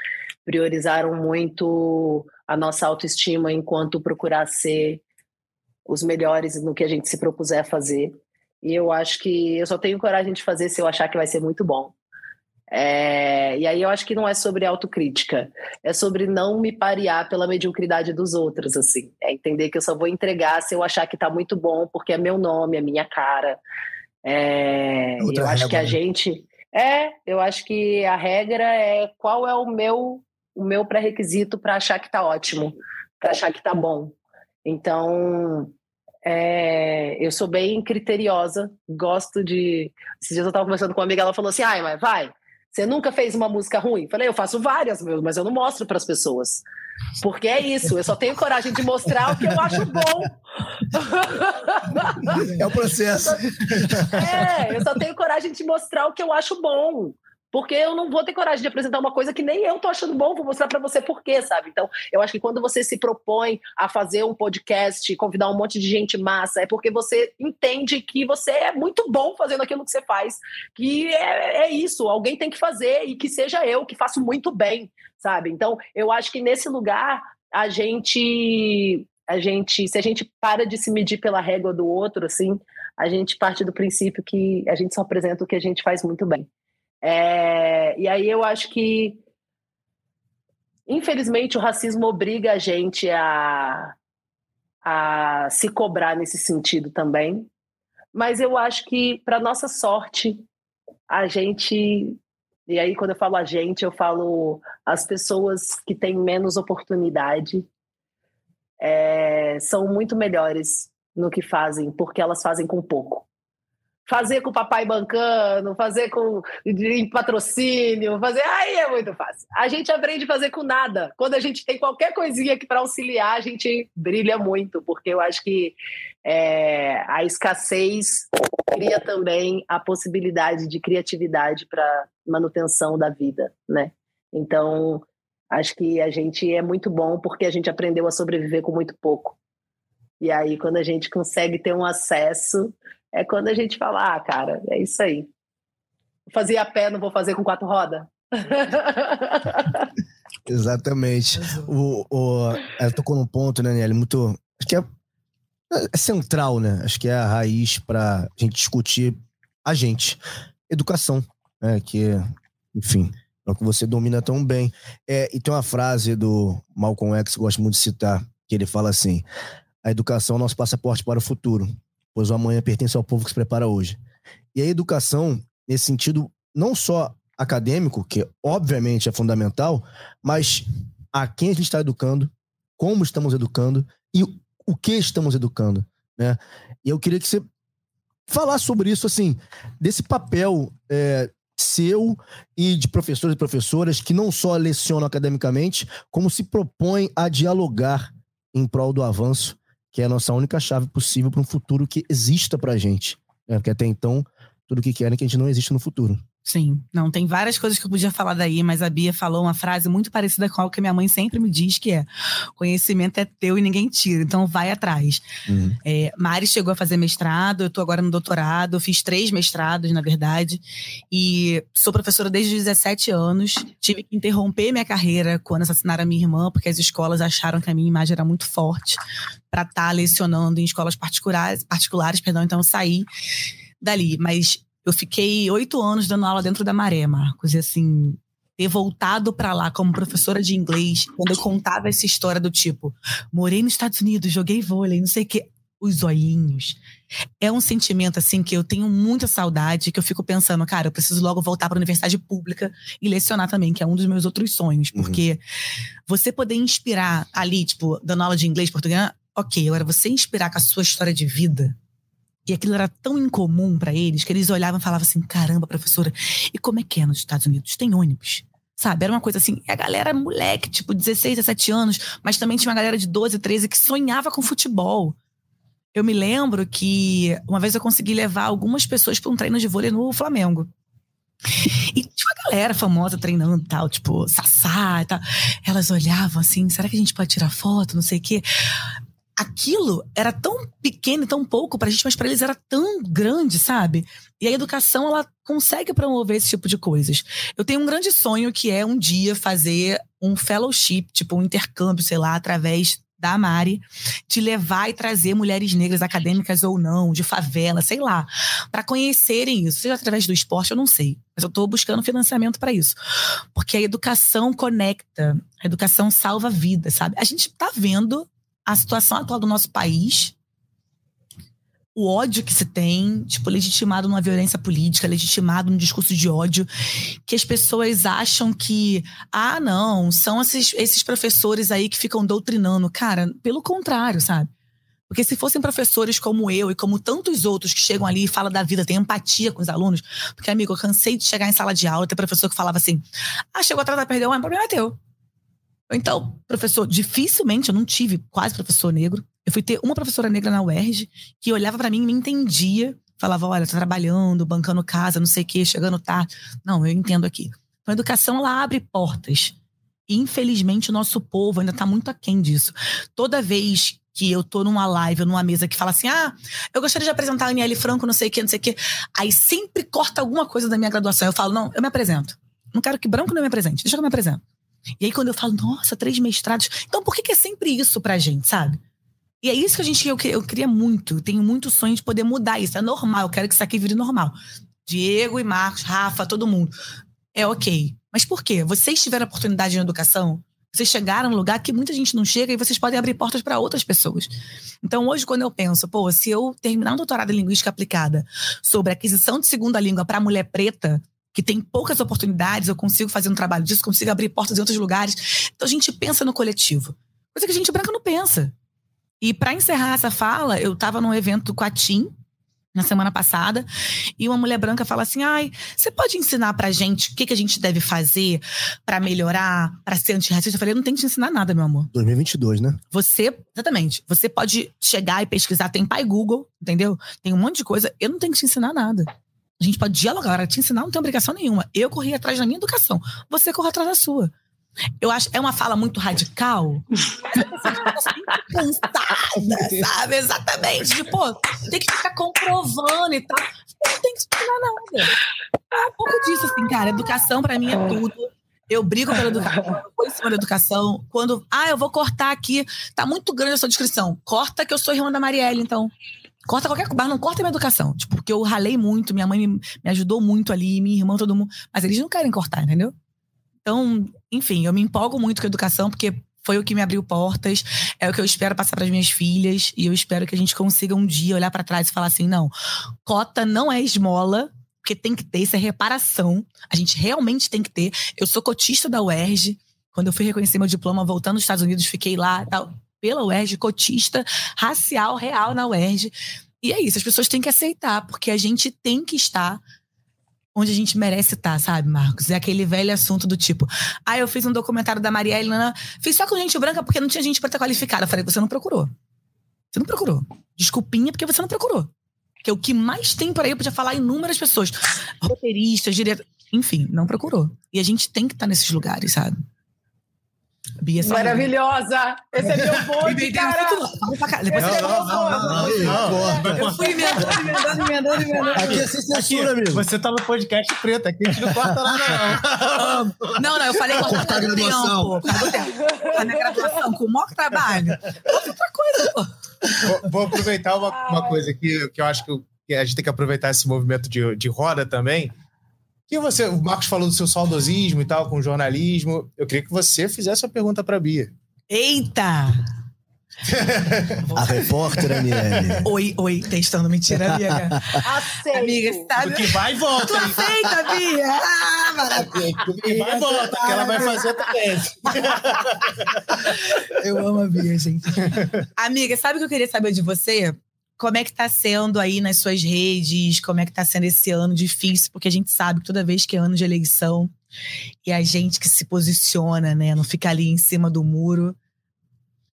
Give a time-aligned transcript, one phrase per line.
[0.47, 5.03] priorizaram muito a nossa autoestima enquanto procurar ser
[5.85, 8.13] os melhores no que a gente se propuser a fazer.
[8.63, 11.27] E eu acho que eu só tenho coragem de fazer se eu achar que vai
[11.27, 11.93] ser muito bom.
[12.71, 15.53] É, e aí eu acho que não é sobre autocrítica,
[15.85, 19.13] é sobre não me parear pela mediocridade dos outros, assim.
[19.23, 22.13] É entender que eu só vou entregar se eu achar que tá muito bom, porque
[22.13, 23.59] é meu nome, é minha cara.
[24.25, 25.87] É, eu acho que a né?
[25.87, 26.45] gente.
[26.75, 30.21] É, eu acho que a regra é qual é o meu
[30.57, 32.75] o meu pré-requisito para achar que tá ótimo,
[33.21, 34.11] para achar que tá bom.
[34.65, 35.71] Então,
[36.25, 39.93] é, eu sou bem criteriosa, gosto de.
[40.21, 42.33] Esses dias eu estava conversando com uma amiga, ela falou assim: ai, mas vai,
[42.73, 44.09] você nunca fez uma música ruim?
[44.09, 46.63] Falei, eu faço várias, mas eu não mostro para as pessoas.
[47.23, 50.25] Porque é isso, eu só tenho coragem de mostrar o que eu acho bom.
[52.59, 53.31] É o processo.
[54.15, 57.13] É, eu só tenho coragem de mostrar o que eu acho bom
[57.51, 60.15] porque eu não vou ter coragem de apresentar uma coisa que nem eu tô achando
[60.15, 61.71] bom, vou mostrar para você por quê, sabe?
[61.71, 65.79] Então, eu acho que quando você se propõe a fazer um podcast, convidar um monte
[65.79, 69.91] de gente massa, é porque você entende que você é muito bom fazendo aquilo que
[69.91, 70.39] você faz,
[70.75, 74.51] que é, é isso, alguém tem que fazer e que seja eu, que faço muito
[74.51, 75.51] bem, sabe?
[75.51, 77.23] Então, eu acho que nesse lugar
[77.53, 82.25] a gente a gente, se a gente para de se medir pela régua do outro,
[82.25, 82.61] assim,
[82.97, 86.03] a gente parte do princípio que a gente só apresenta o que a gente faz
[86.05, 86.49] muito bem.
[87.01, 89.19] É, e aí eu acho que,
[90.87, 93.95] infelizmente, o racismo obriga a gente a,
[94.83, 97.49] a se cobrar nesse sentido também.
[98.13, 100.39] Mas eu acho que, para nossa sorte,
[101.09, 102.17] a gente.
[102.67, 107.65] E aí, quando eu falo a gente, eu falo as pessoas que têm menos oportunidade
[108.81, 113.26] é, são muito melhores no que fazem, porque elas fazem com pouco
[114.09, 118.43] fazer com o papai bancando, fazer com em patrocínio, fazer.
[118.43, 119.47] Aí é muito fácil.
[119.57, 121.13] A gente aprende a fazer com nada.
[121.17, 125.21] Quando a gente tem qualquer coisinha aqui para auxiliar, a gente brilha muito, porque eu
[125.21, 125.75] acho que
[126.25, 128.29] é, a escassez
[128.73, 133.93] cria também a possibilidade de criatividade para manutenção da vida, né?
[134.33, 135.03] Então,
[135.51, 138.97] acho que a gente é muito bom porque a gente aprendeu a sobreviver com muito
[139.01, 139.39] pouco.
[140.21, 142.73] E aí, quando a gente consegue ter um acesso
[143.15, 145.27] é quando a gente fala, ah, cara, é isso aí.
[146.33, 148.05] Fazia a pé, não vou fazer com quatro rodas.
[150.49, 151.41] Exatamente.
[151.67, 154.39] O, o, ela tocou num ponto, né, Nelly, muito.
[154.61, 154.85] Acho que é,
[155.93, 156.81] é central, né?
[156.85, 159.17] Acho que é a raiz para a gente discutir
[159.65, 160.19] a gente.
[160.69, 161.25] Educação,
[161.61, 161.81] né?
[161.81, 162.11] Que,
[162.75, 163.11] enfim,
[163.47, 164.73] é o que você domina tão bem.
[165.09, 168.55] É, e tem uma frase do Malcolm X que eu gosto muito de citar, que
[168.55, 169.23] ele fala assim:
[169.85, 171.69] a educação é o nosso passaporte para o futuro
[172.17, 173.99] pois o amanhã pertence ao povo que se prepara hoje.
[174.55, 175.39] E a educação,
[175.69, 179.85] nesse sentido, não só acadêmico, que obviamente é fundamental,
[180.25, 180.65] mas
[181.13, 182.33] a quem a gente está educando,
[182.75, 184.23] como estamos educando e
[184.67, 185.85] o que estamos educando,
[186.19, 186.39] né?
[186.83, 187.43] E eu queria que você
[188.27, 189.37] falasse sobre isso, assim,
[189.79, 192.17] desse papel é, seu
[192.57, 198.11] e de professores e professoras que não só lecionam academicamente, como se propõem a dialogar
[198.55, 199.55] em prol do avanço
[199.97, 203.17] que é a nossa única chave possível para um futuro que exista para a gente.
[203.49, 203.57] Né?
[203.57, 204.23] Porque até então,
[204.67, 206.19] tudo que querem é que a gente não existe no futuro.
[206.47, 209.53] Sim, não, tem várias coisas que eu podia falar daí, mas a Bia falou uma
[209.53, 212.07] frase muito parecida com a que minha mãe sempre me diz, que é
[212.55, 215.21] conhecimento é teu e ninguém tira, então vai atrás.
[215.49, 215.77] Uhum.
[215.85, 219.91] É, Mari chegou a fazer mestrado, eu tô agora no doutorado, eu fiz três mestrados,
[219.91, 220.61] na verdade,
[221.11, 226.07] e sou professora desde os 17 anos, tive que interromper minha carreira quando assassinaram a
[226.07, 228.95] minha irmã, porque as escolas acharam que a minha imagem era muito forte
[229.51, 233.05] para estar tá lecionando em escolas particulares, particulares, perdão, então eu saí
[233.83, 237.53] dali, mas eu fiquei oito anos dando aula dentro da Maré, Marcos.
[237.55, 238.17] E assim,
[238.57, 242.95] ter voltado para lá como professora de inglês, quando eu contava essa história do tipo,
[243.33, 245.49] morei nos Estados Unidos, joguei vôlei, não sei o quê.
[245.79, 246.77] Os olhinhos.
[247.39, 250.91] É um sentimento, assim, que eu tenho muita saudade, que eu fico pensando, cara, eu
[250.91, 254.25] preciso logo voltar para a universidade pública e lecionar também, que é um dos meus
[254.25, 254.91] outros sonhos.
[254.95, 255.03] Uhum.
[255.03, 255.39] Porque uhum.
[256.09, 259.69] você poder inspirar ali, tipo, dando aula de inglês, português, ok.
[259.69, 261.77] Agora, você inspirar com a sua história de vida,
[262.47, 266.13] e aquilo era tão incomum para eles que eles olhavam e falavam assim: caramba, professora,
[266.53, 267.77] e como é que é nos Estados Unidos?
[267.77, 268.45] Tem ônibus?
[268.77, 269.05] Sabe?
[269.05, 269.63] Era uma coisa assim.
[269.67, 273.69] A galera moleque, tipo 16, 17 anos, mas também tinha uma galera de 12, 13
[273.69, 275.15] que sonhava com futebol.
[275.95, 279.67] Eu me lembro que uma vez eu consegui levar algumas pessoas para um treino de
[279.67, 280.69] vôlei no Flamengo.
[281.95, 285.21] E tinha uma galera famosa treinando tal, tipo, Sassá e tal.
[285.67, 287.95] Elas olhavam assim, será que a gente pode tirar foto?
[287.95, 288.43] Não sei o quê
[289.39, 294.07] aquilo era tão pequeno tão pouco pra gente, mas para eles era tão grande, sabe?
[294.41, 297.23] E a educação, ela consegue promover esse tipo de coisas.
[297.57, 302.03] Eu tenho um grande sonho que é um dia fazer um fellowship, tipo um intercâmbio,
[302.03, 303.81] sei lá, através da Mari,
[304.29, 308.27] de levar e trazer mulheres negras acadêmicas ou não, de favela, sei lá,
[308.71, 312.61] para conhecerem isso, seja através do esporte, eu não sei, mas eu estou buscando financiamento
[312.61, 312.95] para isso.
[313.55, 317.15] Porque a educação conecta, a educação salva vidas, sabe?
[317.19, 318.29] A gente está vendo
[318.67, 320.35] a situação atual do nosso país,
[321.95, 326.67] o ódio que se tem, tipo, legitimado numa violência política, legitimado num discurso de ódio,
[327.25, 329.03] que as pessoas acham que,
[329.33, 332.91] ah, não, são esses, esses professores aí que ficam doutrinando.
[332.91, 334.51] Cara, pelo contrário, sabe?
[335.09, 338.51] Porque se fossem professores como eu e como tantos outros que chegam ali e falam
[338.51, 340.03] da vida, têm empatia com os alunos,
[340.35, 342.77] porque, amigo, eu cansei de chegar em sala de aula e ter professor que falava
[342.77, 343.01] assim:
[343.55, 344.99] ah, chegou atrasado, perdeu, mas o problema é teu.
[345.93, 349.25] Então, professor, dificilmente eu não tive quase professor negro.
[349.45, 351.09] Eu fui ter uma professora negra na UERJ
[351.41, 352.99] que olhava para mim e me entendia.
[353.19, 356.37] Falava, olha, tá trabalhando, bancando casa, não sei o quê, chegando tarde.
[356.65, 357.45] Não, eu entendo aqui.
[357.47, 359.55] Então, a educação, ela abre portas.
[360.09, 362.73] E, infelizmente, o nosso povo ainda tá muito aquém disso.
[363.15, 366.35] Toda vez que eu tô numa live ou numa mesa que fala assim: ah,
[366.75, 368.77] eu gostaria de apresentar a Aniele Franco, não sei o quê, não sei o quê.
[369.17, 371.29] Aí sempre corta alguma coisa da minha graduação.
[371.29, 372.37] Eu falo: não, eu me apresento.
[372.75, 373.85] Não quero que branco não me apresente.
[373.85, 374.43] Deixa que eu me apresento.
[375.01, 376.69] E aí, quando eu falo, nossa, três mestrados.
[376.87, 378.81] Então, por que, que é sempre isso pra gente, sabe?
[379.43, 381.21] E é isso que a gente, eu, eu queria muito.
[381.21, 382.79] Tenho muito sonho de poder mudar isso.
[382.79, 383.23] É normal.
[383.23, 384.33] Eu quero que isso aqui vire normal.
[384.87, 386.75] Diego e Marcos, Rafa, todo mundo.
[387.35, 387.95] É ok.
[388.13, 388.65] Mas por quê?
[388.65, 390.43] Vocês tiveram oportunidade na educação?
[390.75, 393.59] Vocês chegaram num lugar que muita gente não chega e vocês podem abrir portas para
[393.59, 394.29] outras pessoas.
[394.83, 398.27] Então, hoje, quando eu penso, pô, se eu terminar um doutorado em linguística aplicada
[398.63, 401.03] sobre aquisição de segunda língua para mulher preta,
[401.37, 404.79] que tem poucas oportunidades, eu consigo fazer um trabalho disso, consigo abrir portas em outros
[404.79, 405.51] lugares.
[405.55, 406.97] Então a gente pensa no coletivo.
[407.35, 408.55] Coisa que a gente branca não pensa.
[409.21, 412.09] E para encerrar essa fala, eu estava num evento com a TIM,
[412.75, 413.67] na semana passada,
[414.19, 417.35] e uma mulher branca fala assim: ai, você pode ensinar pra gente o que, que
[417.35, 418.41] a gente deve fazer
[418.87, 420.57] para melhorar, para ser antirracista?
[420.57, 421.87] Eu falei: eu não tenho que te ensinar nada, meu amor.
[421.93, 422.75] 2022, né?
[422.91, 426.99] Você, exatamente, você pode chegar e pesquisar, tem pai Google, entendeu?
[427.23, 429.05] Tem um monte de coisa, eu não tenho que te ensinar nada.
[429.61, 431.69] A gente pode dialogar, te ensinar não tem obrigação nenhuma.
[431.75, 434.31] Eu corri atrás da minha educação, você corre atrás da sua.
[435.01, 436.83] Eu acho é uma fala muito radical,
[438.53, 439.07] cansada,
[439.87, 440.17] sabe?
[440.17, 441.05] Exatamente.
[441.05, 441.35] Pô,
[441.71, 443.47] tem que ficar comprovando e tal.
[443.87, 445.11] Não tem que explicar nada.
[445.73, 446.91] É um pouco disso, assim, cara.
[446.91, 448.15] Educação para mim é tudo.
[448.69, 451.05] Eu brigo pela educação, eu vou em cima da educação.
[451.09, 454.21] Quando, ah, eu vou cortar aqui, tá muito grande a sua descrição.
[454.25, 455.89] Corta que eu sou irmã da Marielle, então.
[456.47, 457.95] Corta qualquer coisa, não corta minha educação.
[457.97, 461.35] Tipo, porque eu ralei muito, minha mãe me, me ajudou muito ali, minha irmã, todo
[461.35, 461.51] mundo.
[461.73, 462.95] Mas eles não querem cortar, entendeu?
[463.61, 467.03] Então, enfim, eu me empolgo muito com a educação, porque foi o que me abriu
[467.03, 467.65] portas,
[467.99, 470.39] é o que eu espero passar para as minhas filhas, e eu espero que a
[470.39, 472.49] gente consiga um dia olhar para trás e falar assim: não,
[473.05, 474.49] cota não é esmola,
[474.81, 476.47] porque tem que ter, isso é reparação.
[476.71, 477.93] A gente realmente tem que ter.
[478.17, 479.59] Eu sou cotista da UERJ.
[479.93, 483.57] Quando eu fui reconhecer meu diploma voltando dos Estados Unidos, fiquei lá, tal pela UERJ,
[483.57, 484.25] cotista
[484.57, 486.11] racial real na UERJ.
[486.63, 489.61] E é isso, as pessoas têm que aceitar, porque a gente tem que estar
[490.57, 492.31] onde a gente merece estar, sabe, Marcos?
[492.31, 493.67] É aquele velho assunto do tipo,
[494.07, 497.09] ah, eu fiz um documentário da Maria Helena, fiz só com gente branca porque não
[497.09, 498.05] tinha gente preta qualificada.
[498.05, 498.89] Eu falei, você não procurou.
[499.71, 500.27] Você não procurou.
[500.57, 501.87] Desculpinha porque você não procurou.
[502.35, 504.71] Porque o que mais tem por aí, eu podia falar inúmeras pessoas.
[505.23, 506.31] Roteiristas, diretores.
[506.51, 507.51] enfim, não procurou.
[507.71, 509.37] E a gente tem que estar nesses lugares, sabe?
[510.83, 512.17] Bia Maravilhosa!
[512.33, 513.69] Esse é meu bonde, cara!
[514.43, 518.51] Depois não, não, Eu fui emendando, emendando, emendando, emendando.
[518.51, 519.73] Aqui é sem censura, amigo.
[519.73, 523.17] Você tá no podcast preto, aqui a gente não corta nada, não.
[523.47, 525.21] Não, não, eu falei cortar a graduação.
[526.17, 527.99] A minha graduação, com o maior trabalho.
[528.25, 529.27] Outra coisa, pô.
[529.87, 532.33] Vou, vou aproveitar uma, uma coisa aqui, que eu acho que,
[532.69, 535.33] que a gente tem que aproveitar esse movimento de, de roda também
[536.09, 539.31] que você, o Marcos falou do seu saudosismo e tal, com jornalismo.
[539.37, 541.33] Eu queria que você fizesse uma pergunta para Bia.
[541.69, 542.53] Eita!
[544.35, 545.83] A repórter, Aniele.
[545.85, 547.83] Oi, oi, testando mentira, amiga.
[547.93, 548.59] Aceito.
[548.59, 549.35] Amiga, sabe?
[549.35, 550.07] que vai e volta.
[550.07, 551.27] Tu aceita, Bia?
[551.29, 552.55] Ah, maravilha.
[552.83, 554.81] que vai e volta, que ela vai fazer também.
[557.05, 558.09] Eu amo a Bia, gente.
[558.77, 560.55] Amiga, sabe o que eu queria saber de você?
[560.99, 563.41] Como é que tá sendo aí nas suas redes?
[563.41, 565.11] Como é que tá sendo esse ano difícil?
[565.13, 567.29] Porque a gente sabe que toda vez que é ano de eleição
[568.07, 571.55] e a gente que se posiciona, né, não fica ali em cima do muro,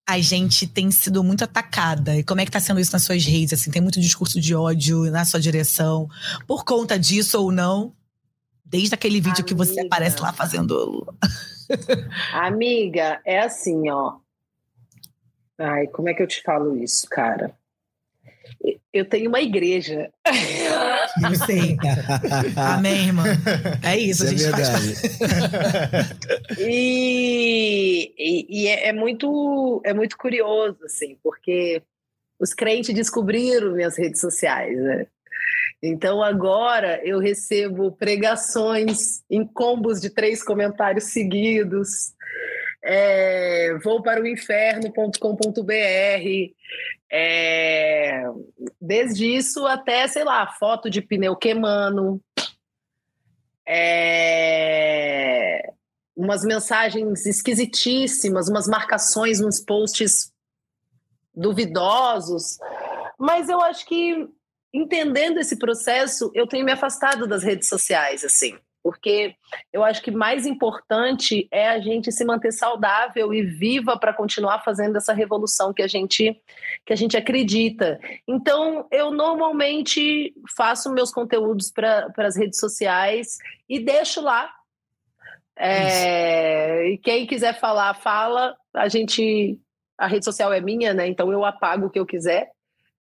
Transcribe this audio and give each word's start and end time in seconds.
a 0.06 0.20
gente 0.20 0.68
tem 0.68 0.92
sido 0.92 1.24
muito 1.24 1.46
atacada. 1.46 2.18
E 2.18 2.24
como 2.24 2.42
é 2.42 2.46
que 2.46 2.52
tá 2.52 2.60
sendo 2.60 2.80
isso 2.80 2.92
nas 2.92 3.04
suas 3.04 3.24
redes? 3.26 3.54
Assim, 3.54 3.72
tem 3.72 3.82
muito 3.82 4.02
discurso 4.02 4.40
de 4.40 4.54
ódio 4.54 5.10
na 5.10 5.24
sua 5.24 5.40
direção 5.40 6.10
por 6.46 6.66
conta 6.66 7.00
disso 7.00 7.42
ou 7.42 7.52
não? 7.52 7.96
Desde 8.66 8.94
aquele 8.94 9.22
vídeo 9.22 9.44
Amiga. 9.44 9.48
que 9.48 9.54
você 9.54 9.80
aparece 9.80 10.20
lá 10.20 10.34
fazendo. 10.34 11.16
Amiga, 12.34 13.22
é 13.26 13.40
assim, 13.40 13.90
ó. 13.90 14.18
Ai, 15.58 15.88
como 15.88 16.10
é 16.10 16.14
que 16.14 16.22
eu 16.22 16.28
te 16.28 16.42
falo 16.42 16.76
isso, 16.76 17.08
cara? 17.10 17.56
Eu 18.94 19.06
tenho 19.06 19.30
uma 19.30 19.42
igreja. 19.42 20.12
Sei. 21.46 21.78
Amém, 22.56 23.08
irmã. 23.08 23.24
É 23.84 23.98
isso, 23.98 24.24
isso 24.32 24.54
a 24.54 24.60
é 24.60 24.62
gente 24.62 24.62
é 24.62 24.66
faz. 24.66 25.20
e, 26.60 28.14
e, 28.18 28.62
e 28.64 28.68
é, 28.68 28.90
é, 28.90 28.94
muito, 28.94 29.82
é 29.84 29.94
muito 29.94 30.18
curioso, 30.18 30.78
assim, 30.86 31.18
porque 31.24 31.82
os 32.40 32.54
crentes 32.54 32.94
descobriram 32.94 33.74
minhas 33.74 33.98
redes 33.98 34.22
sociais, 34.22 34.78
né? 34.78 35.08
Então 35.82 36.24
agora 36.24 37.02
eu 37.04 37.20
recebo 37.20 37.92
pregações 37.92 39.22
em 39.30 39.46
combos 39.46 40.00
de 40.00 40.10
três 40.10 40.42
comentários 40.42 41.06
seguidos. 41.06 42.14
É, 42.84 43.78
vou 43.82 44.02
para 44.02 44.22
o 44.22 44.28
inferno.com.br. 44.28 45.14
É, 47.10 48.24
desde 48.82 49.26
isso 49.26 49.66
até, 49.66 50.06
sei 50.08 50.26
lá, 50.26 50.48
foto 50.60 50.90
de 50.90 51.02
pneu 51.02 51.36
queimando. 51.36 52.22
É, 53.66 54.52
umas 56.16 56.44
mensagens 56.44 57.26
esquisitíssimas, 57.26 58.50
umas 58.50 58.68
marcações 58.68 59.40
nos 59.40 59.62
posts 59.62 60.34
duvidosos. 61.34 62.58
Mas 63.18 63.48
eu 63.48 63.62
acho 63.62 63.86
que 63.86 64.28
entendendo 64.74 65.40
esse 65.40 65.58
processo, 65.58 66.30
eu 66.34 66.46
tenho 66.46 66.66
me 66.66 66.72
afastado 66.74 67.26
das 67.28 67.44
redes 67.44 67.70
sociais, 67.70 68.26
assim 68.26 68.58
porque 68.84 69.34
eu 69.72 69.84
acho 69.84 70.02
que 70.02 70.12
mais 70.12 70.46
importante 70.46 71.48
é 71.50 71.70
a 71.70 71.80
gente 71.80 72.12
se 72.12 72.26
manter 72.26 72.52
saudável 72.52 73.34
e 73.34 73.42
viva 73.42 73.98
para 73.98 74.14
continuar 74.14 74.60
fazendo 74.60 74.98
essa 74.98 75.14
revolução 75.14 75.74
que 75.74 75.82
a 75.82 75.88
gente 75.88 76.38
que 76.86 76.92
a 76.92 76.96
gente 76.96 77.16
acredita. 77.16 77.98
Então, 78.28 78.86
eu 78.92 79.10
normalmente 79.10 80.34
faço 80.56 80.94
meus 80.94 81.12
conteúdos 81.12 81.72
para 81.72 82.12
as 82.18 82.36
redes 82.36 82.60
sociais 82.60 83.38
e 83.70 83.80
deixo 83.80 84.22
lá. 84.22 84.54
É, 85.56 86.90
e 86.90 86.98
quem 86.98 87.26
quiser 87.26 87.58
falar, 87.60 87.94
fala. 87.94 88.56
A 88.74 88.90
gente 88.90 89.60
a 89.98 90.08
rede 90.08 90.26
social 90.26 90.52
é 90.52 90.60
minha, 90.60 90.94
né? 90.94 91.08
Então 91.08 91.32
eu 91.32 91.46
apago 91.46 91.86
o 91.86 91.90
que 91.90 92.00
eu 92.00 92.06
quiser. 92.06 92.52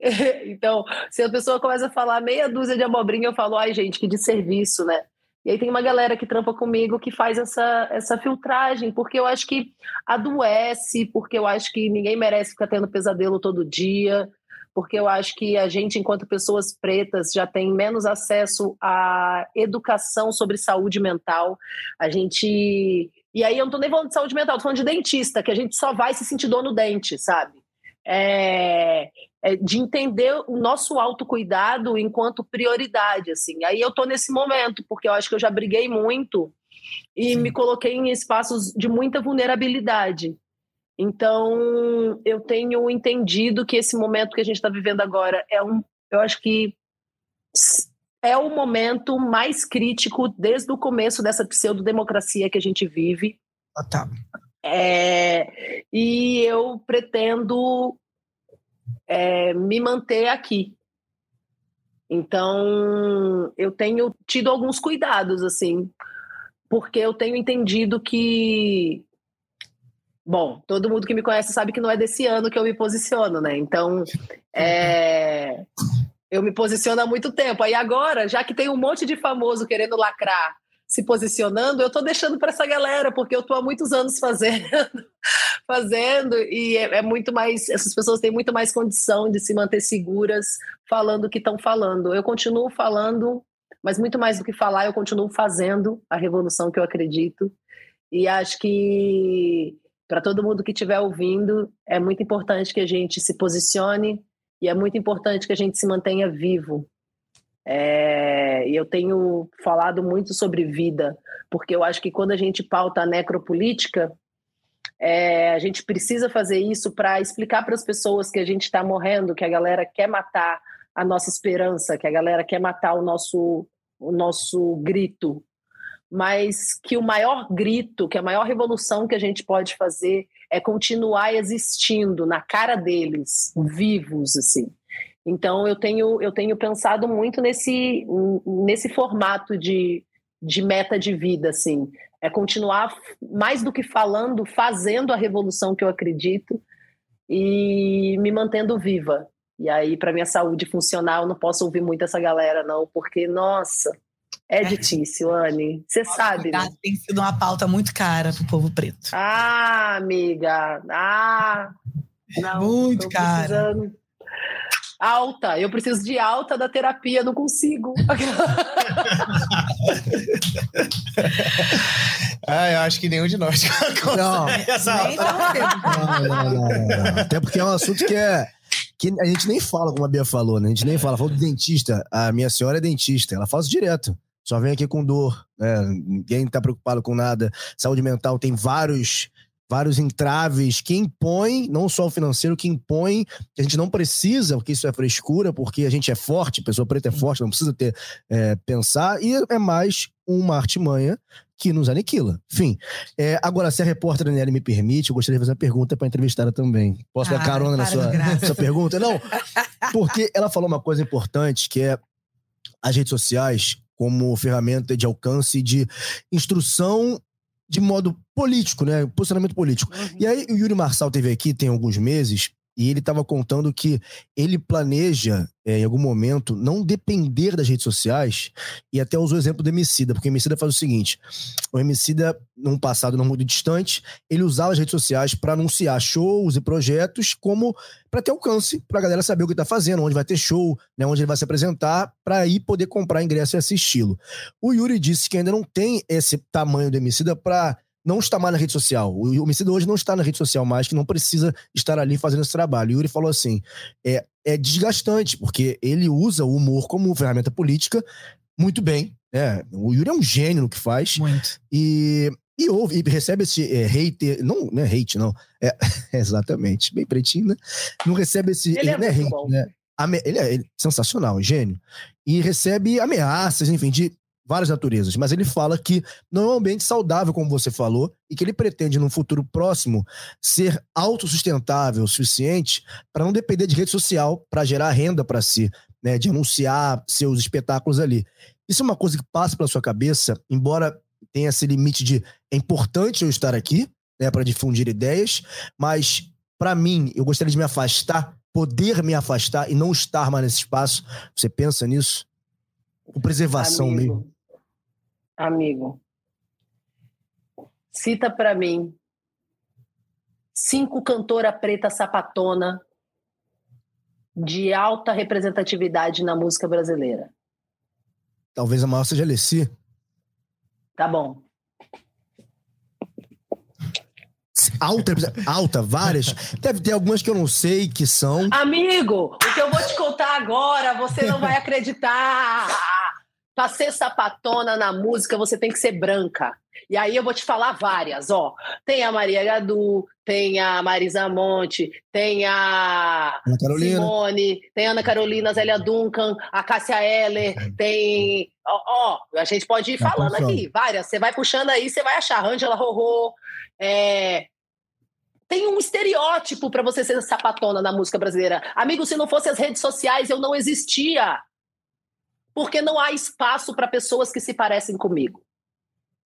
então, 0.47 0.85
se 1.11 1.23
a 1.23 1.31
pessoa 1.31 1.61
começa 1.61 1.87
a 1.87 1.91
falar 1.91 2.21
meia 2.21 2.49
dúzia 2.49 2.77
de 2.77 2.83
abobrinha, 2.83 3.29
eu 3.29 3.35
falo, 3.35 3.57
ai, 3.57 3.73
gente, 3.75 3.99
que 3.99 4.07
desserviço, 4.07 4.85
né? 4.85 5.05
E 5.47 5.51
aí 5.53 5.59
tem 5.61 5.71
uma 5.71 5.81
galera 5.81 6.17
que 6.17 6.27
trampa 6.27 6.53
comigo 6.53 6.99
que 6.99 7.13
faz 7.13 7.39
essa, 7.39 7.89
essa 7.93 8.19
filtragem, 8.19 8.91
porque 8.91 9.17
eu 9.17 9.25
acho 9.25 9.47
que 9.47 9.73
adoece, 10.05 11.07
porque 11.07 11.39
eu 11.39 11.47
acho 11.47 11.71
que 11.71 11.89
ninguém 11.89 12.17
merece 12.17 12.51
ficar 12.51 12.67
tendo 12.67 12.89
pesadelo 12.89 13.39
todo 13.39 13.65
dia, 13.65 14.29
porque 14.75 14.99
eu 14.99 15.07
acho 15.07 15.37
que 15.37 15.57
a 15.57 15.69
gente, 15.69 16.01
enquanto 16.01 16.27
pessoas 16.27 16.77
pretas, 16.77 17.31
já 17.33 17.47
tem 17.47 17.73
menos 17.73 18.05
acesso 18.07 18.77
à 18.83 19.47
educação 19.55 20.33
sobre 20.33 20.59
saúde 20.59 20.99
mental. 20.99 21.57
A 21.97 22.11
gente. 22.11 23.09
E 23.33 23.45
aí 23.45 23.57
eu 23.57 23.67
não 23.67 23.71
tô 23.71 23.79
nem 23.79 23.89
falando 23.89 24.09
de 24.09 24.15
saúde 24.15 24.35
mental, 24.35 24.57
tô 24.57 24.65
falando 24.65 24.79
de 24.79 24.85
dentista, 24.85 25.45
que 25.45 25.53
a 25.53 25.55
gente 25.55 25.77
só 25.77 25.95
vai 25.95 26.13
se 26.13 26.25
sentir 26.25 26.49
dor 26.49 26.65
no 26.65 26.75
dente, 26.75 27.17
sabe? 27.19 27.53
É, 28.09 29.11
é, 29.43 29.57
de 29.57 29.79
entender 29.79 30.33
o 30.47 30.57
nosso 30.57 30.99
autocuidado 30.99 31.99
enquanto 31.99 32.45
prioridade, 32.45 33.33
assim. 33.33 33.65
Aí 33.65 33.81
eu 33.81 33.93
tô 33.93 34.05
nesse 34.05 34.33
momento, 34.33 34.85
porque 34.89 35.09
eu 35.09 35.13
acho 35.13 35.29
que 35.29 35.35
eu 35.35 35.41
já 35.41 35.51
briguei 35.51 35.89
muito 35.89 36.53
e 37.17 37.35
Sim. 37.35 37.41
me 37.41 37.51
coloquei 37.51 37.95
em 37.95 38.11
espaços 38.11 38.73
de 38.77 38.89
muita 38.89 39.21
vulnerabilidade. 39.21 40.37
Então, 40.99 42.21
eu 42.25 42.41
tenho 42.41 42.89
entendido 42.89 43.67
que 43.67 43.77
esse 43.77 43.97
momento 43.97 44.35
que 44.35 44.41
a 44.41 44.45
gente 44.45 44.57
está 44.57 44.69
vivendo 44.69 45.01
agora 45.01 45.45
é 45.51 45.63
um, 45.63 45.83
eu 46.11 46.21
acho 46.21 46.41
que 46.41 46.75
é 48.23 48.37
o 48.37 48.49
momento 48.49 49.19
mais 49.19 49.65
crítico 49.65 50.29
desde 50.29 50.73
o 50.73 50.79
começo 50.79 51.23
dessa 51.23 51.47
pseudo-democracia 51.47 52.51
que 52.51 52.59
a 52.59 52.61
gente 52.61 52.87
vive. 52.87 53.39
Tá. 53.91 54.09
É, 54.67 55.85
e 55.93 56.41
eu 56.43 56.79
pretendo 56.87 57.97
é, 59.07 59.55
me 59.55 59.81
manter 59.81 60.29
aqui. 60.29 60.75
Então, 62.09 63.53
eu 63.57 63.73
tenho 63.73 64.15
tido 64.27 64.51
alguns 64.51 64.79
cuidados, 64.79 65.43
assim, 65.43 65.91
porque 66.69 66.99
eu 66.99 67.13
tenho 67.13 67.37
entendido 67.37 68.01
que. 68.01 69.05
Bom, 70.25 70.61
todo 70.67 70.91
mundo 70.91 71.07
que 71.07 71.15
me 71.15 71.23
conhece 71.23 71.53
sabe 71.53 71.73
que 71.73 71.81
não 71.81 71.91
é 71.91 71.97
desse 71.97 72.27
ano 72.27 72.51
que 72.51 72.59
eu 72.59 72.65
me 72.65 72.75
posiciono, 72.75 73.41
né? 73.41 73.57
Então, 73.57 74.03
é, 74.53 75.65
eu 76.31 76.43
me 76.43 76.53
posiciono 76.53 77.01
há 77.01 77.07
muito 77.07 77.33
tempo. 77.33 77.63
Aí 77.63 77.75
agora, 77.75 78.29
já 78.29 78.43
que 78.43 78.55
tem 78.55 78.69
um 78.69 78.77
monte 78.77 79.07
de 79.07 79.17
famoso 79.17 79.67
querendo 79.67 79.97
lacrar 79.97 80.57
se 80.87 81.05
posicionando, 81.05 81.83
eu 81.83 81.89
estou 81.89 82.03
deixando 82.03 82.39
para 82.39 82.51
essa 82.51 82.65
galera, 82.65 83.11
porque 83.11 83.35
eu 83.35 83.41
estou 83.41 83.57
há 83.57 83.63
muitos 83.63 83.93
anos 83.93 84.19
fazendo, 84.19 84.65
fazendo, 85.67 86.37
e 86.37 86.77
é, 86.77 86.99
é, 86.99 87.03
muito 87.03 87.33
mais, 87.33 87.69
essas 87.69 87.93
pessoas 87.93 88.21
têm 88.21 88.31
muito 88.31 88.53
mais 88.53 88.73
condição 88.73 89.29
de 89.31 89.41
se 89.41 89.53
manter 89.53 89.81
seguras 89.81 90.47
falando 90.89 91.25
o 91.25 91.31
que 91.31 91.39
estão 91.39 91.59
falando. 91.59 92.15
Eu 92.15 92.23
continuo 92.23 92.71
falando, 92.71 93.43
mas 93.83 93.99
muito 93.99 94.19
mais 94.19 94.39
do 94.39 94.45
que 94.45 94.53
falar, 94.53 94.87
eu 94.87 94.93
continuo 94.93 95.29
fazendo 95.29 96.01
a 96.09 96.17
revolução 96.17 96.71
que 96.71 96.79
eu 96.79 96.85
acredito. 96.85 97.53
E 98.13 98.29
acho 98.29 98.59
que 98.59 99.77
para 100.07 100.21
todo 100.21 100.43
mundo 100.43 100.63
que 100.63 100.71
estiver 100.71 101.01
ouvindo, 101.01 101.73
é 101.87 101.99
muito 101.99 102.23
importante 102.23 102.73
que 102.73 102.81
a 102.81 102.87
gente 102.87 103.21
se 103.21 103.37
posicione 103.37 104.25
e 104.63 104.69
é 104.69 104.75
muito 104.75 104.97
importante 104.97 105.49
que 105.49 105.53
a 105.53 105.57
gente 105.57 105.77
se 105.77 105.87
mantenha 105.87 106.31
vivo, 106.31 106.89
é, 107.67 108.69
eu 108.69 108.85
tenho 108.85 109.51
falado 109.65 110.01
muito 110.01 110.33
sobre 110.33 110.65
vida, 110.65 111.19
porque 111.51 111.75
eu 111.75 111.83
acho 111.83 112.01
que 112.01 112.13
quando 112.13 112.31
a 112.31 112.37
gente 112.37 112.63
pauta 112.63 113.01
a 113.01 113.07
necropolítica, 113.07 114.13
é, 115.01 115.53
a 115.53 115.59
gente 115.59 115.85
precisa 115.85 116.31
fazer 116.31 116.59
isso 116.59 116.93
para 116.93 117.21
explicar 117.21 117.65
para 117.65 117.75
as 117.75 117.85
pessoas 117.85 118.31
que 118.31 118.39
a 118.39 118.45
gente 118.45 118.63
está 118.63 118.85
morrendo, 118.85 119.35
que 119.35 119.45
a 119.45 119.49
galera 119.49 119.85
quer 119.85 120.07
matar 120.07 120.61
a 120.95 121.05
nossa 121.05 121.29
esperança, 121.29 121.99
que 121.99 122.07
a 122.07 122.11
galera 122.11 122.45
quer 122.45 122.61
matar 122.61 122.95
o 122.95 123.03
nosso, 123.03 123.67
o 123.99 124.13
nosso 124.13 124.77
grito, 124.77 125.43
mas 126.11 126.79
que 126.81 126.97
o 126.97 127.03
maior 127.03 127.53
grito, 127.53 128.09
que 128.09 128.17
a 128.17 128.23
maior 128.23 128.47
revolução 128.47 129.09
que 129.09 129.15
a 129.15 129.19
gente 129.19 129.43
pode 129.43 129.77
fazer 129.77 130.29
é 130.49 130.61
continuar 130.61 131.35
existindo 131.35 132.25
na 132.25 132.41
cara 132.41 132.77
deles, 132.77 133.53
vivos, 133.57 134.37
assim. 134.37 134.73
Então 135.27 135.67
eu 135.67 135.75
tenho, 135.75 136.23
eu 136.23 136.31
tenho 136.31 136.57
pensado 136.57 137.09
muito 137.09 137.41
nesse, 137.41 138.07
nesse 138.47 138.89
formato 138.89 139.59
de, 139.59 140.05
de 140.41 140.63
meta 140.63 140.97
de 140.99 141.15
vida, 141.15 141.51
assim. 141.51 141.91
É 142.21 142.31
continuar, 142.31 142.97
mais 143.21 143.63
do 143.63 143.73
que 143.73 143.83
falando, 143.83 144.47
fazendo 144.47 145.13
a 145.13 145.17
revolução 145.17 145.75
que 145.75 145.83
eu 145.83 145.89
acredito 145.89 146.63
e 147.29 148.17
me 148.19 148.31
mantendo 148.31 148.79
viva. 148.79 149.27
E 149.59 149.69
aí, 149.69 149.97
para 149.97 150.13
minha 150.13 150.27
saúde 150.27 150.67
funcionar, 150.67 151.23
eu 151.23 151.29
não 151.29 151.35
posso 151.35 151.65
ouvir 151.65 151.81
muito 151.81 152.05
essa 152.05 152.21
galera, 152.21 152.63
não, 152.63 152.89
porque, 152.93 153.27
nossa, 153.27 153.91
é, 154.49 154.63
é 154.63 154.65
difícil, 154.65 155.35
Anne. 155.35 155.85
Você 155.89 156.05
sabe. 156.05 156.51
Né? 156.53 156.69
Tem 156.83 156.95
sido 156.95 157.19
uma 157.19 157.37
pauta 157.37 157.67
muito 157.67 157.93
cara 157.93 158.33
pro 158.33 158.47
povo 158.47 158.71
preto. 158.71 159.11
Ah, 159.13 159.97
amiga. 159.97 160.83
Ah. 160.89 161.71
Não, 162.39 162.61
muito 162.61 163.09
cara. 163.09 163.75
Alta, 164.99 165.61
eu 165.61 165.71
preciso 165.71 166.03
de 166.03 166.19
alta 166.19 166.57
da 166.57 166.67
terapia, 166.69 167.23
não 167.23 167.35
consigo. 167.35 167.93
ah, 172.49 172.71
eu 172.71 172.79
acho 172.81 172.99
que 172.99 173.09
nenhum 173.09 173.27
de 173.27 173.37
nós 173.37 173.63
não. 174.17 174.49
essa 174.49 174.95
não, 174.95 176.23
não, 176.23 176.51
não, 176.51 176.71
não, 176.71 177.21
Até 177.21 177.39
porque 177.41 177.61
é 177.61 177.65
um 177.65 177.69
assunto 177.69 178.07
que 178.07 178.15
é 178.15 178.49
que 178.99 179.13
a 179.21 179.27
gente 179.27 179.47
nem 179.47 179.61
fala, 179.61 179.93
como 179.93 180.05
a 180.05 180.09
Bia 180.09 180.25
falou, 180.25 180.59
né? 180.59 180.67
A 180.67 180.71
gente 180.71 180.87
nem 180.87 180.97
fala. 180.97 181.19
Falou 181.19 181.33
do 181.33 181.39
dentista. 181.39 182.03
A 182.11 182.33
minha 182.33 182.49
senhora 182.49 182.79
é 182.79 182.81
dentista, 182.81 183.35
ela 183.35 183.47
faz 183.47 183.69
direto. 183.69 184.17
Só 184.43 184.59
vem 184.61 184.73
aqui 184.73 184.87
com 184.87 185.05
dor, 185.05 185.45
né? 185.59 185.83
Ninguém 186.07 186.47
tá 186.47 186.61
preocupado 186.61 187.03
com 187.03 187.15
nada. 187.15 187.51
Saúde 187.77 188.01
mental 188.01 188.39
tem 188.39 188.55
vários 188.55 189.29
vários 189.69 189.99
entraves 189.99 190.81
que 190.81 190.97
impõem, 190.97 191.69
não 191.69 191.89
só 191.89 192.07
o 192.07 192.11
financeiro, 192.11 192.57
que 192.57 192.69
impõem 192.69 193.25
que 193.55 193.61
a 193.61 193.63
gente 193.63 193.77
não 193.77 193.91
precisa, 193.91 194.57
porque 194.57 194.73
isso 194.73 194.87
é 194.87 194.93
frescura, 194.93 195.53
porque 195.53 195.85
a 195.85 195.91
gente 195.91 196.11
é 196.11 196.15
forte, 196.15 196.63
pessoa 196.63 196.87
preta 196.87 197.09
é 197.09 197.13
forte, 197.13 197.41
não 197.41 197.49
precisa 197.49 197.73
ter 197.73 197.95
é, 198.31 198.57
pensar, 198.65 199.23
e 199.23 199.35
é 199.49 199.59
mais 199.59 200.09
uma 200.27 200.57
artimanha 200.57 201.19
que 201.59 201.73
nos 201.73 201.89
aniquila. 201.89 202.41
Enfim, 202.53 202.77
é, 203.17 203.39
agora, 203.43 203.71
se 203.71 203.83
a 203.83 203.85
repórter 203.85 204.27
Daniela 204.27 204.51
me 204.51 204.61
permite, 204.61 205.11
eu 205.11 205.15
gostaria 205.15 205.39
de 205.39 205.43
fazer 205.43 205.53
uma 205.53 205.57
pergunta 205.57 205.97
para 205.97 206.07
entrevistada 206.07 206.53
também. 206.53 207.05
Posso 207.13 207.31
dar 207.31 207.41
ah, 207.41 207.45
carona 207.45 207.77
na 207.77 207.87
sua, 207.87 208.11
sua 208.45 208.55
pergunta? 208.55 208.99
Não, 208.99 209.21
porque 209.93 210.31
ela 210.35 210.51
falou 210.51 210.69
uma 210.69 210.81
coisa 210.81 211.03
importante, 211.03 211.69
que 211.69 211.81
é 211.81 211.99
as 212.83 212.95
redes 212.95 213.11
sociais 213.11 213.79
como 213.97 214.37
ferramenta 214.37 214.97
de 214.97 215.07
alcance 215.07 215.63
de 215.63 215.89
instrução 216.31 217.19
de 217.69 217.81
modo 217.81 218.17
político, 218.35 218.85
né? 218.85 219.07
Posicionamento 219.07 219.55
político. 219.55 219.93
Uhum. 219.95 220.17
E 220.21 220.27
aí 220.27 220.47
o 220.49 220.57
Yuri 220.57 220.75
Marçal 220.75 221.11
teve 221.11 221.31
aqui 221.31 221.53
tem 221.53 221.69
alguns 221.69 221.97
meses 221.97 222.51
e 222.77 222.91
ele 222.91 222.99
estava 223.01 223.25
contando 223.25 223.73
que 223.73 224.01
ele 224.37 224.59
planeja, 224.59 225.49
é, 225.65 225.79
em 225.79 225.85
algum 225.85 225.99
momento, 225.99 226.55
não 226.55 226.85
depender 226.85 227.57
das 227.57 227.69
redes 227.69 227.83
sociais, 227.83 228.51
e 228.93 229.01
até 229.01 229.19
usou 229.19 229.37
o 229.37 229.41
exemplo 229.41 229.63
do 229.63 229.69
Emicida, 229.69 230.13
porque 230.13 230.29
o 230.29 230.31
Emicida 230.31 230.57
faz 230.57 230.75
o 230.75 230.79
seguinte: 230.79 231.19
o 231.73 231.79
Emicida, 231.79 232.39
num 232.57 232.79
passado 232.79 233.17
não 233.17 233.25
muito 233.25 233.45
distante, 233.45 234.03
ele 234.29 234.43
usava 234.43 234.73
as 234.73 234.79
redes 234.79 234.91
sociais 234.91 235.35
para 235.35 235.55
anunciar 235.55 236.01
shows 236.01 236.57
e 236.57 236.61
projetos 236.61 237.33
como 237.33 237.75
para 238.11 238.23
ter 238.23 238.31
alcance, 238.31 238.83
para 238.87 238.99
a 238.99 239.03
galera 239.03 239.23
saber 239.23 239.45
o 239.45 239.47
que 239.47 239.53
está 239.53 239.65
fazendo, 239.65 240.03
onde 240.03 240.15
vai 240.15 240.25
ter 240.25 240.37
show, 240.37 240.79
né, 240.97 241.07
onde 241.07 241.21
ele 241.21 241.27
vai 241.27 241.37
se 241.37 241.45
apresentar, 241.45 242.13
para 242.25 242.39
aí 242.39 242.61
poder 242.61 242.87
comprar 242.87 243.23
ingresso 243.23 243.57
e 243.57 243.59
assisti-lo. 243.59 244.19
O 244.61 244.73
Yuri 244.73 244.99
disse 244.99 245.29
que 245.29 245.39
ainda 245.39 245.51
não 245.51 245.63
tem 245.63 246.03
esse 246.09 246.39
tamanho 246.53 246.91
do 246.91 246.97
Emicida 246.97 247.35
para 247.35 247.77
não 248.07 248.21
está 248.21 248.39
mais 248.39 248.53
na 248.53 248.59
rede 248.59 248.73
social. 248.73 249.13
O 249.13 249.43
homicídio 249.43 249.73
hoje 249.73 249.87
não 249.87 249.97
está 249.97 250.15
na 250.15 250.23
rede 250.23 250.39
social 250.39 250.65
mais, 250.65 250.87
que 250.87 250.95
não 250.95 251.05
precisa 251.05 251.53
estar 251.75 251.99
ali 251.99 252.17
fazendo 252.17 252.43
esse 252.43 252.53
trabalho. 252.53 252.93
E 252.93 252.95
o 252.95 252.99
Yuri 252.99 253.09
falou 253.09 253.29
assim: 253.29 253.61
é, 254.07 254.25
é 254.45 254.57
desgastante, 254.57 255.37
porque 255.37 255.77
ele 255.83 256.09
usa 256.09 256.45
o 256.45 256.55
humor 256.55 256.87
como 256.87 257.15
ferramenta 257.17 257.51
política 257.51 258.03
muito 258.59 258.81
bem. 258.81 259.13
É, 259.35 259.65
o 259.73 259.93
Yuri 259.93 260.09
é 260.09 260.13
um 260.13 260.23
gênio 260.23 260.63
no 260.63 260.69
que 260.69 260.79
faz. 260.79 261.19
Muito. 261.19 261.61
E, 261.71 262.31
e 262.59 262.71
ouve, 262.71 263.03
e 263.05 263.11
recebe 263.11 263.43
esse 263.43 263.71
é, 263.71 263.85
hate, 263.85 264.43
não, 264.43 264.67
não 264.73 264.83
é 264.83 264.87
hate, 264.87 265.19
não. 265.19 265.35
É, 265.61 265.77
exatamente, 266.17 266.95
bem 266.95 267.05
pretinho, 267.05 267.49
né? 267.49 267.57
Não 268.07 268.15
recebe 268.15 268.53
esse. 268.53 268.71
Ele, 268.71 268.81
ele 268.81 268.91
é, 268.91 268.99
não 268.99 269.05
é 269.05 269.11
hate, 269.11 269.29
bom. 269.29 269.49
né? 269.49 269.67
Ele 270.25 270.39
é, 270.39 270.55
ele 270.55 270.63
é 270.63 270.69
sensacional, 270.81 271.43
gênio. 271.43 271.81
E 272.27 272.41
recebe 272.41 273.01
ameaças, 273.01 273.69
enfim, 273.69 273.91
de 273.91 274.13
várias 274.47 274.69
naturezas, 274.69 275.17
mas 275.17 275.33
ele 275.33 275.45
fala 275.45 275.77
que 275.77 276.03
não 276.31 276.43
é 276.43 276.47
um 276.47 276.59
ambiente 276.59 276.85
saudável, 276.85 277.35
como 277.35 277.51
você 277.51 277.71
falou, 277.71 278.15
e 278.31 278.37
que 278.37 278.45
ele 278.45 278.53
pretende, 278.53 278.99
num 278.99 279.11
futuro 279.11 279.43
próximo, 279.43 280.07
ser 280.41 280.83
autossustentável 280.95 282.05
o 282.05 282.09
suficiente 282.09 282.85
para 283.13 283.25
não 283.25 283.33
depender 283.33 283.67
de 283.67 283.75
rede 283.75 283.91
social 283.91 284.47
para 284.49 284.65
gerar 284.65 284.91
renda 284.91 285.25
para 285.25 285.43
si, 285.43 285.69
né, 286.03 286.17
de 286.17 286.31
anunciar 286.31 287.03
seus 287.09 287.41
espetáculos 287.41 287.99
ali. 287.99 288.25
Isso 288.69 288.83
é 288.83 288.85
uma 288.85 288.97
coisa 288.97 289.19
que 289.19 289.25
passa 289.33 289.57
pela 289.57 289.69
sua 289.69 289.83
cabeça, 289.83 290.41
embora 290.49 290.97
tenha 291.33 291.49
esse 291.49 291.67
limite 291.67 292.05
de 292.05 292.23
é 292.51 292.57
importante 292.57 293.25
eu 293.25 293.29
estar 293.29 293.55
aqui, 293.55 293.89
né, 294.19 294.31
para 294.31 294.45
difundir 294.45 294.87
ideias, 294.87 295.43
mas 295.77 296.31
para 296.57 296.75
mim, 296.75 297.13
eu 297.17 297.25
gostaria 297.25 297.51
de 297.51 297.59
me 297.59 297.65
afastar, 297.65 298.35
poder 298.53 299.03
me 299.03 299.13
afastar 299.13 299.71
e 299.71 299.75
não 299.75 299.93
estar 299.93 300.31
mais 300.31 300.45
nesse 300.45 300.59
espaço. 300.59 301.05
Você 301.35 301.49
pensa 301.49 301.87
nisso? 301.87 302.25
Com 303.05 303.21
preservação 303.21 303.89
Amigo, 303.89 304.15
mesmo 304.15 304.36
amigo, 305.37 306.01
cita 307.93 308.31
para 308.31 308.55
mim 308.55 308.97
cinco 310.55 311.03
cantora 311.03 311.53
preta 311.53 311.91
sapatona 311.91 312.81
de 314.35 314.73
alta 314.73 315.13
representatividade 315.13 316.25
na 316.25 316.35
música 316.35 316.67
brasileira. 316.67 317.31
Talvez 318.55 318.83
a 318.83 318.87
maior 318.87 319.05
seja 319.05 319.23
a 319.23 319.27
Alessi. 319.27 319.71
Tá 320.97 321.07
bom. 321.07 321.43
Alta, 324.81 325.13
alta, 325.47 325.83
várias. 325.83 326.35
Deve 326.61 326.81
ter 326.81 326.93
algumas 326.93 327.23
que 327.23 327.31
eu 327.31 327.35
não 327.35 327.47
sei 327.47 327.89
que 327.89 328.07
são. 328.07 328.49
Amigo, 328.51 329.35
o 329.35 329.55
que 329.55 329.61
eu 329.61 329.71
vou 329.71 329.81
te 329.87 329.95
contar 329.97 330.37
agora, 330.37 330.95
você 330.95 331.27
não 331.27 331.39
vai 331.39 331.57
acreditar. 331.57 332.67
Para 333.57 333.71
ser 333.71 333.91
sapatona 333.91 334.77
na 334.77 334.93
música, 334.93 335.39
você 335.39 335.57
tem 335.57 335.71
que 335.71 335.79
ser 335.79 335.93
branca. 335.93 336.55
E 336.91 336.97
aí 336.97 337.17
eu 337.17 337.23
vou 337.23 337.33
te 337.33 337.43
falar 337.43 337.73
várias, 337.73 338.29
ó. 338.29 338.55
Tem 338.85 339.03
a 339.03 339.11
Maria 339.11 339.43
Gadu, 339.43 340.07
tem 340.27 340.61
a 340.61 340.83
Marisa 340.83 341.27
Monte, 341.27 341.91
tem 342.13 342.45
a 342.45 343.41
Simone, 343.79 344.61
tem 344.75 344.87
a 344.87 344.91
Ana 344.91 345.03
Carolina, 345.03 345.55
Zélia 345.55 345.79
Duncan, 345.79 346.37
a 346.53 346.63
Cássia 346.63 347.03
Eller, 347.03 347.75
tem. 347.77 348.51
Ó, 348.67 348.83
ó, 348.87 349.19
a 349.41 349.45
gente 349.45 349.67
pode 349.67 349.93
ir 349.93 349.99
falando 349.99 350.35
aqui, 350.35 350.69
várias. 350.71 351.07
Você 351.07 351.19
vai 351.19 351.33
puxando 351.33 351.71
aí, 351.71 351.89
você 351.89 352.03
vai 352.03 352.17
achar. 352.17 352.45
Angela 352.45 352.75
Rorô. 352.75 353.33
É... 353.81 354.49
Tem 355.49 355.67
um 355.67 355.79
estereótipo 355.79 356.71
para 356.71 356.83
você 356.83 357.03
ser 357.03 357.23
sapatona 357.23 357.81
na 357.81 357.93
música 357.93 358.19
brasileira. 358.19 358.63
Amigo, 358.75 359.07
se 359.07 359.17
não 359.17 359.27
fosse 359.27 359.49
as 359.49 359.59
redes 359.59 359.81
sociais, 359.81 360.29
eu 360.29 360.39
não 360.39 360.55
existia 360.55 361.41
porque 362.57 362.81
não 362.81 362.99
há 362.99 363.13
espaço 363.13 363.77
para 363.77 363.87
pessoas 363.87 364.33
que 364.33 364.41
se 364.41 364.55
parecem 364.55 364.97
comigo. 364.97 365.43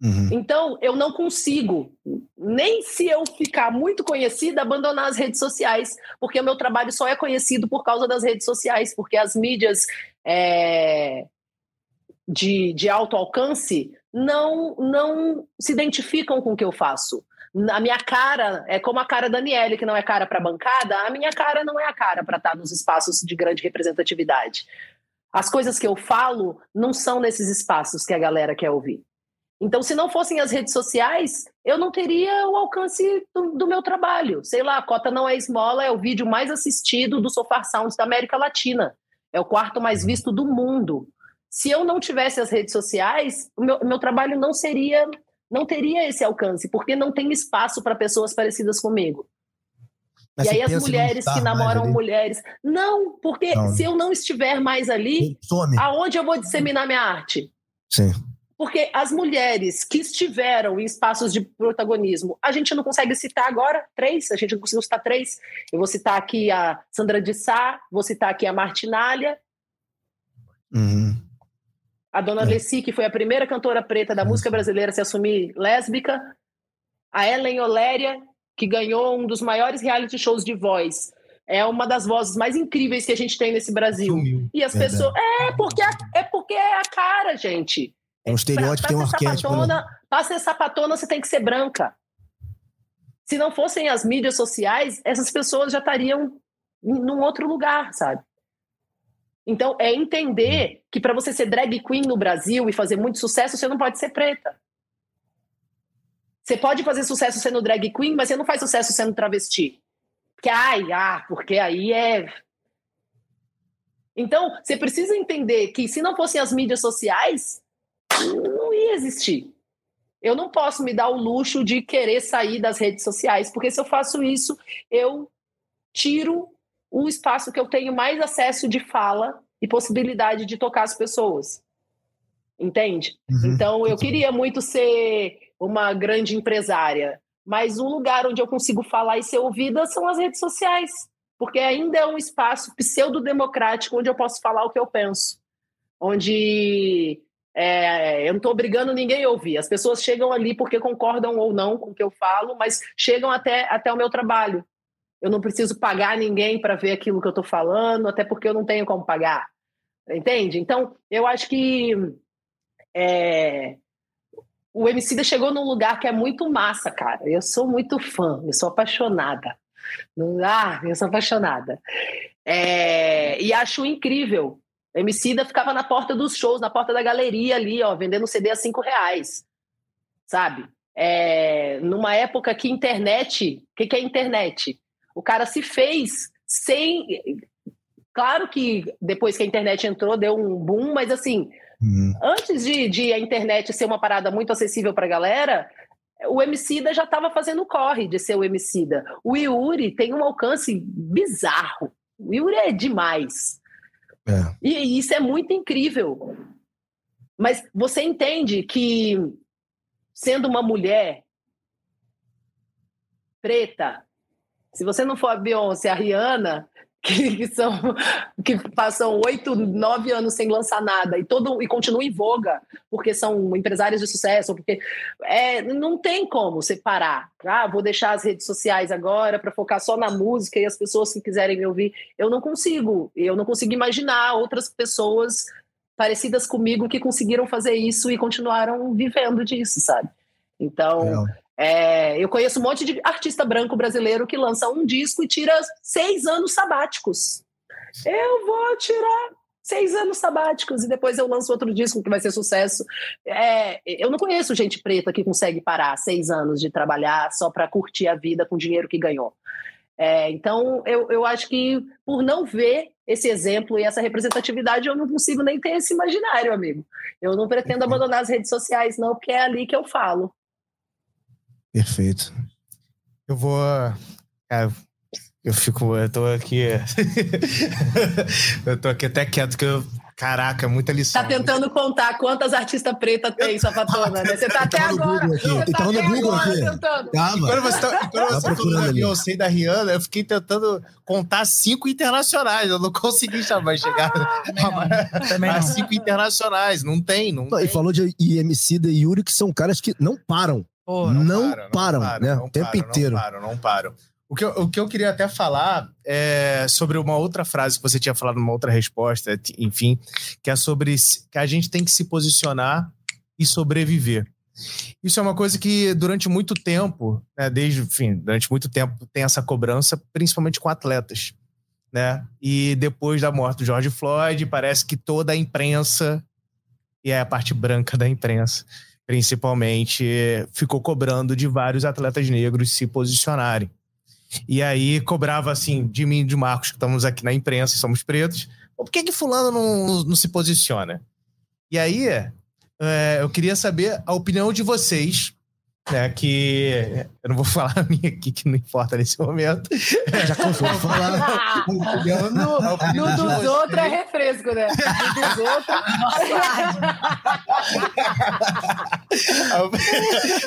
Uhum. 0.00 0.28
Então, 0.30 0.78
eu 0.80 0.94
não 0.94 1.12
consigo, 1.12 1.92
nem 2.38 2.82
se 2.82 3.08
eu 3.08 3.24
ficar 3.36 3.72
muito 3.72 4.04
conhecida, 4.04 4.62
abandonar 4.62 5.08
as 5.08 5.16
redes 5.16 5.40
sociais, 5.40 5.90
porque 6.20 6.38
o 6.38 6.44
meu 6.44 6.56
trabalho 6.56 6.92
só 6.92 7.08
é 7.08 7.16
conhecido 7.16 7.66
por 7.66 7.82
causa 7.82 8.06
das 8.06 8.22
redes 8.22 8.44
sociais, 8.44 8.94
porque 8.94 9.16
as 9.16 9.34
mídias 9.34 9.86
é, 10.24 11.26
de, 12.28 12.72
de 12.74 12.88
alto 12.88 13.16
alcance 13.16 13.90
não, 14.14 14.76
não 14.76 15.48
se 15.60 15.72
identificam 15.72 16.40
com 16.40 16.52
o 16.52 16.56
que 16.56 16.64
eu 16.64 16.70
faço. 16.70 17.24
A 17.72 17.80
minha 17.80 17.98
cara 17.98 18.64
é 18.68 18.78
como 18.78 19.00
a 19.00 19.04
cara 19.04 19.28
da 19.28 19.38
Daniele, 19.38 19.76
que 19.76 19.84
não 19.84 19.96
é 19.96 20.02
cara 20.04 20.28
para 20.28 20.38
bancada, 20.38 20.96
a 21.00 21.10
minha 21.10 21.30
cara 21.30 21.64
não 21.64 21.78
é 21.80 21.86
a 21.86 21.92
cara 21.92 22.22
para 22.22 22.36
estar 22.36 22.56
nos 22.56 22.70
espaços 22.70 23.18
de 23.20 23.34
grande 23.34 23.64
representatividade. 23.64 24.64
As 25.32 25.48
coisas 25.48 25.78
que 25.78 25.86
eu 25.86 25.96
falo 25.96 26.60
não 26.74 26.92
são 26.92 27.20
nesses 27.20 27.48
espaços 27.48 28.04
que 28.04 28.14
a 28.14 28.18
galera 28.18 28.54
quer 28.54 28.70
ouvir. 28.70 29.02
Então, 29.60 29.82
se 29.82 29.94
não 29.94 30.08
fossem 30.08 30.40
as 30.40 30.50
redes 30.50 30.72
sociais, 30.72 31.44
eu 31.64 31.76
não 31.76 31.92
teria 31.92 32.48
o 32.48 32.56
alcance 32.56 33.04
do, 33.34 33.52
do, 33.52 33.66
meu 33.66 33.82
trabalho. 33.82 34.42
Sei 34.42 34.62
lá, 34.62 34.78
a 34.78 34.82
Cota 34.82 35.10
Não 35.10 35.28
É 35.28 35.36
Esmola 35.36 35.84
é 35.84 35.90
o 35.90 35.98
vídeo 35.98 36.24
mais 36.24 36.50
assistido 36.50 37.20
do 37.20 37.28
Sofar 37.28 37.64
Sounds 37.64 37.94
da 37.94 38.04
América 38.04 38.38
Latina. 38.38 38.96
É 39.32 39.38
o 39.38 39.44
quarto 39.44 39.80
mais 39.80 40.02
visto 40.02 40.32
do 40.32 40.46
mundo. 40.46 41.06
Se 41.50 41.70
eu 41.70 41.84
não 41.84 42.00
tivesse 42.00 42.40
as 42.40 42.50
redes 42.50 42.72
sociais, 42.72 43.50
o 43.54 43.62
meu, 43.62 43.78
meu 43.84 43.98
trabalho 43.98 44.38
não 44.38 44.54
seria, 44.54 45.06
não 45.50 45.66
teria 45.66 46.08
esse 46.08 46.24
alcance, 46.24 46.70
porque 46.70 46.96
não 46.96 47.12
tem 47.12 47.30
espaço 47.30 47.82
para 47.82 47.94
pessoas 47.94 48.32
parecidas 48.32 48.80
comigo. 48.80 49.28
Mas 50.36 50.46
e 50.46 50.50
aí 50.50 50.62
as 50.62 50.82
mulheres 50.82 51.24
que 51.24 51.40
namoram 51.40 51.90
mulheres. 51.90 52.42
Não, 52.62 53.18
porque 53.20 53.54
não. 53.54 53.68
se 53.74 53.82
eu 53.82 53.96
não 53.96 54.12
estiver 54.12 54.60
mais 54.60 54.88
ali, 54.88 55.38
Some. 55.42 55.76
aonde 55.78 56.16
eu 56.16 56.24
vou 56.24 56.40
disseminar 56.40 56.86
minha 56.86 57.00
arte? 57.00 57.52
Sim. 57.90 58.12
Porque 58.56 58.90
as 58.92 59.10
mulheres 59.10 59.84
que 59.84 59.98
estiveram 59.98 60.78
em 60.78 60.84
espaços 60.84 61.32
de 61.32 61.40
protagonismo, 61.40 62.38
a 62.42 62.52
gente 62.52 62.74
não 62.74 62.84
consegue 62.84 63.14
citar 63.14 63.48
agora 63.48 63.84
três, 63.96 64.30
a 64.30 64.36
gente 64.36 64.52
não 64.52 64.60
conseguiu 64.60 64.82
citar 64.82 65.02
três. 65.02 65.38
Eu 65.72 65.78
vou 65.78 65.86
citar 65.86 66.18
aqui 66.18 66.50
a 66.50 66.78
Sandra 66.90 67.22
de 67.22 67.32
Sá, 67.32 67.80
vou 67.90 68.02
citar 68.02 68.28
aqui 68.28 68.46
a 68.46 68.52
Martinalha. 68.52 69.38
Uhum. 70.70 71.16
A 72.12 72.20
dona 72.20 72.42
É. 72.42 72.44
Leci, 72.44 72.82
que 72.82 72.92
foi 72.92 73.04
a 73.04 73.10
primeira 73.10 73.46
cantora 73.46 73.82
preta 73.82 74.14
da 74.14 74.24
música 74.24 74.50
brasileira 74.50 74.90
a 74.90 74.94
se 74.94 75.00
assumir 75.00 75.54
lésbica. 75.56 76.20
A 77.10 77.26
Ellen 77.26 77.60
Oléria, 77.60 78.20
que 78.60 78.66
ganhou 78.66 79.18
um 79.18 79.26
dos 79.26 79.40
maiores 79.40 79.80
reality 79.80 80.18
shows 80.18 80.44
de 80.44 80.54
voz. 80.54 81.10
É 81.46 81.64
uma 81.64 81.86
das 81.86 82.04
vozes 82.04 82.36
mais 82.36 82.54
incríveis 82.54 83.06
que 83.06 83.12
a 83.12 83.16
gente 83.16 83.38
tem 83.38 83.52
nesse 83.54 83.72
Brasil. 83.72 84.12
Sumiu. 84.12 84.50
E 84.52 84.62
as 84.62 84.74
Verdade. 84.74 84.92
pessoas. 84.98 85.14
É 85.16 85.52
porque, 85.52 85.80
a- 85.82 85.98
é 86.14 86.22
porque 86.24 86.52
é 86.52 86.78
a 86.78 86.82
cara, 86.82 87.36
gente. 87.36 87.94
É 88.22 88.30
um 88.30 88.34
estereótipo, 88.34 88.86
tem 88.86 88.96
um 88.98 89.00
Pra- 89.00 89.08
pra 89.08 89.18
ser 89.18 89.26
arquétipo. 89.26 89.48
né? 89.48 89.56
sapatona, 89.56 90.00
Pra 90.10 90.24
ser 90.24 90.38
sapatona, 90.40 90.96
você 90.98 91.06
tem 91.06 91.22
que 91.22 91.26
ser 91.28 91.40
branca. 91.40 91.94
Se 93.24 93.38
não 93.38 93.50
fossem 93.50 93.88
as 93.88 94.04
mídias 94.04 94.36
sociais, 94.36 95.00
essas 95.06 95.30
pessoas 95.30 95.72
já 95.72 95.78
estariam 95.78 96.36
num 96.82 97.20
outro 97.20 97.48
lugar, 97.48 97.94
sabe? 97.94 98.22
Então, 99.46 99.74
é 99.80 99.90
entender 99.94 100.82
que 100.92 101.00
para 101.00 101.14
você 101.14 101.32
ser 101.32 101.46
drag 101.46 101.80
queen 101.80 102.02
no 102.02 102.16
Brasil 102.18 102.68
e 102.68 102.72
fazer 102.74 102.96
muito 102.96 103.18
sucesso, 103.18 103.56
você 103.56 103.66
não 103.66 103.78
pode 103.78 103.98
ser 103.98 104.10
preta. 104.10 104.54
Você 106.44 106.56
pode 106.56 106.82
fazer 106.82 107.04
sucesso 107.04 107.38
sendo 107.38 107.62
drag 107.62 107.92
queen, 107.92 108.14
mas 108.14 108.28
você 108.28 108.36
não 108.36 108.44
faz 108.44 108.60
sucesso 108.60 108.92
sendo 108.92 109.14
travesti. 109.14 109.80
Porque, 110.34 110.48
ai, 110.48 110.90
ah, 110.92 111.24
porque 111.28 111.58
aí 111.58 111.92
é. 111.92 112.26
Então, 114.16 114.50
você 114.62 114.76
precisa 114.76 115.16
entender 115.16 115.68
que 115.68 115.86
se 115.86 116.02
não 116.02 116.16
fossem 116.16 116.40
as 116.40 116.52
mídias 116.52 116.80
sociais, 116.80 117.62
não 118.18 118.72
ia 118.72 118.94
existir. 118.94 119.52
Eu 120.22 120.34
não 120.34 120.50
posso 120.50 120.82
me 120.82 120.92
dar 120.92 121.08
o 121.08 121.16
luxo 121.16 121.64
de 121.64 121.80
querer 121.80 122.20
sair 122.20 122.60
das 122.60 122.78
redes 122.78 123.04
sociais, 123.04 123.50
porque 123.50 123.70
se 123.70 123.80
eu 123.80 123.84
faço 123.84 124.22
isso, 124.22 124.58
eu 124.90 125.30
tiro 125.92 126.48
o 126.90 127.08
espaço 127.08 127.52
que 127.52 127.60
eu 127.60 127.68
tenho 127.68 127.94
mais 127.94 128.20
acesso 128.20 128.68
de 128.68 128.80
fala 128.80 129.42
e 129.62 129.68
possibilidade 129.68 130.44
de 130.44 130.56
tocar 130.56 130.82
as 130.82 130.96
pessoas. 130.96 131.62
Entende? 132.58 133.16
Uhum. 133.30 133.54
Então, 133.54 133.86
eu 133.86 133.96
queria 133.96 134.30
muito 134.30 134.60
ser 134.60 135.38
uma 135.60 135.92
grande 135.92 136.34
empresária, 136.34 137.20
mas 137.44 137.78
o 137.78 137.86
lugar 137.86 138.26
onde 138.26 138.40
eu 138.40 138.46
consigo 138.46 138.82
falar 138.82 139.18
e 139.18 139.22
ser 139.22 139.38
ouvida 139.38 139.84
são 139.84 140.08
as 140.08 140.18
redes 140.18 140.40
sociais, 140.40 140.90
porque 141.38 141.58
ainda 141.58 141.98
é 141.98 142.06
um 142.06 142.16
espaço 142.16 142.74
pseudo-democrático 142.74 143.98
onde 143.98 144.08
eu 144.08 144.14
posso 144.14 144.40
falar 144.40 144.64
o 144.64 144.70
que 144.70 144.78
eu 144.78 144.86
penso, 144.86 145.38
onde 146.00 147.22
é, 147.54 148.26
eu 148.26 148.32
não 148.32 148.38
estou 148.38 148.52
obrigando 148.52 148.94
ninguém 148.94 149.24
a 149.24 149.28
ouvir. 149.28 149.58
As 149.58 149.68
pessoas 149.68 150.02
chegam 150.02 150.32
ali 150.32 150.54
porque 150.54 150.80
concordam 150.80 151.36
ou 151.36 151.52
não 151.52 151.76
com 151.76 151.90
o 151.90 151.94
que 151.94 152.02
eu 152.02 152.10
falo, 152.10 152.56
mas 152.56 152.80
chegam 152.96 153.30
até, 153.30 153.64
até 153.68 153.92
o 153.92 153.96
meu 153.96 154.08
trabalho. 154.08 154.64
Eu 155.20 155.30
não 155.30 155.40
preciso 155.40 155.78
pagar 155.78 156.16
ninguém 156.16 156.58
para 156.58 156.76
ver 156.76 156.92
aquilo 156.92 157.20
que 157.20 157.26
eu 157.26 157.30
estou 157.30 157.44
falando, 157.44 158.08
até 158.08 158.24
porque 158.24 158.48
eu 158.48 158.54
não 158.54 158.64
tenho 158.64 158.86
como 158.86 159.04
pagar. 159.04 159.46
Entende? 160.08 160.58
Então, 160.58 160.96
eu 161.10 161.26
acho 161.26 161.48
que 161.48 161.94
é, 162.94 163.76
o 164.72 164.88
Emicida 164.88 165.24
chegou 165.24 165.52
num 165.52 165.64
lugar 165.64 165.98
que 165.98 166.06
é 166.06 166.12
muito 166.12 166.48
massa, 166.50 166.90
cara. 166.90 167.20
Eu 167.24 167.42
sou 167.42 167.66
muito 167.66 167.98
fã, 167.98 168.40
eu 168.44 168.52
sou 168.52 168.68
apaixonada. 168.68 169.56
Ah, 170.44 170.80
eu 170.84 170.94
sou 170.94 171.08
apaixonada. 171.08 171.80
É, 172.44 173.40
e 173.40 173.52
acho 173.52 173.84
incrível. 173.84 174.60
Emicida 174.94 175.44
ficava 175.44 175.72
na 175.72 175.84
porta 175.84 176.14
dos 176.14 176.36
shows, 176.36 176.60
na 176.60 176.70
porta 176.70 176.92
da 176.92 177.02
galeria 177.02 177.56
ali, 177.56 177.82
ó, 177.82 177.94
vendendo 177.94 178.26
CD 178.26 178.50
a 178.50 178.56
cinco 178.56 178.80
reais, 178.80 179.44
sabe? 180.26 180.68
É, 180.96 181.78
numa 181.80 182.14
época 182.14 182.54
que 182.54 182.68
internet, 182.68 183.62
o 183.62 183.76
que, 183.76 183.86
que 183.86 183.96
é 183.96 184.00
internet? 184.00 184.78
O 185.14 185.22
cara 185.22 185.46
se 185.46 185.62
fez 185.62 186.30
sem. 186.46 187.06
Claro 188.12 188.48
que 188.48 188.84
depois 189.00 189.36
que 189.36 189.44
a 189.44 189.46
internet 189.46 189.86
entrou 189.86 190.16
deu 190.16 190.34
um 190.34 190.56
boom, 190.56 190.92
mas 190.92 191.10
assim, 191.10 191.48
Uhum. 191.82 192.12
antes 192.22 192.64
de, 192.64 192.88
de 192.90 193.12
a 193.12 193.18
internet 193.18 193.72
ser 193.72 193.86
uma 193.86 193.98
parada 193.98 194.30
muito 194.30 194.52
acessível 194.52 194.92
para 194.92 195.06
a 195.06 195.08
galera, 195.08 195.70
o 196.28 196.42
Emicida 196.42 196.92
já 196.92 197.04
estava 197.04 197.30
fazendo 197.30 197.64
corre 197.64 198.06
de 198.06 198.18
ser 198.18 198.36
o 198.36 198.44
Emicida. 198.44 199.04
O 199.24 199.36
Yuri 199.36 199.94
tem 199.94 200.12
um 200.12 200.22
alcance 200.22 200.78
bizarro. 200.84 201.92
O 202.18 202.34
Yuri 202.34 202.54
é 202.56 202.72
demais. 202.72 203.60
É. 204.26 204.54
E, 204.62 204.74
e 204.74 204.98
isso 204.98 205.14
é 205.14 205.20
muito 205.20 205.52
incrível. 205.52 206.36
Mas 207.38 207.66
você 207.74 208.02
entende 208.02 208.62
que, 208.62 209.16
sendo 210.12 210.46
uma 210.46 210.62
mulher 210.62 211.24
preta, 213.40 214.04
se 214.74 214.84
você 214.84 215.04
não 215.04 215.16
for 215.16 215.28
a 215.28 215.36
Beyoncé, 215.36 215.88
a 215.88 215.94
Rihanna, 215.94 216.68
que, 217.02 217.36
que 217.36 217.46
são 217.48 217.94
que 218.44 218.58
passam 218.70 219.20
oito, 219.24 219.54
nove 219.54 220.12
anos 220.12 220.34
sem 220.34 220.48
lançar 220.48 220.82
nada 220.82 221.18
e 221.18 221.24
todo 221.24 221.62
e 221.62 221.66
continuam 221.66 222.02
em 222.02 222.10
voga 222.10 222.60
porque 222.90 223.14
são 223.14 223.56
empresários 223.56 224.00
de 224.00 224.06
sucesso, 224.06 224.54
porque 224.54 224.80
é, 225.22 225.62
não 225.62 225.96
tem 225.96 226.26
como 226.26 226.60
separar. 226.60 227.30
Ah, 227.44 227.66
vou 227.66 227.80
deixar 227.80 228.12
as 228.12 228.24
redes 228.24 228.44
sociais 228.44 228.92
agora 228.92 229.38
para 229.38 229.52
focar 229.52 229.80
só 229.80 229.96
na 229.96 230.10
música 230.10 230.58
e 230.58 230.66
as 230.66 230.76
pessoas 230.76 231.12
que 231.12 231.20
quiserem 231.20 231.56
me 231.56 231.66
ouvir. 231.66 231.94
Eu 232.18 232.28
não 232.28 232.40
consigo. 232.40 233.10
Eu 233.16 233.34
não 233.34 233.44
consigo 233.44 233.72
imaginar 233.72 234.34
outras 234.34 234.68
pessoas 234.68 235.46
parecidas 235.96 236.46
comigo 236.46 236.88
que 236.88 236.98
conseguiram 236.98 237.46
fazer 237.46 237.74
isso 237.74 238.10
e 238.10 238.18
continuaram 238.18 238.92
vivendo 238.94 239.44
disso, 239.44 239.80
sabe? 239.80 240.08
Então, 240.58 241.26
eu 242.18 242.28
conheço 242.28 242.58
um 242.58 242.62
monte 242.62 242.84
de 242.84 243.00
artista 243.04 243.44
branco 243.44 243.76
brasileiro 243.76 244.26
que 244.26 244.36
lança 244.36 244.68
um 244.68 244.84
disco 244.84 245.22
e 245.22 245.28
tira 245.28 245.52
seis 245.82 246.26
anos 246.26 246.54
sabáticos. 246.54 247.42
Eu 248.06 248.46
vou 248.46 248.76
tirar 248.76 249.30
seis 249.62 249.94
anos 249.94 250.18
sabáticos 250.18 250.84
e 250.84 250.88
depois 250.88 251.18
eu 251.18 251.28
lanço 251.28 251.52
outro 251.52 251.72
disco 251.72 252.02
que 252.02 252.10
vai 252.10 252.20
ser 252.20 252.30
sucesso. 252.32 252.84
É, 253.26 253.80
eu 253.86 254.10
não 254.10 254.18
conheço 254.18 254.54
gente 254.54 254.82
preta 254.82 255.12
que 255.12 255.24
consegue 255.24 255.60
parar 255.60 255.96
seis 255.96 256.30
anos 256.30 256.60
de 256.60 256.70
trabalhar 256.70 257.30
só 257.32 257.50
para 257.50 257.68
curtir 257.68 258.08
a 258.08 258.14
vida 258.14 258.44
com 258.46 258.56
o 258.56 258.58
dinheiro 258.58 258.88
que 258.88 258.98
ganhou. 258.98 259.34
É, 259.96 260.30
então, 260.30 260.82
eu, 260.86 261.10
eu 261.10 261.26
acho 261.26 261.46
que 261.46 261.78
por 262.06 262.22
não 262.22 262.44
ver 262.44 262.88
esse 263.06 263.28
exemplo 263.28 263.78
e 263.78 263.84
essa 263.84 264.00
representatividade, 264.00 264.88
eu 264.88 264.96
não 264.96 265.06
consigo 265.06 265.42
nem 265.42 265.60
ter 265.60 265.76
esse 265.76 265.92
imaginário, 265.92 266.54
amigo. 266.54 266.86
Eu 267.20 267.36
não 267.36 267.46
pretendo 267.46 267.84
abandonar 267.84 268.22
as 268.22 268.28
redes 268.28 268.48
sociais, 268.48 268.96
não, 268.96 269.14
porque 269.14 269.30
é 269.30 269.42
ali 269.42 269.66
que 269.66 269.76
eu 269.76 269.84
falo. 269.84 270.34
Perfeito. 271.72 272.32
Eu 273.28 273.36
vou. 273.36 273.60
Cara, 274.48 274.70
eu 275.44 275.54
fico. 275.54 275.96
Eu 275.96 276.08
tô 276.10 276.26
aqui. 276.26 276.62
eu 278.66 278.76
tô 278.76 278.88
aqui 278.88 279.06
até 279.06 279.24
quieto, 279.24 279.56
que 279.56 279.64
eu. 279.64 279.84
Caraca, 280.16 280.68
muita 280.68 280.92
lição. 280.92 281.22
Tá 281.22 281.26
tentando 281.26 281.70
contar 281.70 282.18
quantas 282.18 282.52
artistas 282.52 282.92
pretas 282.98 283.34
tem, 283.34 283.58
sapatona, 283.58 284.22
né? 284.22 284.36
Você 284.36 284.48
tá 284.48 284.64
até 284.64 284.76
Tava 284.76 284.92
no 284.92 285.02
agora. 285.02 285.28
Você 285.28 285.72
tá 285.72 285.78
tava 285.78 285.92
no 285.92 285.98
até 285.98 286.08
Google 286.08 286.32
agora 286.34 286.50
aqui. 286.50 286.60
tentando. 286.60 287.10
Calma. 287.10 287.48
Quando 287.48 287.62
você, 287.62 287.80
tá, 287.80 288.08
quando 288.10 288.28
Tá 288.28 288.40
você 288.40 288.54
falou 288.54 288.80
da. 288.82 288.92
Beyoncé 288.92 289.32
e 289.32 289.36
da 289.38 289.46
Rihanna, 289.48 289.92
eu 289.92 290.00
fiquei 290.02 290.22
tentando 290.22 290.84
contar 291.06 291.46
cinco 291.46 291.88
internacionais. 291.88 292.68
Eu 292.68 292.78
não 292.78 292.92
consegui 292.92 293.42
chamar, 293.42 293.78
chegar 293.78 294.10
Também 295.26 295.48
a 295.48 295.54
não. 295.54 295.62
cinco 295.62 295.94
internacionais. 295.94 296.82
Não 296.82 297.00
tem, 297.00 297.32
não 297.32 297.44
Não, 297.44 297.56
tem. 297.56 297.64
E 297.64 297.68
falou 297.68 297.90
de 297.90 298.14
IMC 298.20 298.78
da 298.78 298.90
Yuri, 298.90 299.24
que 299.24 299.32
são 299.32 299.50
caras 299.54 299.80
que 299.80 299.94
não 299.98 300.18
param. 300.18 300.66
Pô, 300.90 301.12
não, 301.12 301.52
param, 301.70 301.70
param, 301.70 302.00
né? 302.18 302.34
não 302.34 302.46
o 302.46 302.50
tempo 302.50 302.66
param, 302.66 302.80
inteiro. 302.80 303.14
Não 303.14 303.22
param, 303.22 303.40
não 303.40 303.56
param. 303.56 303.94
O 304.28 304.34
que, 304.34 304.44
eu, 304.44 304.50
o 304.50 304.68
que 304.68 304.80
eu 304.80 304.88
queria 304.88 305.10
até 305.10 305.28
falar 305.28 305.88
é 306.04 306.66
sobre 306.68 306.98
uma 306.98 307.16
outra 307.16 307.44
frase 307.44 307.76
que 307.76 307.82
você 307.84 308.00
tinha 308.00 308.12
falado 308.12 308.40
numa 308.40 308.50
outra 308.50 308.72
resposta, 308.72 309.40
enfim, 309.56 310.00
que 310.42 310.50
é 310.50 310.56
sobre 310.56 310.96
que 311.30 311.38
a 311.38 311.46
gente 311.46 311.70
tem 311.70 311.84
que 311.84 311.92
se 311.92 312.06
posicionar 312.06 312.92
e 313.38 313.46
sobreviver. 313.46 314.26
Isso 315.00 315.20
é 315.20 315.22
uma 315.22 315.34
coisa 315.34 315.56
que 315.60 315.94
durante 315.94 316.28
muito 316.28 316.54
tempo, 316.54 317.24
né, 317.38 317.48
desde, 317.48 317.82
enfim, 317.82 318.16
durante 318.16 318.50
muito 318.50 318.68
tempo 318.68 319.06
tem 319.12 319.22
essa 319.22 319.40
cobrança, 319.40 319.96
principalmente 320.12 320.58
com 320.58 320.68
atletas, 320.68 321.34
né? 321.92 322.26
E 322.42 322.74
depois 322.74 323.20
da 323.20 323.30
morte 323.30 323.58
do 323.58 323.64
George 323.64 323.90
Floyd, 323.90 324.44
parece 324.46 324.84
que 324.84 324.96
toda 324.96 325.34
a 325.34 325.36
imprensa 325.36 326.20
e 327.04 327.12
é 327.12 327.20
a 327.20 327.26
parte 327.26 327.54
branca 327.54 327.96
da 327.96 328.08
imprensa, 328.08 328.64
principalmente, 329.10 330.06
ficou 330.52 330.80
cobrando 330.80 331.34
de 331.34 331.48
vários 331.48 331.84
atletas 331.84 332.30
negros 332.30 332.70
se 332.70 332.86
posicionarem. 332.86 333.68
E 334.48 334.62
aí 334.62 335.00
cobrava 335.00 335.50
assim 335.50 335.84
de 335.84 336.06
mim 336.06 336.20
e 336.20 336.24
de 336.24 336.36
Marcos, 336.36 336.68
que 336.68 336.76
estamos 336.76 337.04
aqui 337.04 337.24
na 337.24 337.32
imprensa, 337.32 337.76
somos 337.76 338.04
pretos. 338.04 338.48
Por 338.76 338.88
que, 338.88 339.02
que 339.02 339.10
fulano 339.10 339.50
não, 339.50 340.04
não 340.04 340.14
se 340.14 340.28
posiciona? 340.28 341.02
E 341.72 341.76
aí 341.76 342.06
é, 342.06 343.18
eu 343.20 343.28
queria 343.28 343.56
saber 343.56 344.00
a 344.06 344.14
opinião 344.14 344.52
de 344.52 344.62
vocês, 344.62 345.34
né? 345.90 346.08
Que 346.10 347.06
eu 347.22 347.28
não 347.30 347.36
vou 347.36 347.44
falar 347.44 347.72
a 347.78 347.82
minha 347.84 348.08
aqui, 348.08 348.30
que 348.32 348.48
não 348.48 348.56
importa 348.56 348.96
nesse 348.96 349.18
momento. 349.18 349.68
Já 350.26 350.34
cansou 350.36 350.68
de 350.68 350.78
falar. 350.78 351.54
A 351.60 351.60
opinião 351.60 352.30
No 352.30 353.10
de 353.10 353.16
dos 353.16 353.24
vocês. 353.24 353.48
outros 353.48 353.78
é 353.78 353.88
refresco, 353.88 354.54
né? 354.54 354.68
No 354.68 355.20
dos 355.20 355.38
outros. 355.38 355.76
a, 359.52 359.62
op- 359.64 359.76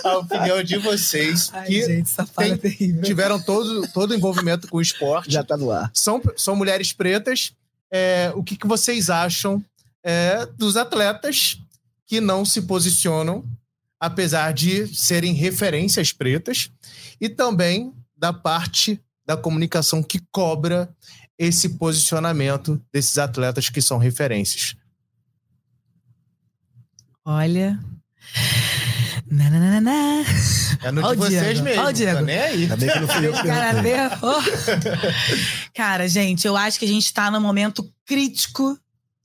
a 0.06 0.18
opinião 0.18 0.64
de 0.64 0.78
vocês 0.78 1.50
Ai, 1.54 1.68
que 1.68 1.86
gente, 1.86 2.12
tem- 2.38 2.52
é 2.54 2.58
terrível. 2.58 3.02
tiveram 3.04 3.42
todo 3.42 3.88
todo 3.94 4.14
envolvimento 4.16 4.68
com 4.68 4.78
o 4.78 4.82
esporte. 4.82 5.32
Já 5.32 5.44
tá 5.44 5.58
no 5.58 5.72
ar. 5.72 5.92
São, 5.94 6.22
são 6.36 6.56
mulheres 6.56 6.94
pretas. 6.94 7.54
É, 7.92 8.32
o 8.36 8.44
que, 8.44 8.56
que 8.58 8.66
vocês 8.68 9.10
acham 9.10 9.64
é, 10.04 10.46
dos 10.58 10.76
atletas 10.78 11.60
que 12.08 12.20
não 12.20 12.44
se 12.44 12.64
posicionam, 12.64 13.44
apesar 14.04 14.52
de 14.54 14.86
serem 14.94 15.32
referências 15.32 16.12
pretas, 16.12 16.70
e 17.22 17.30
também 17.30 17.94
da 18.18 18.34
parte 18.34 19.02
da 19.26 19.38
comunicação 19.38 20.04
que 20.04 20.20
cobra 20.30 20.94
esse 21.40 21.70
posicionamento 21.78 22.84
desses 22.92 23.18
atletas 23.18 23.70
que 23.70 23.82
são 23.82 23.98
referências. 23.98 24.76
Olha. 27.24 27.80
Nananana. 29.26 30.26
É 30.84 30.92
no 30.92 31.02
de 31.02 31.08
Ó 31.08 31.12
o 31.12 31.16
vocês 31.16 31.42
Diego, 31.42 31.64
mesmo. 31.64 31.82
ó 31.82 31.88
o 31.88 31.94
Diego. 31.94 32.20
Tá 32.20 32.22
nem 32.24 32.40
aí. 32.40 32.62
Ainda 32.64 32.76
bem 32.76 32.92
que 32.92 33.00
não 33.00 33.08
fui 33.08 33.26
eu 33.26 33.32
que 33.32 33.44
Cara? 33.48 34.20
Oh. 34.22 35.72
Cara, 35.74 36.10
gente, 36.10 36.46
eu 36.46 36.58
acho 36.58 36.78
que 36.78 36.84
a 36.84 36.90
gente 36.90 37.14
tá 37.14 37.32
num 37.32 37.40
momento 37.40 37.90
crítico 38.06 38.78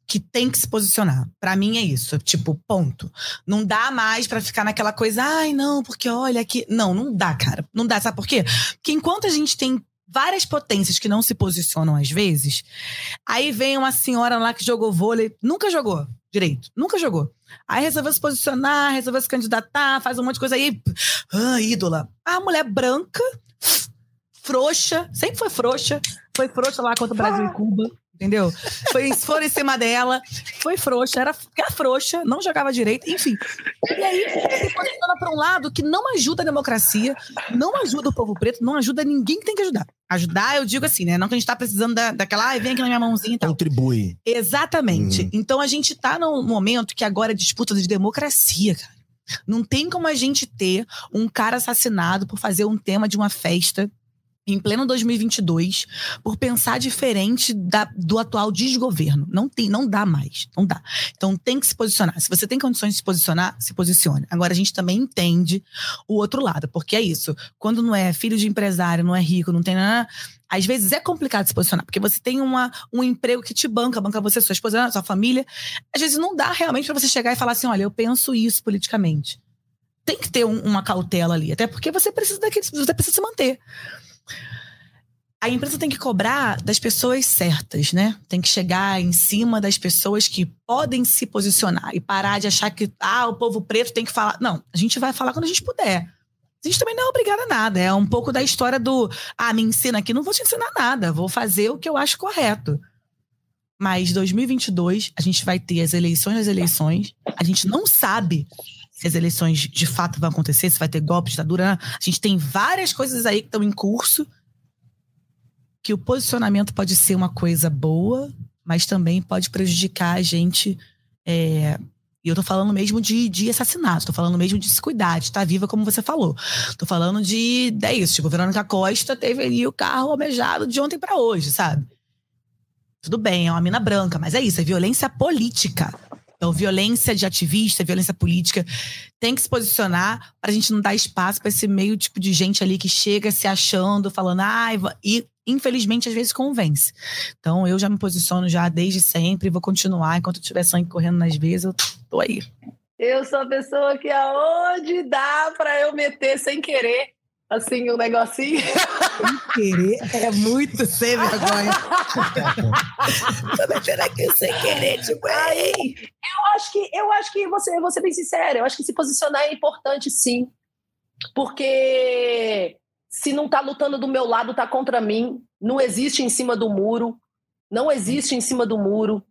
que 0.08 0.18
tem 0.18 0.50
que 0.50 0.58
se 0.58 0.66
posicionar. 0.66 1.28
Pra 1.38 1.54
mim 1.54 1.76
é 1.76 1.82
isso, 1.82 2.18
tipo, 2.18 2.58
ponto. 2.66 3.12
Não 3.46 3.62
dá 3.62 3.90
mais 3.90 4.26
pra 4.26 4.40
ficar 4.40 4.64
naquela 4.64 4.92
coisa, 4.92 5.22
ai, 5.22 5.52
não, 5.52 5.82
porque 5.82 6.08
olha 6.08 6.40
aqui. 6.40 6.64
Não, 6.68 6.94
não 6.94 7.14
dá, 7.14 7.34
cara. 7.34 7.62
Não 7.74 7.86
dá, 7.86 8.00
sabe 8.00 8.16
por 8.16 8.26
quê? 8.26 8.42
Porque 8.72 8.92
enquanto 8.92 9.26
a 9.26 9.30
gente 9.30 9.54
tem 9.54 9.84
várias 10.08 10.46
potências 10.46 10.98
que 10.98 11.08
não 11.08 11.20
se 11.20 11.34
posicionam 11.34 11.94
às 11.94 12.10
vezes, 12.10 12.64
aí 13.28 13.52
vem 13.52 13.76
uma 13.76 13.92
senhora 13.92 14.38
lá 14.38 14.54
que 14.54 14.64
jogou 14.64 14.90
vôlei, 14.90 15.36
nunca 15.42 15.70
jogou 15.70 16.06
direito, 16.32 16.70
nunca 16.74 16.98
jogou. 16.98 17.30
Aí 17.66 17.82
resolveu 17.82 18.12
se 18.12 18.20
posicionar, 18.20 18.92
resolveu 18.92 19.20
se 19.20 19.28
candidatar, 19.28 20.00
faz 20.00 20.18
um 20.18 20.24
monte 20.24 20.34
de 20.34 20.40
coisa 20.40 20.54
aí. 20.54 20.80
Ah, 21.30 21.60
ídola. 21.60 22.08
A 22.24 22.40
mulher 22.40 22.64
branca, 22.64 23.22
frouxa, 24.42 25.08
sempre 25.12 25.36
foi 25.36 25.50
frouxa, 25.50 26.00
foi 26.34 26.48
frouxa 26.48 26.80
lá 26.80 26.94
contra 26.98 27.14
o 27.14 27.16
Brasil 27.16 27.44
e 27.44 27.52
Cuba. 27.52 27.90
Entendeu? 28.18 28.52
Foi, 28.90 29.12
foram 29.14 29.46
em 29.46 29.48
cima 29.48 29.78
dela, 29.78 30.20
foi 30.60 30.76
frouxa, 30.76 31.20
era, 31.20 31.36
era 31.56 31.70
frouxa, 31.70 32.24
não 32.24 32.42
jogava 32.42 32.72
direito, 32.72 33.08
enfim. 33.08 33.36
E 33.88 34.02
aí 34.02 34.24
posiciona 34.74 35.14
para 35.20 35.30
um 35.30 35.36
lado 35.36 35.70
que 35.70 35.84
não 35.84 36.12
ajuda 36.14 36.42
a 36.42 36.44
democracia, 36.44 37.14
não 37.54 37.80
ajuda 37.80 38.08
o 38.08 38.12
povo 38.12 38.34
preto, 38.34 38.58
não 38.60 38.74
ajuda 38.74 39.04
ninguém 39.04 39.38
que 39.38 39.46
tem 39.46 39.54
que 39.54 39.62
ajudar. 39.62 39.86
Ajudar, 40.10 40.56
eu 40.56 40.64
digo 40.64 40.84
assim, 40.84 41.04
né? 41.04 41.16
Não 41.16 41.28
que 41.28 41.34
a 41.34 41.38
gente 41.38 41.46
tá 41.46 41.54
precisando 41.54 41.94
da, 41.94 42.10
daquela, 42.10 42.48
ai, 42.48 42.58
vem 42.58 42.72
aqui 42.72 42.80
na 42.80 42.88
minha 42.88 42.98
mãozinha 42.98 43.36
e 43.36 43.38
tal. 43.38 43.50
Contribui. 43.50 44.18
Exatamente. 44.26 45.22
Uhum. 45.22 45.30
Então 45.32 45.60
a 45.60 45.68
gente 45.68 45.94
tá 45.94 46.18
num 46.18 46.42
momento 46.42 46.96
que 46.96 47.04
agora 47.04 47.30
é 47.30 47.36
disputa 47.36 47.72
de 47.72 47.86
democracia, 47.86 48.74
cara. 48.74 48.98
Não 49.46 49.62
tem 49.62 49.88
como 49.88 50.08
a 50.08 50.14
gente 50.14 50.44
ter 50.44 50.86
um 51.12 51.28
cara 51.28 51.58
assassinado 51.58 52.26
por 52.26 52.38
fazer 52.38 52.64
um 52.64 52.76
tema 52.76 53.06
de 53.06 53.16
uma 53.16 53.28
festa 53.28 53.88
em 54.52 54.58
pleno 54.58 54.86
2022 54.86 55.86
por 56.22 56.36
pensar 56.36 56.78
diferente 56.78 57.52
da- 57.54 57.90
do 57.96 58.18
atual 58.18 58.50
desgoverno. 58.50 59.26
Não 59.30 59.48
tem, 59.48 59.68
não 59.68 59.86
dá 59.88 60.06
mais, 60.06 60.48
não 60.56 60.66
dá. 60.66 60.82
Então 61.16 61.36
tem 61.36 61.58
que 61.60 61.66
se 61.66 61.74
posicionar. 61.74 62.20
Se 62.20 62.28
você 62.28 62.46
tem 62.46 62.58
condições 62.58 62.90
de 62.94 62.96
se 62.98 63.02
posicionar, 63.02 63.56
se 63.60 63.74
posicione. 63.74 64.26
Agora 64.30 64.52
a 64.52 64.56
gente 64.56 64.72
também 64.72 64.96
entende 64.98 65.62
o 66.06 66.14
outro 66.14 66.42
lado, 66.42 66.68
porque 66.68 66.96
é 66.96 67.00
isso. 67.00 67.34
Quando 67.58 67.82
não 67.82 67.94
é 67.94 68.12
filho 68.12 68.36
de 68.36 68.46
empresário, 68.48 69.04
não 69.04 69.14
é 69.14 69.20
rico, 69.20 69.52
não 69.52 69.62
tem 69.62 69.74
nada, 69.74 70.08
às 70.48 70.64
vezes 70.64 70.92
é 70.92 71.00
complicado 71.00 71.46
se 71.46 71.52
posicionar, 71.52 71.84
porque 71.84 72.00
você 72.00 72.18
tem 72.18 72.40
uma, 72.40 72.72
um 72.92 73.02
emprego 73.04 73.42
que 73.42 73.52
te 73.52 73.68
banca, 73.68 74.00
banca 74.00 74.20
você, 74.20 74.40
sua 74.40 74.54
esposa, 74.54 74.90
sua 74.90 75.02
família. 75.02 75.44
Às 75.94 76.00
vezes 76.00 76.16
não 76.16 76.34
dá 76.34 76.50
realmente 76.52 76.86
pra 76.86 76.94
você 76.98 77.06
chegar 77.08 77.32
e 77.32 77.36
falar 77.36 77.52
assim: 77.52 77.66
olha, 77.66 77.82
eu 77.82 77.90
penso 77.90 78.34
isso 78.34 78.62
politicamente. 78.64 79.38
Tem 80.06 80.16
que 80.18 80.30
ter 80.30 80.46
um- 80.46 80.62
uma 80.62 80.82
cautela 80.82 81.34
ali, 81.34 81.52
até 81.52 81.66
porque 81.66 81.92
você 81.92 82.10
precisa 82.10 82.40
daquele, 82.40 82.64
você 82.64 82.94
precisa 82.94 83.16
se 83.16 83.20
manter. 83.20 83.58
A 85.40 85.48
empresa 85.48 85.78
tem 85.78 85.88
que 85.88 85.98
cobrar 85.98 86.60
das 86.62 86.80
pessoas 86.80 87.24
certas, 87.24 87.92
né? 87.92 88.16
Tem 88.28 88.40
que 88.40 88.48
chegar 88.48 89.00
em 89.00 89.12
cima 89.12 89.60
das 89.60 89.78
pessoas 89.78 90.26
que 90.26 90.46
podem 90.66 91.04
se 91.04 91.26
posicionar 91.26 91.90
e 91.94 92.00
parar 92.00 92.40
de 92.40 92.48
achar 92.48 92.70
que 92.70 92.92
ah, 92.98 93.28
o 93.28 93.36
povo 93.36 93.60
preto 93.60 93.92
tem 93.92 94.04
que 94.04 94.10
falar. 94.10 94.36
Não, 94.40 94.62
a 94.72 94.76
gente 94.76 94.98
vai 94.98 95.12
falar 95.12 95.32
quando 95.32 95.44
a 95.44 95.48
gente 95.48 95.62
puder. 95.62 96.08
A 96.64 96.68
gente 96.68 96.78
também 96.78 96.96
não 96.96 97.06
é 97.06 97.08
obrigada 97.10 97.42
a 97.44 97.46
nada. 97.46 97.78
É 97.78 97.92
um 97.92 98.06
pouco 98.06 98.32
da 98.32 98.42
história 98.42 98.80
do 98.80 99.08
ah, 99.36 99.52
me 99.52 99.62
ensina 99.62 99.98
aqui, 99.98 100.12
não 100.12 100.24
vou 100.24 100.34
te 100.34 100.42
ensinar 100.42 100.72
nada, 100.76 101.12
vou 101.12 101.28
fazer 101.28 101.70
o 101.70 101.78
que 101.78 101.88
eu 101.88 101.96
acho 101.96 102.18
correto. 102.18 102.80
Mas 103.78 104.12
2022, 104.12 105.12
a 105.16 105.22
gente 105.22 105.44
vai 105.44 105.60
ter 105.60 105.80
as 105.80 105.94
eleições 105.94 106.36
das 106.36 106.46
eleições. 106.48 107.14
A 107.36 107.44
gente 107.44 107.68
não 107.68 107.86
sabe 107.86 108.46
se 108.90 109.06
as 109.06 109.14
eleições 109.14 109.60
de 109.60 109.86
fato 109.86 110.18
vão 110.18 110.30
acontecer, 110.30 110.68
se 110.68 110.78
vai 110.78 110.88
ter 110.88 111.00
golpe, 111.00 111.30
ditadura. 111.30 111.78
A 111.80 112.04
gente 112.04 112.20
tem 112.20 112.36
várias 112.36 112.92
coisas 112.92 113.24
aí 113.24 113.40
que 113.40 113.46
estão 113.46 113.62
em 113.62 113.70
curso. 113.70 114.26
Que 115.82 115.94
o 115.94 115.98
posicionamento 115.98 116.74
pode 116.74 116.96
ser 116.96 117.14
uma 117.14 117.28
coisa 117.28 117.70
boa, 117.70 118.32
mas 118.64 118.84
também 118.84 119.22
pode 119.22 119.48
prejudicar 119.48 120.16
a 120.16 120.22
gente. 120.22 120.76
é, 121.24 121.78
E 122.24 122.28
eu 122.28 122.34
tô 122.34 122.42
falando 122.42 122.72
mesmo 122.72 123.00
de, 123.00 123.28
de 123.28 123.48
assassinato, 123.48 124.06
tô 124.06 124.12
falando 124.12 124.36
mesmo 124.36 124.58
de 124.58 124.68
se 124.68 124.82
cuidar, 124.82 125.20
de 125.20 125.26
estar 125.26 125.46
viva, 125.46 125.68
como 125.68 125.84
você 125.84 126.02
falou. 126.02 126.34
Tô 126.76 126.84
falando 126.84 127.22
de. 127.22 127.72
É 127.80 127.94
isso, 127.94 128.14
tipo, 128.14 128.28
Verônica 128.28 128.64
Costa 128.64 129.14
teve 129.14 129.44
ali 129.44 129.64
o 129.66 129.72
carro 129.72 130.10
almejado 130.10 130.66
de 130.66 130.80
ontem 130.80 130.98
pra 130.98 131.14
hoje, 131.16 131.52
sabe? 131.52 131.86
Tudo 133.02 133.16
bem, 133.16 133.48
é 133.48 133.52
uma 133.52 133.60
mina 133.60 133.78
branca, 133.78 134.18
mas 134.18 134.34
é 134.34 134.40
isso, 134.40 134.60
é 134.60 134.64
violência 134.64 135.08
política. 135.08 135.92
Então, 136.36 136.52
violência 136.52 137.14
de 137.16 137.26
ativista, 137.26 137.82
violência 137.82 138.14
política, 138.14 138.64
tem 139.18 139.34
que 139.34 139.40
se 139.40 139.48
posicionar 139.48 140.34
pra 140.40 140.52
gente 140.52 140.72
não 140.72 140.80
dar 140.80 140.94
espaço 140.94 141.40
pra 141.40 141.48
esse 141.48 141.66
meio 141.66 141.96
tipo 141.96 142.20
de 142.20 142.32
gente 142.32 142.62
ali 142.62 142.78
que 142.78 142.88
chega 142.88 143.32
se 143.32 143.48
achando, 143.48 144.08
falando, 144.10 144.40
ai, 144.40 144.78
va-" 144.78 144.96
e 145.04 145.26
infelizmente 145.44 146.08
às 146.08 146.14
vezes 146.14 146.32
convence. 146.32 146.92
Então, 147.40 147.66
eu 147.66 147.76
já 147.78 147.88
me 147.88 147.98
posiciono 147.98 148.48
já 148.48 148.68
desde 148.68 149.00
sempre, 149.00 149.50
vou 149.50 149.60
continuar, 149.60 150.18
enquanto 150.18 150.40
tiver 150.40 150.62
sangue 150.62 150.88
correndo 150.88 151.18
nas 151.18 151.36
veias, 151.36 151.64
eu 151.64 151.74
tô 152.08 152.20
aí. 152.20 152.40
Eu 152.98 153.24
sou 153.24 153.40
a 153.40 153.46
pessoa 153.46 153.98
que 153.98 154.10
aonde 154.10 155.04
dá 155.04 155.52
pra 155.56 155.80
eu 155.80 155.92
meter 155.92 156.38
sem 156.38 156.60
querer, 156.60 157.14
assim, 157.48 157.90
um 157.90 157.96
negocinho. 157.96 158.60
Querer 159.54 159.98
é 160.14 160.30
muito 160.30 160.86
sem 160.86 161.16
vergonha. 161.16 161.72
Tô 163.56 163.68
metendo 163.68 164.02
aqui 164.02 164.30
sem 164.32 164.52
querer, 164.60 165.02
tipo, 165.02 165.26
Aí, 165.26 165.94
eu 165.98 166.54
acho 166.54 166.72
que, 166.72 166.90
eu 166.92 167.12
acho 167.12 167.32
que 167.32 167.48
você, 167.48 167.80
vou 167.80 167.90
ser 167.90 168.00
bem 168.00 168.12
sincera, 168.12 168.58
eu 168.58 168.64
acho 168.64 168.76
que 168.76 168.84
se 168.84 168.94
posicionar 168.94 169.42
é 169.42 169.52
importante 169.52 170.10
sim. 170.10 170.48
Porque 171.34 172.76
se 173.08 173.32
não 173.32 173.48
tá 173.48 173.60
lutando 173.60 173.98
do 173.98 174.06
meu 174.06 174.24
lado, 174.24 174.54
tá 174.54 174.66
contra 174.66 175.00
mim. 175.00 175.42
Não 175.60 175.80
existe 175.80 176.22
em 176.22 176.28
cima 176.28 176.56
do 176.56 176.68
muro. 176.68 177.18
Não 177.70 177.90
existe 177.90 178.34
em 178.34 178.40
cima 178.40 178.64
do 178.64 178.78
muro. 178.78 179.24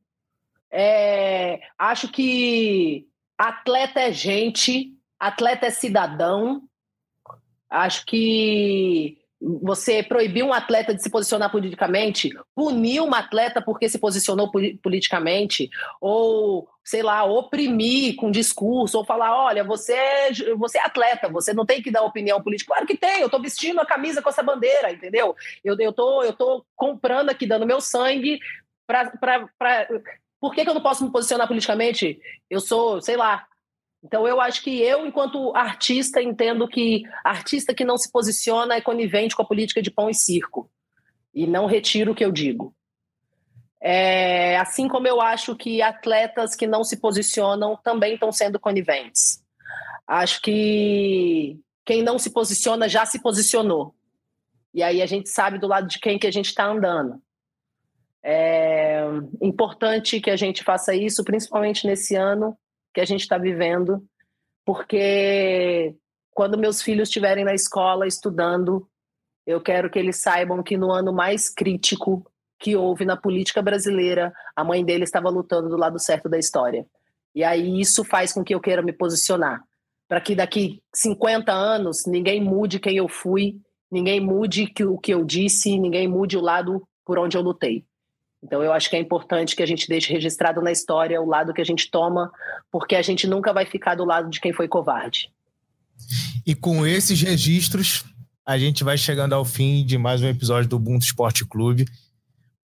É, 0.72 1.62
acho 1.78 2.10
que 2.10 3.08
atleta 3.38 4.02
é 4.02 4.12
gente, 4.12 4.94
atleta 5.20 5.68
é 5.68 5.70
cidadão. 5.70 6.67
Acho 7.70 8.06
que 8.06 9.18
você 9.40 10.02
proibir 10.02 10.44
um 10.44 10.52
atleta 10.52 10.96
de 10.96 11.04
se 11.04 11.12
posicionar 11.12 11.52
politicamente, 11.52 12.32
punir 12.56 13.02
um 13.02 13.14
atleta 13.14 13.62
porque 13.62 13.88
se 13.88 14.00
posicionou 14.00 14.50
poli- 14.50 14.78
politicamente, 14.78 15.70
ou, 16.02 16.68
sei 16.84 17.04
lá, 17.04 17.24
oprimir 17.24 18.16
com 18.16 18.32
discurso, 18.32 18.98
ou 18.98 19.06
falar: 19.06 19.38
olha, 19.38 19.64
você 19.64 19.94
é, 19.94 20.34
você 20.56 20.80
é 20.80 20.86
atleta, 20.86 21.30
você 21.30 21.54
não 21.54 21.66
tem 21.66 21.82
que 21.84 21.92
dar 21.92 22.02
opinião 22.02 22.42
política. 22.42 22.74
Claro 22.74 22.88
que 22.88 22.98
tem, 22.98 23.22
eu 23.22 23.30
tô 23.30 23.40
vestindo 23.40 23.80
a 23.80 23.86
camisa 23.86 24.22
com 24.22 24.30
essa 24.30 24.42
bandeira, 24.42 24.92
entendeu? 24.92 25.36
Eu, 25.64 25.78
eu, 25.80 25.94
tô, 25.94 26.24
eu 26.24 26.34
tô 26.34 26.66
comprando 26.76 27.30
aqui, 27.30 27.46
dando 27.46 27.66
meu 27.66 27.80
sangue 27.80 28.40
pra, 28.88 29.12
pra... 29.20 29.88
Por 30.40 30.54
que, 30.54 30.64
que 30.64 30.70
eu 30.70 30.76
não 30.76 30.82
posso 30.82 31.04
me 31.04 31.12
posicionar 31.12 31.48
politicamente? 31.48 32.20
Eu 32.50 32.60
sou, 32.60 33.02
sei 33.02 33.18
lá, 33.18 33.47
então, 34.04 34.28
eu 34.28 34.40
acho 34.40 34.62
que 34.64 34.80
eu, 34.82 35.06
enquanto 35.06 35.56
artista, 35.56 36.22
entendo 36.22 36.68
que 36.68 37.04
artista 37.24 37.74
que 37.74 37.84
não 37.84 37.98
se 37.98 38.12
posiciona 38.12 38.76
é 38.76 38.82
conivente 38.82 39.36
com 39.36 39.42
a 39.42 39.48
política 39.48 39.82
de 39.82 39.92
pão 39.92 40.10
e 40.10 40.14
circo. 40.14 40.70
E 41.34 41.48
não 41.48 41.66
retiro 41.66 42.12
o 42.12 42.16
que 42.16 42.24
eu 42.24 42.32
digo. 42.32 42.74
É, 43.82 44.58
assim 44.58 44.88
como 44.88 45.08
eu 45.08 45.22
acho 45.22 45.56
que 45.56 45.82
atletas 45.82 46.56
que 46.56 46.66
não 46.66 46.84
se 46.84 46.98
posicionam 46.98 47.78
também 47.84 48.14
estão 48.14 48.32
sendo 48.32 48.60
coniventes. 48.60 49.44
Acho 50.08 50.42
que 50.42 51.60
quem 51.86 52.02
não 52.02 52.18
se 52.18 52.32
posiciona 52.32 52.88
já 52.88 53.06
se 53.06 53.22
posicionou. 53.22 53.94
E 54.74 54.82
aí 54.84 55.02
a 55.02 55.06
gente 55.06 55.30
sabe 55.30 55.58
do 55.58 55.68
lado 55.68 55.88
de 55.88 56.00
quem 56.00 56.18
que 56.20 56.28
a 56.28 56.32
gente 56.32 56.48
está 56.48 56.66
andando. 56.66 57.22
É 58.24 59.04
importante 59.42 60.20
que 60.20 60.30
a 60.30 60.36
gente 60.36 60.64
faça 60.64 60.94
isso, 60.96 61.24
principalmente 61.24 61.86
nesse 61.86 62.16
ano 62.16 62.58
que 62.98 63.02
a 63.02 63.06
gente 63.06 63.22
está 63.22 63.38
vivendo, 63.38 64.04
porque 64.66 65.96
quando 66.32 66.58
meus 66.58 66.82
filhos 66.82 67.10
estiverem 67.10 67.46
na 67.46 67.54
escola 67.54 68.08
estudando, 68.08 68.90
eu 69.46 69.62
quero 69.62 69.88
que 69.88 70.00
eles 70.00 70.20
saibam 70.20 70.64
que 70.64 70.76
no 70.76 70.92
ano 70.92 71.14
mais 71.14 71.48
crítico 71.48 72.26
que 72.58 72.76
houve 72.76 73.06
na 73.06 73.16
política 73.16 73.62
brasileira, 73.62 74.34
a 74.56 74.64
mãe 74.64 74.84
dele 74.84 75.04
estava 75.04 75.30
lutando 75.30 75.70
do 75.70 75.78
lado 75.78 76.00
certo 76.00 76.28
da 76.28 76.40
história. 76.40 76.88
E 77.36 77.44
aí 77.44 77.80
isso 77.80 78.04
faz 78.04 78.34
com 78.34 78.44
que 78.44 78.56
eu 78.56 78.60
queira 78.60 78.82
me 78.82 78.92
posicionar, 78.92 79.62
para 80.08 80.20
que 80.20 80.34
daqui 80.34 80.82
50 80.92 81.52
anos 81.54 82.04
ninguém 82.08 82.44
mude 82.44 82.80
quem 82.80 82.98
eu 82.98 83.08
fui, 83.08 83.58
ninguém 83.92 84.20
mude 84.20 84.74
o 84.88 84.98
que 84.98 85.14
eu 85.14 85.24
disse, 85.24 85.78
ninguém 85.78 86.08
mude 86.08 86.36
o 86.36 86.42
lado 86.42 86.82
por 87.06 87.20
onde 87.20 87.38
eu 87.38 87.44
lutei. 87.44 87.86
Então 88.44 88.62
eu 88.64 88.72
acho 88.72 88.90
que 88.90 88.96
é 88.96 89.00
importante 89.00 89.56
que 89.56 89.64
a 89.64 89.66
gente 89.66 89.88
deixe 89.88 90.12
registrado 90.14 90.62
na 90.62 90.72
história 90.72 91.22
o 91.22 91.26
lado 91.26 91.54
que 91.54 91.62
a 91.62 91.66
gente 91.66 91.90
toma, 91.90 92.32
porque 92.72 92.96
a 92.96 93.02
gente 93.02 93.28
nunca 93.28 93.52
vai 93.52 93.66
ficar 93.66 93.96
do 93.96 94.06
lado 94.06 94.30
de 94.30 94.40
quem 94.40 94.54
foi 94.54 94.68
covarde. 94.68 95.32
E 96.46 96.54
com 96.54 96.86
esses 96.86 97.22
registros, 97.22 98.06
a 98.46 98.58
gente 98.58 98.84
vai 98.84 98.98
chegando 98.98 99.34
ao 99.34 99.44
fim 99.44 99.86
de 99.86 99.98
mais 99.98 100.22
um 100.22 100.28
episódio 100.28 100.70
do 100.70 100.76
Ubuntu 100.76 101.06
Esporte 101.06 101.46
Clube. 101.46 101.86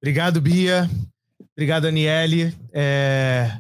Obrigado, 0.01 0.39
Bia. 0.39 0.89
Obrigado, 1.55 1.87
Aniele. 1.87 2.55
É... 2.71 3.51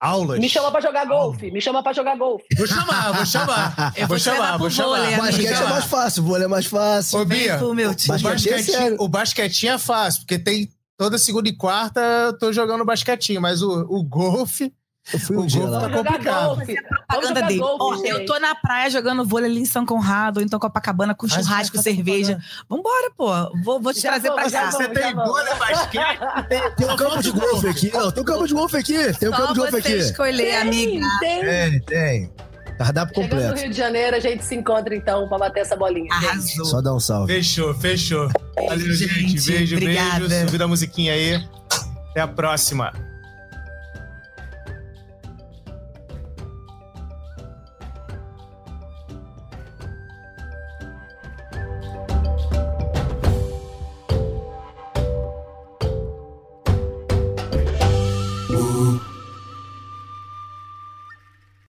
Aulas. 0.00 0.38
Me 0.38 0.48
chama 0.48 0.70
para 0.72 0.80
jogar 0.80 1.04
golfe. 1.04 1.50
Me 1.50 1.60
chama 1.60 1.82
para 1.82 1.92
jogar 1.92 2.16
golfe. 2.16 2.46
Vou 2.56 2.66
chamar, 2.66 3.12
vou 3.12 3.26
chamar. 3.26 3.92
Eu 3.96 4.08
vou 4.08 4.08
vou 4.08 4.18
chamar, 4.18 4.56
vou 4.56 4.70
vôlei, 4.70 5.10
chamar. 5.10 5.18
O 5.18 5.22
basquete 5.22 5.52
Vou 5.52 5.66
é 5.66 5.70
mais 5.70 5.84
fácil, 5.84 6.22
o 6.22 6.26
vôlei 6.26 6.44
é 6.44 6.48
mais 6.48 6.66
fácil. 6.66 7.18
Ô, 7.18 7.24
Bia, 7.26 7.60
o 7.62 7.74
Basquete 7.74 8.74
é 8.74 8.96
o 8.98 9.08
basquetinho 9.08 9.72
é 9.74 9.78
fácil, 9.78 10.22
porque 10.22 10.38
tem 10.38 10.70
toda 11.00 11.16
segunda 11.16 11.48
e 11.48 11.56
quarta 11.56 11.98
eu 12.26 12.38
tô 12.38 12.52
jogando 12.52 12.84
basquetinho, 12.84 13.40
mas 13.40 13.62
o, 13.62 13.86
o 13.88 14.02
golfe, 14.04 14.70
Eu 15.14 15.18
fui 15.18 15.34
o 15.36 15.40
um 15.40 15.46
dia 15.46 15.62
golfe 15.62 15.74
lá. 15.74 15.80
tá 15.88 15.96
complicado. 15.96 16.46
golfe. 16.56 16.74
Propaganda 17.08 17.42
dele. 17.44 17.58
golfe, 17.58 17.82
Ó, 17.82 17.96
gente. 17.96 18.08
eu 18.10 18.26
tô 18.26 18.38
na 18.38 18.54
praia 18.54 18.90
jogando 18.90 19.24
vôlei 19.24 19.50
ali 19.50 19.60
em 19.60 19.64
São 19.64 19.86
Conrado, 19.86 20.36
ou 20.36 20.42
então 20.44 20.60
Copacabana 20.60 21.14
com 21.14 21.26
Faz- 21.26 21.42
churrasco, 21.46 21.78
cerveja. 21.82 22.38
Vambora, 22.68 23.10
pô. 23.16 23.28
Vou, 23.64 23.80
vou 23.80 23.94
te 23.94 24.00
Já 24.02 24.10
trazer 24.10 24.28
vou, 24.28 24.36
pra 24.36 24.50
cá. 24.50 24.70
vou. 24.70 24.72
Você 24.82 24.88
tem 24.90 25.14
vôlei, 25.14 25.54
basquete, 25.54 26.20
Tem 26.76 26.90
um 26.90 26.96
campo 26.96 27.22
de 27.22 27.30
golfe 27.32 27.66
aqui. 27.68 27.90
Não, 27.94 28.10
tem 28.12 28.22
um 28.22 28.26
campo 28.26 28.46
de 28.46 28.54
golfe 28.54 28.76
aqui. 28.76 29.18
Tem 29.18 29.28
um 29.30 29.32
campo 29.32 29.54
de 29.54 29.60
golfe 29.60 29.76
aqui. 29.76 29.92
escolher, 29.94 30.54
amiga. 30.56 31.06
Tem. 31.20 31.40
Tem, 31.40 31.80
tem. 31.80 32.32
Cardápio 32.80 33.14
Chegando 33.22 33.50
no. 33.50 33.56
Rio 33.56 33.68
de 33.68 33.76
Janeiro, 33.76 34.16
a 34.16 34.20
gente 34.20 34.42
se 34.42 34.54
encontra 34.54 34.96
então 34.96 35.28
para 35.28 35.36
bater 35.36 35.60
essa 35.60 35.76
bolinha. 35.76 36.08
Arrasou. 36.10 36.64
Só 36.64 36.80
dá 36.80 36.94
um 36.94 36.98
salve. 36.98 37.30
Fechou, 37.30 37.74
fechou. 37.74 38.30
Valeu, 38.56 38.90
gente. 38.94 39.38
gente. 39.38 39.52
Beijo, 39.52 39.76
Obrigada. 39.76 40.26
beijo. 40.26 40.46
Subir 40.46 40.62
a 40.62 40.66
musiquinha 40.66 41.12
aí. 41.12 41.46
Até 42.10 42.22
a 42.22 42.26
próxima. 42.26 42.90